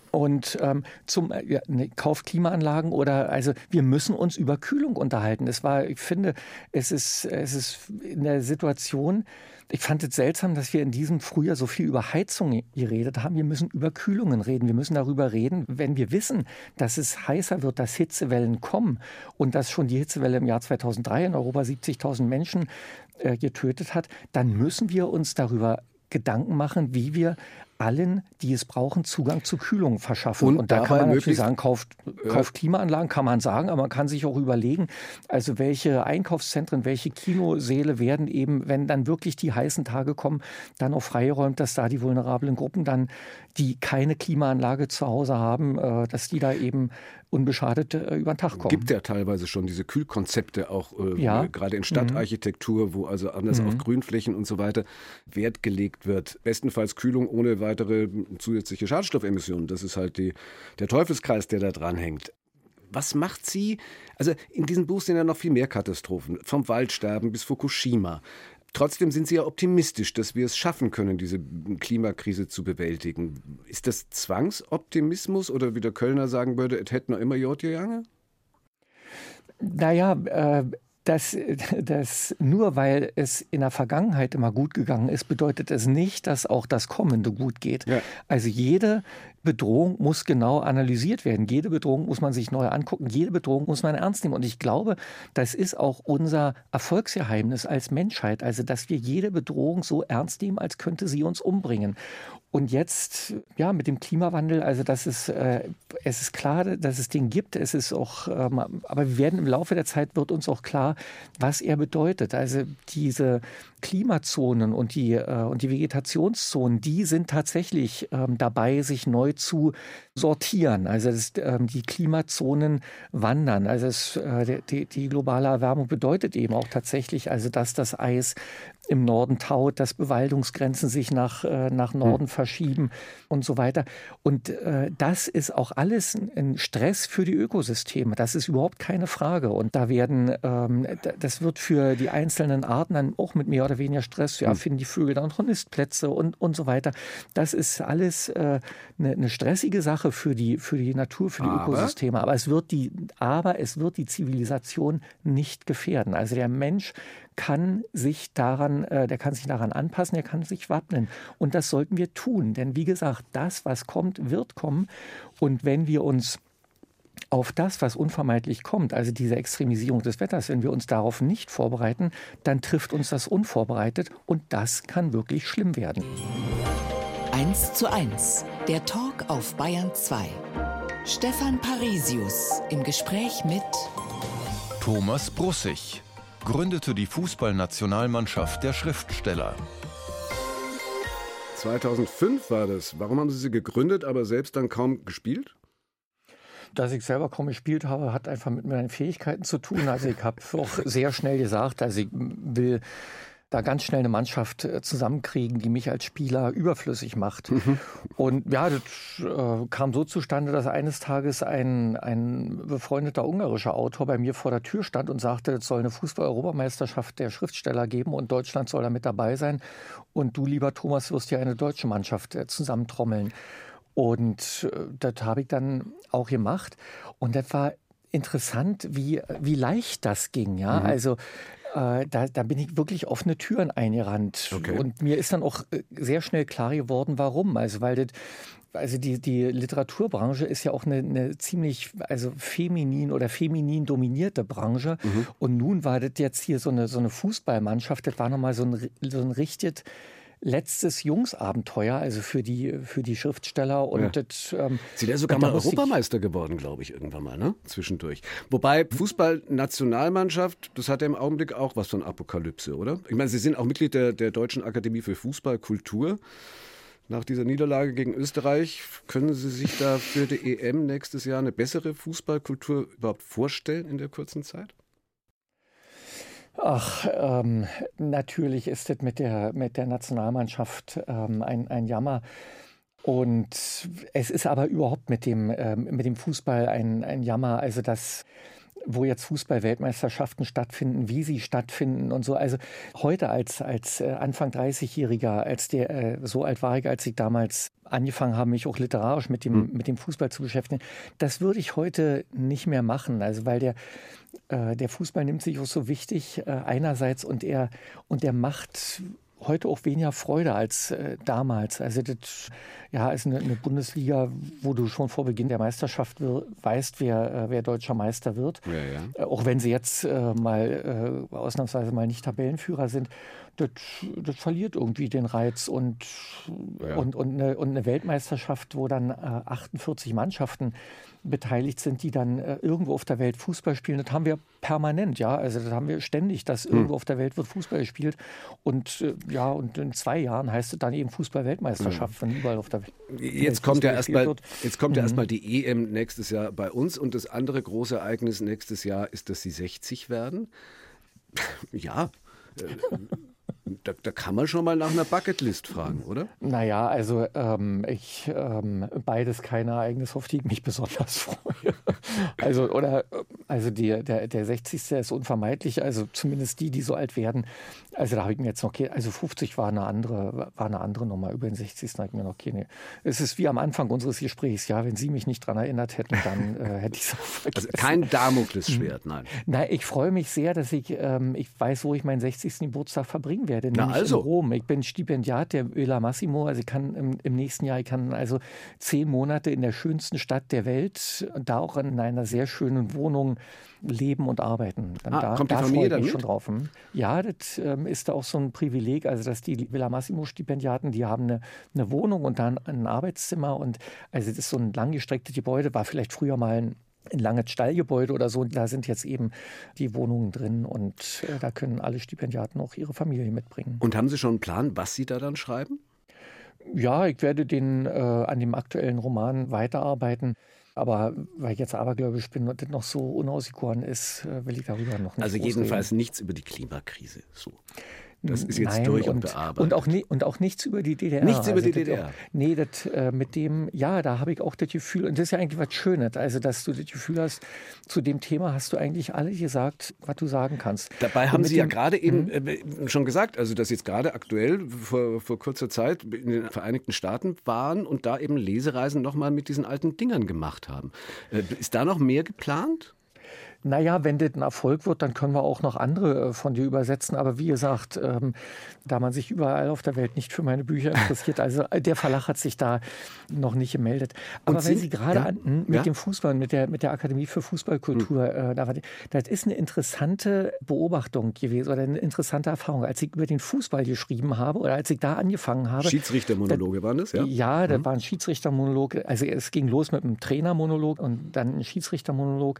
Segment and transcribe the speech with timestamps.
[0.09, 4.95] Und ähm, zum äh, ja, ne, Kauf Klimaanlagen oder also wir müssen uns über Kühlung
[4.95, 5.47] unterhalten.
[5.47, 6.33] Es war, ich finde,
[6.71, 9.25] es ist, es ist in der Situation,
[9.69, 13.35] ich fand es seltsam, dass wir in diesem Frühjahr so viel über Heizung geredet haben.
[13.35, 14.65] Wir müssen über Kühlungen reden.
[14.67, 16.45] Wir müssen darüber reden, wenn wir wissen,
[16.77, 18.99] dass es heißer wird, dass Hitzewellen kommen
[19.35, 22.69] und dass schon die Hitzewelle im Jahr 2003 in Europa 70.000 Menschen
[23.19, 27.35] äh, getötet hat, dann müssen wir uns darüber Gedanken machen, wie wir
[27.79, 30.47] allen, die es brauchen, Zugang zu Kühlung verschaffen.
[30.47, 31.95] Und, und da kann man natürlich sagen, kauft,
[32.27, 34.87] kauft Klimaanlagen, kann man sagen, aber man kann sich auch überlegen,
[35.27, 40.41] also welche Einkaufszentren, welche Kinosäle werden eben, wenn dann wirklich die heißen Tage kommen,
[40.77, 43.09] dann auch freigeräumt, dass da die vulnerablen Gruppen dann,
[43.57, 46.89] die keine Klimaanlage zu Hause haben, äh, dass die da eben
[47.29, 48.69] unbeschadet äh, über den Tag kommen.
[48.69, 51.45] Gibt ja teilweise schon diese Kühlkonzepte auch äh, ja.
[51.47, 52.93] gerade in Stadtarchitektur, mhm.
[52.93, 53.67] wo also anders mhm.
[53.67, 54.85] auf Grünflächen und so weiter
[55.25, 56.39] Wert gelegt wird.
[56.43, 58.09] Bestenfalls Kühlung ohne weitere
[58.39, 59.67] zusätzliche Schadstoffemissionen.
[59.67, 60.33] Das ist halt die,
[60.79, 62.31] der Teufelskreis, der da dran hängt.
[62.89, 63.77] Was macht sie?
[64.15, 68.21] Also in diesem Buch sind ja noch viel mehr Katastrophen, vom Waldsterben bis Fukushima.
[68.73, 71.39] Trotzdem sind Sie ja optimistisch, dass wir es schaffen können, diese
[71.79, 73.59] Klimakrise zu bewältigen.
[73.65, 78.07] Ist das Zwangsoptimismus oder wie der Kölner sagen würde, es hätte noch immer Jod gegangen?
[79.59, 80.65] Naja, äh,
[81.07, 81.37] dass,
[81.81, 86.45] dass nur weil es in der Vergangenheit immer gut gegangen ist, bedeutet es nicht, dass
[86.45, 87.87] auch das Kommende gut geht.
[87.87, 88.01] Ja.
[88.27, 89.03] Also jede
[89.47, 91.47] Bedrohung muss genau analysiert werden.
[91.47, 93.07] Jede Bedrohung muss man sich neu angucken.
[93.07, 94.35] Jede Bedrohung muss man ernst nehmen.
[94.35, 94.97] Und ich glaube,
[95.33, 98.43] das ist auch unser Erfolgsgeheimnis als Menschheit.
[98.43, 101.95] Also, dass wir jede Bedrohung so ernst nehmen, als könnte sie uns umbringen.
[102.51, 105.69] Und jetzt, ja, mit dem Klimawandel, also das ist, äh,
[106.03, 107.55] es ist klar, dass es den gibt.
[107.55, 110.95] Es ist auch, ähm, aber wir werden im Laufe der Zeit wird uns auch klar,
[111.39, 112.33] was er bedeutet.
[112.33, 113.41] Also diese
[113.81, 119.73] Klimazonen und die, äh, und die Vegetationszonen, die sind tatsächlich ähm, dabei, sich neu zu
[120.15, 120.87] sortieren.
[120.87, 122.81] Also das, ähm, die Klimazonen
[123.11, 123.67] wandern.
[123.67, 128.33] Also es, äh, die, die globale Erwärmung bedeutet eben auch tatsächlich, also dass das Eis
[128.87, 132.27] im Norden taut, dass Bewaldungsgrenzen sich nach, äh, nach Norden hm.
[132.27, 132.91] verschieben
[133.27, 133.85] und so weiter.
[134.23, 138.15] Und äh, das ist auch alles ein Stress für die Ökosysteme.
[138.15, 139.49] Das ist überhaupt keine Frage.
[139.49, 140.87] Und da werden, ähm,
[141.19, 144.39] das wird für die einzelnen Arten dann auch mit mehr oder weniger Stress.
[144.39, 144.55] Ja, hm.
[144.55, 146.91] finden die Vögel dann noch Nistplätze und, und so weiter.
[147.33, 148.59] Das ist alles äh,
[148.99, 151.73] eine, eine stressige Sache für die, für die Natur, für die aber?
[151.73, 152.21] Ökosysteme.
[152.21, 156.13] Aber es wird die, aber es wird die Zivilisation nicht gefährden.
[156.13, 156.93] Also der Mensch
[157.37, 161.07] kann sich daran, äh, der kann sich daran anpassen, er kann sich wappnen.
[161.37, 162.53] Und das sollten wir tun.
[162.53, 164.87] Denn wie gesagt, das, was kommt, wird kommen.
[165.39, 166.39] Und wenn wir uns
[167.29, 171.49] auf das, was unvermeidlich kommt, also diese Extremisierung des Wetters, wenn wir uns darauf nicht
[171.51, 172.11] vorbereiten,
[172.43, 176.03] dann trifft uns das unvorbereitet und das kann wirklich schlimm werden.
[177.31, 180.25] 1 zu 1, der Talk auf Bayern 2.
[181.05, 183.63] Stefan Parisius im Gespräch mit
[184.81, 186.01] Thomas Brussig
[186.47, 189.53] gründete die Fußballnationalmannschaft der Schriftsteller.
[191.57, 192.97] 2005 war das.
[192.97, 195.57] Warum haben Sie sie gegründet, aber selbst dann kaum gespielt?
[196.73, 199.89] Dass ich selber kaum gespielt habe, hat einfach mit meinen Fähigkeiten zu tun.
[199.89, 202.79] Also ich habe auch sehr schnell gesagt, also ich will
[203.49, 207.49] da ganz schnell eine Mannschaft äh, zusammenkriegen, die mich als Spieler überflüssig macht.
[207.51, 207.79] Mhm.
[208.17, 208.81] Und ja, das
[209.19, 214.51] äh, kam so zustande, dass eines Tages ein, ein befreundeter ungarischer Autor bei mir vor
[214.51, 218.83] der Tür stand und sagte, es soll eine Fußball-Europameisterschaft der Schriftsteller geben und Deutschland soll
[218.83, 219.61] da mit dabei sein.
[220.11, 223.33] Und du, lieber Thomas, wirst ja eine deutsche Mannschaft äh, zusammentrommeln.
[223.93, 226.75] Und äh, das habe ich dann auch gemacht.
[227.17, 227.73] Und das war
[228.11, 230.57] interessant, wie, wie leicht das ging.
[230.57, 230.85] Ja, mhm.
[230.85, 231.17] also
[231.75, 234.51] äh, da, da, bin ich wirklich offene Türen eingerannt.
[234.53, 234.77] Okay.
[234.77, 237.57] Und mir ist dann auch äh, sehr schnell klar geworden, warum.
[237.57, 238.07] Also, weil das
[238.73, 244.43] also die, die Literaturbranche ist ja auch eine, eine, ziemlich also feminin oder feminin dominierte
[244.43, 244.97] Branche.
[245.03, 245.27] Mhm.
[245.39, 248.63] Und nun war das jetzt hier so eine, so eine Fußballmannschaft, das war nochmal so
[248.63, 249.83] ein, so ein richtig
[250.41, 253.87] letztes Jungsabenteuer, also für die, für die Schriftsteller.
[253.87, 254.09] Und ja.
[254.09, 257.55] das, ähm, Sie wäre sogar mal Europameister geworden, glaube ich, irgendwann mal, ne?
[257.65, 258.21] Zwischendurch.
[258.49, 262.99] Wobei Fußball-Nationalmannschaft, das hat ja im Augenblick auch was von Apokalypse, oder?
[263.09, 266.19] Ich meine, Sie sind auch Mitglied der, der Deutschen Akademie für Fußballkultur.
[267.09, 271.53] Nach dieser Niederlage gegen Österreich, können Sie sich da für die EM nächstes Jahr eine
[271.53, 274.73] bessere Fußballkultur überhaupt vorstellen in der kurzen Zeit?
[276.57, 277.67] Ach, ähm,
[277.97, 282.21] natürlich ist es mit der, mit der Nationalmannschaft ähm, ein, ein Jammer.
[283.03, 287.59] Und es ist aber überhaupt mit dem, ähm, mit dem Fußball ein, ein Jammer.
[287.59, 288.25] Also das
[288.87, 292.35] wo jetzt Fußball-Weltmeisterschaften stattfinden, wie sie stattfinden und so.
[292.35, 292.57] Also
[292.95, 297.15] heute als, als äh, Anfang 30-Jähriger, als der, äh, so alt war ich, als ich
[297.15, 299.69] damals angefangen habe, mich auch literarisch mit dem, mhm.
[299.73, 300.81] mit dem Fußball zu beschäftigen,
[301.17, 303.21] das würde ich heute nicht mehr machen.
[303.21, 303.75] Also weil der,
[304.49, 307.69] äh, der Fußball nimmt sich auch so wichtig äh, einerseits und er,
[308.07, 309.01] und er macht
[309.41, 311.81] heute auch weniger Freude als äh, damals.
[311.81, 312.49] Also das
[312.91, 316.17] ja, ist eine, eine, Bundesliga, wo du schon vor Beginn der Meisterschaft
[316.61, 318.61] weißt, wer, äh, wer deutscher Meister wird.
[318.65, 319.01] Ja, ja.
[319.13, 323.09] Äh, auch wenn sie jetzt äh, mal äh, ausnahmsweise mal nicht Tabellenführer sind.
[323.57, 323.69] Das,
[324.15, 325.67] das verliert irgendwie den Reiz.
[325.67, 326.05] Und,
[326.79, 326.95] ja.
[326.95, 330.73] und, und, eine, und eine Weltmeisterschaft, wo dann äh, 48 Mannschaften
[331.23, 335.19] beteiligt sind, die dann äh, irgendwo auf der Welt Fußball spielen, das haben wir permanent,
[335.19, 335.35] ja.
[335.35, 336.73] Also das haben wir ständig, dass hm.
[336.73, 338.15] irgendwo auf der Welt wird Fußball gespielt.
[338.63, 342.29] Und äh, ja, und in zwei Jahren heißt es dann eben Fußball-Weltmeisterschaft, hm.
[342.29, 342.93] wenn überall auf der Welt.
[343.19, 345.05] Jetzt kommt ja erstmal jetzt kommt ja mhm.
[345.05, 349.29] erstmal die EM nächstes Jahr bei uns und das andere große Ereignis nächstes Jahr ist,
[349.29, 350.49] dass sie 60 werden.
[351.71, 352.09] ja.
[353.67, 356.27] Äh, da, da, kann man schon mal nach einer Bucketlist fragen, oder?
[356.39, 361.73] Naja, also ähm, ich ähm, beides keine Ereignis, auf die ich mich besonders freue.
[362.41, 363.05] also, oder
[363.47, 364.91] also die, der, der 60.
[364.91, 367.45] ist unvermeidlich, also zumindest die, die so alt werden.
[367.97, 370.79] Also da habe ich mir jetzt noch okay, also 50 war eine andere, war eine
[370.79, 371.31] andere Nummer.
[371.31, 371.93] Über den 60.
[371.95, 372.67] habe ich mir noch keine.
[373.03, 376.15] Es ist wie am Anfang unseres Gesprächs, ja, wenn Sie mich nicht daran erinnert hätten,
[376.23, 377.69] dann äh, hätte ich es auch vergessen.
[377.73, 379.25] Also kein Damoklesschwert, nein.
[379.47, 382.59] Nein, ich freue mich sehr, dass ich, ähm, ich weiß, wo ich meinen 60.
[382.59, 383.71] Geburtstag verbringen werde.
[383.71, 384.17] Na also.
[384.17, 384.51] in Rom.
[384.51, 388.13] Ich bin Stipendiat der Öla Massimo, also ich kann im, im, nächsten Jahr, ich kann
[388.13, 388.39] also
[388.77, 393.37] zehn Monate in der schönsten Stadt der Welt, da auch in einer sehr schönen Wohnung
[393.81, 394.93] leben und arbeiten.
[395.03, 396.47] Ah, da, kommt die da Familie dann schon drauf.
[396.47, 396.69] Hm?
[396.93, 401.05] Ja, das ähm, ist auch so ein Privileg, also dass die Villa Massimo Stipendiaten, die
[401.05, 401.41] haben eine,
[401.73, 403.77] eine Wohnung und dann ein Arbeitszimmer und
[404.11, 406.75] also das ist so ein langgestrecktes Gebäude, war vielleicht früher mal ein
[407.13, 408.43] ein langes Stallgebäude oder so.
[408.43, 409.31] Da sind jetzt eben
[409.77, 413.77] die Wohnungen drin und äh, da können alle Stipendiaten auch ihre Familie mitbringen.
[413.79, 415.79] Und haben Sie schon einen Plan, was Sie da dann schreiben?
[416.75, 420.35] Ja, ich werde den äh, an dem aktuellen Roman weiterarbeiten.
[420.77, 424.65] Aber weil ich jetzt abergläubisch bin und das noch so unausgegoren ist, äh, will ich
[424.65, 425.97] darüber noch nicht Also jedenfalls reden.
[425.97, 427.23] nichts über die Klimakrise.
[427.33, 427.51] So.
[428.23, 429.59] Das ist jetzt Nein, durch und, und bearbeitet.
[429.59, 431.23] Und auch, und auch nichts über die DDR.
[431.23, 432.07] Nichts über also die DDR.
[432.07, 435.23] Auch, nee, das, äh, mit dem, ja, da habe ich auch das Gefühl, und das
[435.23, 437.41] ist ja eigentlich was Schönes, also dass du das Gefühl hast,
[437.87, 440.89] zu dem Thema hast du eigentlich alles gesagt, was du sagen kannst.
[440.99, 442.47] Dabei haben Sie dem, ja gerade eben mhm.
[442.47, 446.93] äh, schon gesagt, also dass jetzt gerade aktuell vor, vor kurzer Zeit in den Vereinigten
[446.93, 450.91] Staaten waren und da eben Lesereisen nochmal mit diesen alten Dingern gemacht haben.
[451.31, 452.95] Äh, ist da noch mehr geplant?
[453.63, 456.65] Naja, wenn das ein Erfolg wird, dann können wir auch noch andere äh, von dir
[456.65, 457.15] übersetzen.
[457.15, 458.33] Aber wie gesagt, ähm,
[458.85, 461.95] da man sich überall auf der Welt nicht für meine Bücher interessiert, also äh, der
[461.95, 462.79] Verlag hat sich da
[463.31, 464.13] noch nicht gemeldet.
[464.45, 465.83] Aber Sie, wenn Sie gerade ja, hm, mit ja?
[465.83, 468.51] dem Fußball, mit der, mit der Akademie für Fußballkultur, hm.
[468.51, 468.73] äh, da war,
[469.09, 472.85] das ist eine interessante Beobachtung gewesen oder eine interessante Erfahrung.
[472.85, 475.89] Als ich über den Fußball geschrieben habe oder als ich da angefangen habe.
[475.89, 477.23] Schiedsrichtermonologe waren das, ja?
[477.23, 477.85] Ja, das mhm.
[477.85, 479.07] waren Schiedsrichtermonologe.
[479.07, 482.59] Also es ging los mit einem Trainermonolog und dann ein Schiedsrichtermonolog.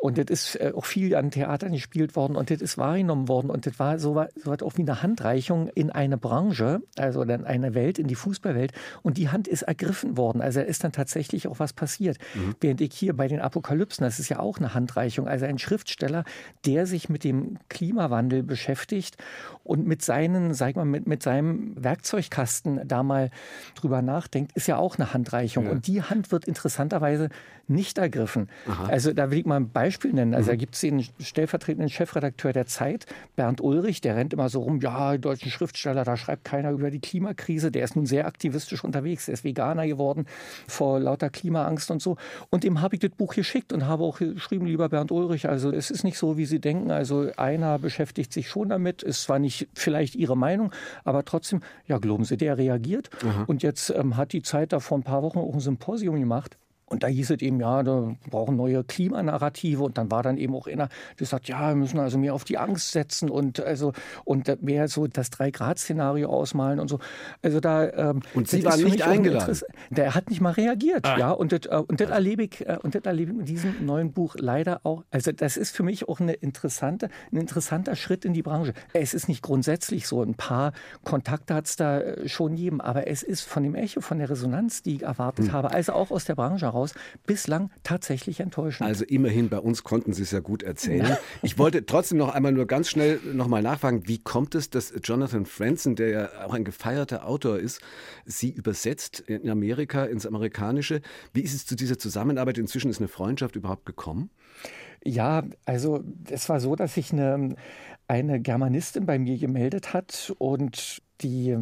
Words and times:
Und 0.00 0.18
das 0.18 0.27
ist 0.30 0.56
äh, 0.56 0.72
auch 0.74 0.84
viel 0.84 1.14
an 1.14 1.30
Theatern 1.30 1.72
gespielt 1.72 2.16
worden 2.16 2.36
und 2.36 2.50
das 2.50 2.60
ist 2.60 2.78
wahrgenommen 2.78 3.28
worden. 3.28 3.50
Und 3.50 3.66
das 3.66 3.78
war 3.78 3.98
so, 3.98 4.14
was 4.16 4.62
auch 4.62 4.76
wie 4.76 4.82
eine 4.82 5.02
Handreichung 5.02 5.68
in 5.68 5.90
eine 5.90 6.18
Branche, 6.18 6.80
also 6.96 7.22
in 7.22 7.44
eine 7.44 7.74
Welt, 7.74 7.98
in 7.98 8.06
die 8.06 8.14
Fußballwelt. 8.14 8.72
Und 9.02 9.18
die 9.18 9.28
Hand 9.28 9.48
ist 9.48 9.62
ergriffen 9.62 10.16
worden. 10.16 10.40
Also 10.40 10.60
ist 10.60 10.84
dann 10.84 10.92
tatsächlich 10.92 11.48
auch 11.48 11.58
was 11.58 11.72
passiert. 11.72 12.18
Mhm. 12.34 12.54
Während 12.60 12.80
ich 12.80 12.94
hier 12.94 13.16
bei 13.16 13.28
den 13.28 13.40
Apokalypsen, 13.40 14.04
das 14.04 14.18
ist 14.18 14.28
ja 14.28 14.38
auch 14.38 14.58
eine 14.58 14.74
Handreichung, 14.74 15.28
also 15.28 15.46
ein 15.46 15.58
Schriftsteller, 15.58 16.24
der 16.66 16.86
sich 16.86 17.08
mit 17.08 17.24
dem 17.24 17.58
Klimawandel 17.68 18.42
beschäftigt 18.42 19.16
und 19.64 19.86
mit 19.86 20.02
seinen, 20.02 20.54
sag 20.54 20.76
mal, 20.76 20.84
mit, 20.84 21.06
mit 21.06 21.22
seinem 21.22 21.72
Werkzeugkasten 21.76 22.86
da 22.86 23.02
mal 23.02 23.30
drüber 23.74 24.02
nachdenkt, 24.02 24.52
ist 24.56 24.66
ja 24.66 24.76
auch 24.76 24.96
eine 24.96 25.12
Handreichung. 25.12 25.66
Ja. 25.66 25.70
Und 25.70 25.86
die 25.86 26.02
Hand 26.02 26.32
wird 26.32 26.46
interessanterweise 26.46 27.28
nicht 27.68 27.98
ergriffen. 27.98 28.48
Aha. 28.66 28.86
Also 28.86 29.12
da 29.12 29.30
will 29.30 29.38
ich 29.38 29.46
mal 29.46 29.56
ein 29.56 29.70
Beispiel 29.70 30.17
nennen. 30.18 30.34
Also 30.34 30.48
mhm. 30.48 30.52
da 30.52 30.56
gibt 30.56 30.74
es 30.74 30.80
den 30.80 31.04
stellvertretenden 31.20 31.88
Chefredakteur 31.88 32.52
der 32.52 32.66
Zeit, 32.66 33.06
Bernd 33.36 33.60
Ulrich, 33.60 34.00
der 34.00 34.16
rennt 34.16 34.32
immer 34.32 34.48
so 34.48 34.60
rum, 34.60 34.80
ja, 34.80 35.16
deutschen 35.16 35.50
Schriftsteller, 35.50 36.04
da 36.04 36.16
schreibt 36.16 36.44
keiner 36.44 36.70
über 36.70 36.90
die 36.90 37.00
Klimakrise. 37.00 37.70
Der 37.70 37.84
ist 37.84 37.96
nun 37.96 38.06
sehr 38.06 38.26
aktivistisch 38.26 38.84
unterwegs, 38.84 39.26
der 39.26 39.34
ist 39.34 39.44
Veganer 39.44 39.86
geworden 39.86 40.26
vor 40.66 41.00
lauter 41.00 41.30
Klimaangst 41.30 41.90
und 41.90 42.02
so. 42.02 42.16
Und 42.50 42.64
dem 42.64 42.80
habe 42.80 42.96
ich 42.96 43.00
das 43.00 43.10
Buch 43.10 43.34
geschickt 43.34 43.72
und 43.72 43.86
habe 43.86 44.04
auch 44.04 44.18
geschrieben, 44.18 44.66
lieber 44.66 44.88
Bernd 44.88 45.10
Ulrich, 45.12 45.48
also 45.48 45.72
es 45.72 45.90
ist 45.90 46.04
nicht 46.04 46.18
so, 46.18 46.36
wie 46.36 46.46
Sie 46.46 46.60
denken. 46.60 46.90
Also 46.90 47.30
einer 47.36 47.78
beschäftigt 47.78 48.32
sich 48.32 48.48
schon 48.48 48.68
damit, 48.68 49.02
ist 49.02 49.22
zwar 49.22 49.38
nicht 49.38 49.68
vielleicht 49.74 50.14
Ihre 50.16 50.36
Meinung, 50.36 50.72
aber 51.04 51.24
trotzdem, 51.24 51.60
ja, 51.86 51.98
glauben 51.98 52.24
Sie, 52.24 52.36
der 52.36 52.58
reagiert. 52.58 53.10
Aha. 53.22 53.44
Und 53.46 53.62
jetzt 53.62 53.90
ähm, 53.90 54.16
hat 54.16 54.32
die 54.32 54.42
Zeit 54.42 54.72
da 54.72 54.80
vor 54.80 54.98
ein 54.98 55.02
paar 55.02 55.22
Wochen 55.22 55.38
auch 55.38 55.54
ein 55.54 55.60
Symposium 55.60 56.18
gemacht 56.18 56.56
und 56.88 57.02
da 57.02 57.06
hieß 57.06 57.30
es 57.30 57.42
eben, 57.42 57.60
ja, 57.60 57.82
da 57.82 58.14
brauchen 58.30 58.56
neue 58.56 58.82
Klimanarrative. 58.82 59.82
Und 59.82 59.98
dann 59.98 60.10
war 60.10 60.22
dann 60.22 60.38
eben 60.38 60.54
auch 60.54 60.66
einer, 60.66 60.88
der 61.18 61.26
sagt, 61.26 61.48
ja, 61.48 61.68
wir 61.68 61.76
müssen 61.76 61.98
also 61.98 62.18
mehr 62.18 62.34
auf 62.34 62.44
die 62.44 62.58
Angst 62.58 62.92
setzen 62.92 63.30
und 63.30 63.60
also 63.60 63.92
und 64.24 64.62
mehr 64.62 64.88
so 64.88 65.06
das 65.06 65.30
Drei-Grad-Szenario 65.30 66.28
ausmalen 66.28 66.80
und 66.80 66.88
so. 66.88 66.98
Also 67.42 67.60
da 67.60 67.88
ähm, 67.88 68.20
Und 68.34 68.48
Sie 68.48 68.64
waren 68.64 68.82
nicht 68.82 69.02
eingeladen. 69.02 69.58
Der 69.90 70.14
hat 70.14 70.30
nicht 70.30 70.40
mal 70.40 70.52
reagiert. 70.52 71.04
Ah. 71.04 71.18
Ja, 71.18 71.30
und 71.30 71.52
das, 71.52 71.66
äh, 71.66 71.76
und 71.76 72.00
das 72.00 72.10
erlebe 72.10 72.44
ich, 72.44 72.66
äh, 72.66 72.78
und 72.82 72.94
das 72.94 73.02
erlebe 73.02 73.32
ich 73.32 73.38
in 73.38 73.44
diesem 73.44 73.86
neuen 73.86 74.12
Buch 74.12 74.36
leider 74.38 74.80
auch. 74.84 75.04
Also 75.10 75.32
das 75.32 75.56
ist 75.56 75.76
für 75.76 75.82
mich 75.82 76.08
auch 76.08 76.20
eine 76.20 76.32
interessante, 76.32 77.10
ein 77.32 77.36
interessanter 77.36 77.96
Schritt 77.96 78.24
in 78.24 78.32
die 78.32 78.42
Branche. 78.42 78.72
Es 78.92 79.14
ist 79.14 79.28
nicht 79.28 79.42
grundsätzlich 79.42 80.06
so. 80.06 80.22
Ein 80.22 80.34
paar 80.34 80.72
Kontakte 81.04 81.54
hat 81.54 81.66
es 81.66 81.76
da 81.76 82.00
äh, 82.00 82.28
schon 82.28 82.56
jedem, 82.56 82.80
aber 82.80 83.06
es 83.06 83.22
ist 83.22 83.42
von 83.42 83.62
dem 83.62 83.74
Echo, 83.74 84.00
von 84.00 84.18
der 84.18 84.30
Resonanz, 84.30 84.82
die 84.82 84.96
ich 84.96 85.02
erwartet 85.02 85.46
hm. 85.46 85.52
habe, 85.52 85.72
also 85.72 85.92
auch 85.92 86.10
aus 86.10 86.24
der 86.24 86.34
Branche 86.34 86.66
heraus 86.66 86.77
heraus 86.78 86.94
bislang 87.26 87.70
tatsächlich 87.82 88.40
enttäuschend. 88.40 88.88
Also 88.88 89.04
immerhin 89.04 89.48
bei 89.48 89.58
uns 89.58 89.84
konnten 89.84 90.12
Sie 90.12 90.22
es 90.22 90.30
ja 90.30 90.40
gut 90.40 90.62
erzählen. 90.62 91.16
Ich 91.42 91.58
wollte 91.58 91.84
trotzdem 91.84 92.18
noch 92.18 92.34
einmal 92.34 92.52
nur 92.52 92.66
ganz 92.66 92.88
schnell 92.88 93.20
noch 93.32 93.48
mal 93.48 93.62
nachfragen, 93.62 94.06
wie 94.06 94.18
kommt 94.18 94.54
es, 94.54 94.70
dass 94.70 94.92
Jonathan 95.02 95.46
Franzen, 95.46 95.96
der 95.96 96.08
ja 96.08 96.28
auch 96.46 96.54
ein 96.54 96.64
gefeierter 96.64 97.26
Autor 97.26 97.58
ist, 97.58 97.80
Sie 98.24 98.50
übersetzt 98.50 99.20
in 99.20 99.48
Amerika 99.48 100.04
ins 100.04 100.26
Amerikanische. 100.26 101.00
Wie 101.32 101.40
ist 101.40 101.54
es 101.54 101.66
zu 101.66 101.74
dieser 101.74 101.98
Zusammenarbeit? 101.98 102.58
Inzwischen 102.58 102.90
ist 102.90 102.98
eine 102.98 103.08
Freundschaft 103.08 103.56
überhaupt 103.56 103.86
gekommen? 103.86 104.30
Ja, 105.04 105.44
also 105.64 106.02
es 106.30 106.48
war 106.48 106.60
so, 106.60 106.74
dass 106.76 106.94
sich 106.94 107.12
eine, 107.12 107.54
eine 108.08 108.40
Germanistin 108.40 109.06
bei 109.06 109.18
mir 109.18 109.38
gemeldet 109.38 109.92
hat 109.92 110.32
und 110.38 111.02
die, 111.20 111.56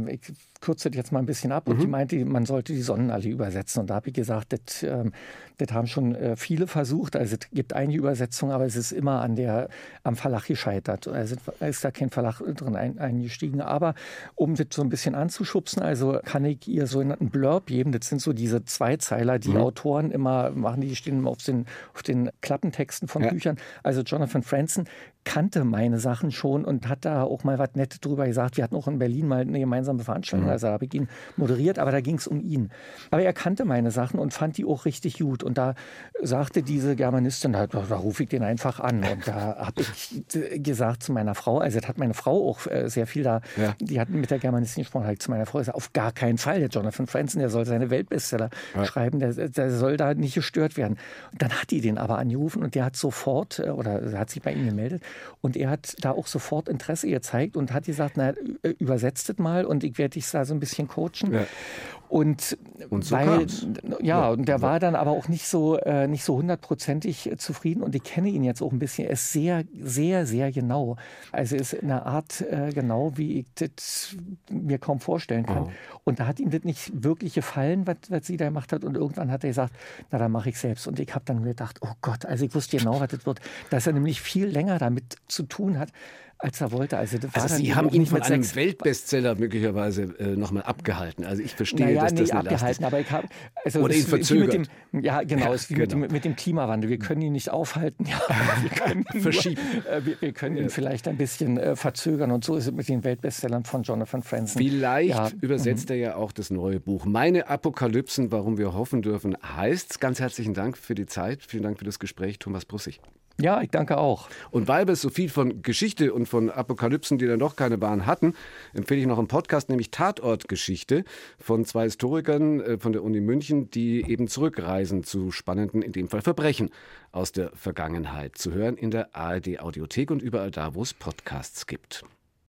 kürze 0.60 0.90
das 0.90 0.96
jetzt 0.96 1.12
mal 1.12 1.20
ein 1.20 1.26
bisschen 1.26 1.52
ab, 1.52 1.66
mhm. 1.66 1.74
und 1.74 1.82
die 1.82 1.86
meinte, 1.86 2.24
man 2.24 2.46
sollte 2.46 2.72
die 2.72 2.82
Sonnenallee 2.82 3.30
übersetzen. 3.30 3.80
Und 3.80 3.90
da 3.90 3.96
habe 3.96 4.08
ich 4.08 4.14
gesagt, 4.14 4.52
das, 4.52 4.82
ähm, 4.82 5.12
das 5.58 5.72
haben 5.72 5.86
schon 5.86 6.14
äh, 6.14 6.36
viele 6.36 6.66
versucht. 6.66 7.16
Also 7.16 7.36
es 7.40 7.48
gibt 7.52 7.72
einige 7.72 7.98
Übersetzungen, 7.98 8.52
aber 8.52 8.64
es 8.64 8.76
ist 8.76 8.92
immer 8.92 9.22
an 9.22 9.36
der, 9.36 9.68
am 10.02 10.16
Verlag 10.16 10.46
gescheitert. 10.46 11.08
Also 11.08 11.36
ist 11.60 11.84
da 11.84 11.90
kein 11.90 12.10
Verlag 12.10 12.40
drin 12.40 12.76
ein, 12.76 12.98
eingestiegen. 12.98 13.60
Aber 13.60 13.94
um 14.34 14.54
das 14.54 14.66
so 14.70 14.82
ein 14.82 14.88
bisschen 14.88 15.14
anzuschubsen, 15.14 15.82
also 15.82 16.20
kann 16.24 16.44
ich 16.44 16.68
ihr 16.68 16.86
so 16.86 17.00
einen 17.00 17.30
Blurb 17.30 17.66
geben. 17.66 17.92
Das 17.92 18.08
sind 18.08 18.20
so 18.20 18.32
diese 18.32 18.64
Zweizeiler, 18.64 19.38
die 19.38 19.50
mhm. 19.50 19.58
Autoren 19.58 20.10
immer 20.10 20.50
machen, 20.50 20.80
die 20.80 20.94
stehen 20.96 21.18
immer 21.18 21.30
auf 21.30 21.42
den, 21.42 21.66
auf 21.94 22.02
den 22.02 22.30
Klappentexten 22.42 23.08
von 23.08 23.22
ja. 23.22 23.30
Büchern. 23.30 23.56
Also 23.82 24.02
Jonathan 24.02 24.42
Franzen 24.42 24.88
kannte 25.26 25.64
meine 25.64 25.98
Sachen 25.98 26.30
schon 26.30 26.64
und 26.64 26.88
hat 26.88 27.04
da 27.04 27.24
auch 27.24 27.42
mal 27.42 27.58
was 27.58 27.74
Nettes 27.74 28.00
drüber 28.00 28.26
gesagt. 28.26 28.56
Wir 28.56 28.64
hatten 28.64 28.76
auch 28.76 28.86
in 28.86 28.98
Berlin 28.98 29.26
mal 29.26 29.40
eine 29.40 29.58
gemeinsame 29.58 30.04
Veranstaltung, 30.04 30.45
mhm. 30.46 30.52
also 30.52 30.68
habe 30.68 30.84
ich 30.84 30.94
ihn 30.94 31.08
moderiert, 31.36 31.78
aber 31.78 31.90
da 31.90 32.00
ging 32.00 32.16
es 32.16 32.26
um 32.26 32.40
ihn. 32.40 32.70
Aber 33.10 33.22
er 33.22 33.32
kannte 33.32 33.64
meine 33.64 33.90
Sachen 33.90 34.18
und 34.18 34.32
fand 34.32 34.56
die 34.56 34.64
auch 34.64 34.84
richtig 34.84 35.18
gut. 35.18 35.42
Und 35.42 35.58
da 35.58 35.74
sagte 36.22 36.62
diese 36.62 36.96
Germanistin, 36.96 37.52
da, 37.52 37.66
da 37.66 37.96
rufe 37.96 38.24
ich 38.24 38.28
den 38.28 38.42
einfach 38.42 38.80
an. 38.80 39.04
Und 39.04 39.26
da 39.26 39.56
habe 39.58 39.82
ich 39.82 40.24
gesagt 40.62 41.02
zu 41.02 41.12
meiner 41.12 41.34
Frau, 41.34 41.58
also 41.58 41.78
das 41.78 41.88
hat 41.88 41.98
meine 41.98 42.14
Frau 42.14 42.48
auch 42.48 42.66
äh, 42.66 42.88
sehr 42.88 43.06
viel 43.06 43.22
da, 43.22 43.40
ja. 43.56 43.74
die 43.80 44.00
hat 44.00 44.08
mit 44.08 44.30
der 44.30 44.38
Germanistin 44.38 44.82
gesprochen, 44.82 45.06
halt 45.06 45.22
zu 45.22 45.30
meiner 45.30 45.46
Frau 45.46 45.58
gesagt, 45.58 45.76
auf 45.76 45.92
gar 45.92 46.12
keinen 46.12 46.38
Fall, 46.38 46.60
der 46.60 46.68
Jonathan 46.68 47.06
Franzen, 47.06 47.38
der 47.38 47.50
soll 47.50 47.64
seine 47.64 47.90
Weltbestseller 47.90 48.50
ja. 48.74 48.84
schreiben, 48.84 49.18
der, 49.18 49.32
der 49.32 49.70
soll 49.70 49.96
da 49.96 50.14
nicht 50.14 50.34
gestört 50.34 50.76
werden. 50.76 50.98
Und 51.32 51.42
dann 51.42 51.52
hat 51.52 51.70
die 51.70 51.80
den 51.80 51.98
aber 51.98 52.18
angerufen 52.18 52.62
und 52.62 52.74
der 52.74 52.84
hat 52.84 52.96
sofort, 52.96 53.58
äh, 53.58 53.70
oder 53.70 54.18
hat 54.18 54.30
sich 54.30 54.42
bei 54.42 54.52
ihm 54.52 54.66
gemeldet 54.66 55.02
und 55.40 55.56
er 55.56 55.70
hat 55.70 55.96
da 56.00 56.12
auch 56.12 56.26
sofort 56.26 56.68
Interesse 56.68 57.08
gezeigt 57.08 57.56
und 57.56 57.72
hat 57.72 57.84
gesagt, 57.84 58.16
na, 58.16 58.32
übersetzt 58.78 59.30
es 59.30 59.38
mal 59.38 59.64
und 59.64 59.84
ich 59.84 59.98
werde 59.98 60.14
dich 60.14 60.26
da 60.36 60.44
so 60.44 60.54
ein 60.54 60.60
bisschen 60.60 60.88
coachen. 60.88 61.32
Ja. 61.32 61.46
Und, 62.08 62.56
und 62.88 63.04
so 63.04 63.16
weil, 63.16 63.46
ja, 63.98 63.98
ja, 64.00 64.28
und 64.28 64.46
der 64.46 64.62
war 64.62 64.78
dann 64.78 64.94
aber 64.94 65.10
auch 65.10 65.28
nicht 65.28 65.48
so, 65.48 65.76
äh, 65.78 66.06
nicht 66.06 66.22
so 66.22 66.36
hundertprozentig 66.36 67.32
zufrieden 67.38 67.82
und 67.82 67.94
ich 67.94 68.04
kenne 68.04 68.28
ihn 68.28 68.44
jetzt 68.44 68.62
auch 68.62 68.70
ein 68.70 68.78
bisschen. 68.78 69.06
Er 69.06 69.14
ist 69.14 69.32
sehr, 69.32 69.64
sehr, 69.80 70.24
sehr 70.24 70.52
genau. 70.52 70.96
Also 71.32 71.56
ist 71.56 71.72
in 71.72 71.90
einer 71.90 72.06
Art 72.06 72.42
äh, 72.42 72.70
genau, 72.72 73.16
wie 73.16 73.40
ich 73.40 73.46
das 73.56 74.14
mir 74.50 74.78
kaum 74.78 75.00
vorstellen 75.00 75.46
kann. 75.46 75.64
Oh. 75.64 75.70
Und 76.04 76.20
da 76.20 76.26
hat 76.26 76.38
ihm 76.38 76.50
das 76.50 76.62
nicht 76.62 77.02
wirklich 77.02 77.34
gefallen, 77.34 77.86
was, 77.86 77.96
was 78.08 78.26
sie 78.26 78.36
da 78.36 78.44
gemacht 78.44 78.72
hat. 78.72 78.84
Und 78.84 78.96
irgendwann 78.96 79.32
hat 79.32 79.42
er 79.42 79.50
gesagt, 79.50 79.74
na, 80.12 80.18
dann 80.18 80.30
mache 80.30 80.50
ich 80.50 80.58
selbst. 80.58 80.86
Und 80.86 81.00
ich 81.00 81.12
habe 81.12 81.24
dann 81.24 81.42
gedacht, 81.42 81.80
oh 81.80 81.92
Gott, 82.02 82.24
also 82.24 82.44
ich 82.44 82.54
wusste 82.54 82.76
genau, 82.76 83.00
was 83.00 83.08
das 83.08 83.26
wird. 83.26 83.40
Dass 83.70 83.86
er 83.86 83.92
nämlich 83.92 84.20
viel 84.20 84.46
länger 84.46 84.78
damit 84.78 85.16
zu 85.26 85.42
tun 85.42 85.78
hat, 85.78 85.88
als 86.38 86.60
er 86.60 86.72
wollte. 86.72 86.98
Also, 86.98 87.18
also 87.32 87.56
Sie 87.56 87.74
haben 87.74 87.88
ihn 87.90 88.06
von 88.06 88.22
einem 88.22 88.54
Weltbestseller 88.54 89.34
möglicherweise 89.36 90.14
äh, 90.18 90.36
nochmal 90.36 90.64
abgehalten. 90.64 91.24
Also 91.24 91.42
ich 91.42 91.54
verstehe, 91.54 91.86
naja, 91.86 92.02
dass 92.02 92.12
nee, 92.12 92.20
das 92.20 92.32
nicht 92.32 92.34
abgehalten, 92.34 92.84
aber 92.84 93.00
ich 93.00 93.10
habe 93.10 93.28
also 93.64 93.80
oder 93.80 93.94
ihn 93.94 94.06
verzögert. 94.06 94.52
Dem, 94.52 95.02
ja, 95.02 95.22
genau, 95.22 95.46
ja, 95.46 95.54
es 95.54 95.62
ist 95.62 95.70
wie 95.70 95.74
genau. 95.74 95.96
mit, 95.96 96.10
dem, 96.10 96.14
mit, 96.14 96.24
dem, 96.24 96.36
Klimawandel. 96.36 96.90
Wir 96.90 96.98
können 96.98 97.22
ihn 97.22 97.32
nicht 97.32 97.50
aufhalten, 97.50 98.06
ja, 98.06 98.20
wir 98.62 98.70
können 98.70 99.04
verschieben. 99.22 99.60
Nur, 99.74 99.92
äh, 99.92 100.06
wir, 100.06 100.20
wir, 100.20 100.32
können 100.32 100.56
ja. 100.56 100.64
ihn 100.64 100.70
vielleicht 100.70 101.08
ein 101.08 101.16
bisschen 101.16 101.58
äh, 101.58 101.76
verzögern 101.76 102.30
und 102.30 102.44
so 102.44 102.56
ist 102.56 102.66
es 102.66 102.72
mit 102.72 102.88
den 102.88 103.04
Weltbestsellern 103.04 103.64
von 103.64 103.82
Jonathan 103.82 104.22
Franzen. 104.22 104.58
Vielleicht 104.58 105.10
ja. 105.10 105.30
übersetzt 105.40 105.88
mhm. 105.88 105.94
er 105.94 105.98
ja 105.98 106.16
auch 106.16 106.32
das 106.32 106.50
neue 106.50 106.80
Buch. 106.80 107.06
Meine 107.06 107.48
Apokalypsen, 107.48 108.30
warum 108.30 108.58
wir 108.58 108.74
hoffen 108.74 109.02
dürfen, 109.02 109.36
heißt. 109.42 110.00
Ganz 110.00 110.20
herzlichen 110.20 110.54
Dank 110.54 110.76
für 110.76 110.94
die 110.94 111.06
Zeit. 111.06 111.42
Vielen 111.46 111.62
Dank 111.62 111.78
für 111.78 111.84
das 111.84 111.98
Gespräch, 111.98 112.38
Thomas 112.38 112.64
Brussig. 112.64 113.00
Ja, 113.38 113.60
ich 113.60 113.70
danke 113.70 113.98
auch. 113.98 114.30
Und 114.50 114.66
weil 114.66 114.88
wir 114.88 114.96
so 114.96 115.10
viel 115.10 115.28
von 115.28 115.60
Geschichte 115.60 116.14
und 116.14 116.26
von 116.26 116.48
Apokalypsen, 116.48 117.18
die 117.18 117.26
dann 117.26 117.38
doch 117.38 117.54
keine 117.54 117.76
Bahn 117.76 118.06
hatten, 118.06 118.34
empfehle 118.72 119.00
ich 119.00 119.06
noch 119.06 119.18
einen 119.18 119.28
Podcast, 119.28 119.68
nämlich 119.68 119.90
Tatortgeschichte 119.90 121.04
von 121.38 121.66
zwei 121.66 121.84
Historikern 121.84 122.60
äh, 122.60 122.78
von 122.78 122.92
der 122.92 123.04
Uni 123.04 123.20
München, 123.20 123.70
die 123.70 124.10
eben 124.10 124.28
zurückreisen 124.28 125.04
zu 125.04 125.32
spannenden, 125.32 125.82
in 125.82 125.92
dem 125.92 126.08
Fall 126.08 126.22
Verbrechen 126.22 126.70
aus 127.12 127.30
der 127.32 127.50
Vergangenheit. 127.54 128.38
Zu 128.38 128.52
hören 128.52 128.78
in 128.78 128.90
der 128.90 129.14
ARD 129.14 129.60
Audiothek 129.60 130.10
und 130.10 130.22
überall 130.22 130.50
da, 130.50 130.74
wo 130.74 130.82
es 130.82 130.94
Podcasts 130.94 131.66
gibt. 131.66 132.04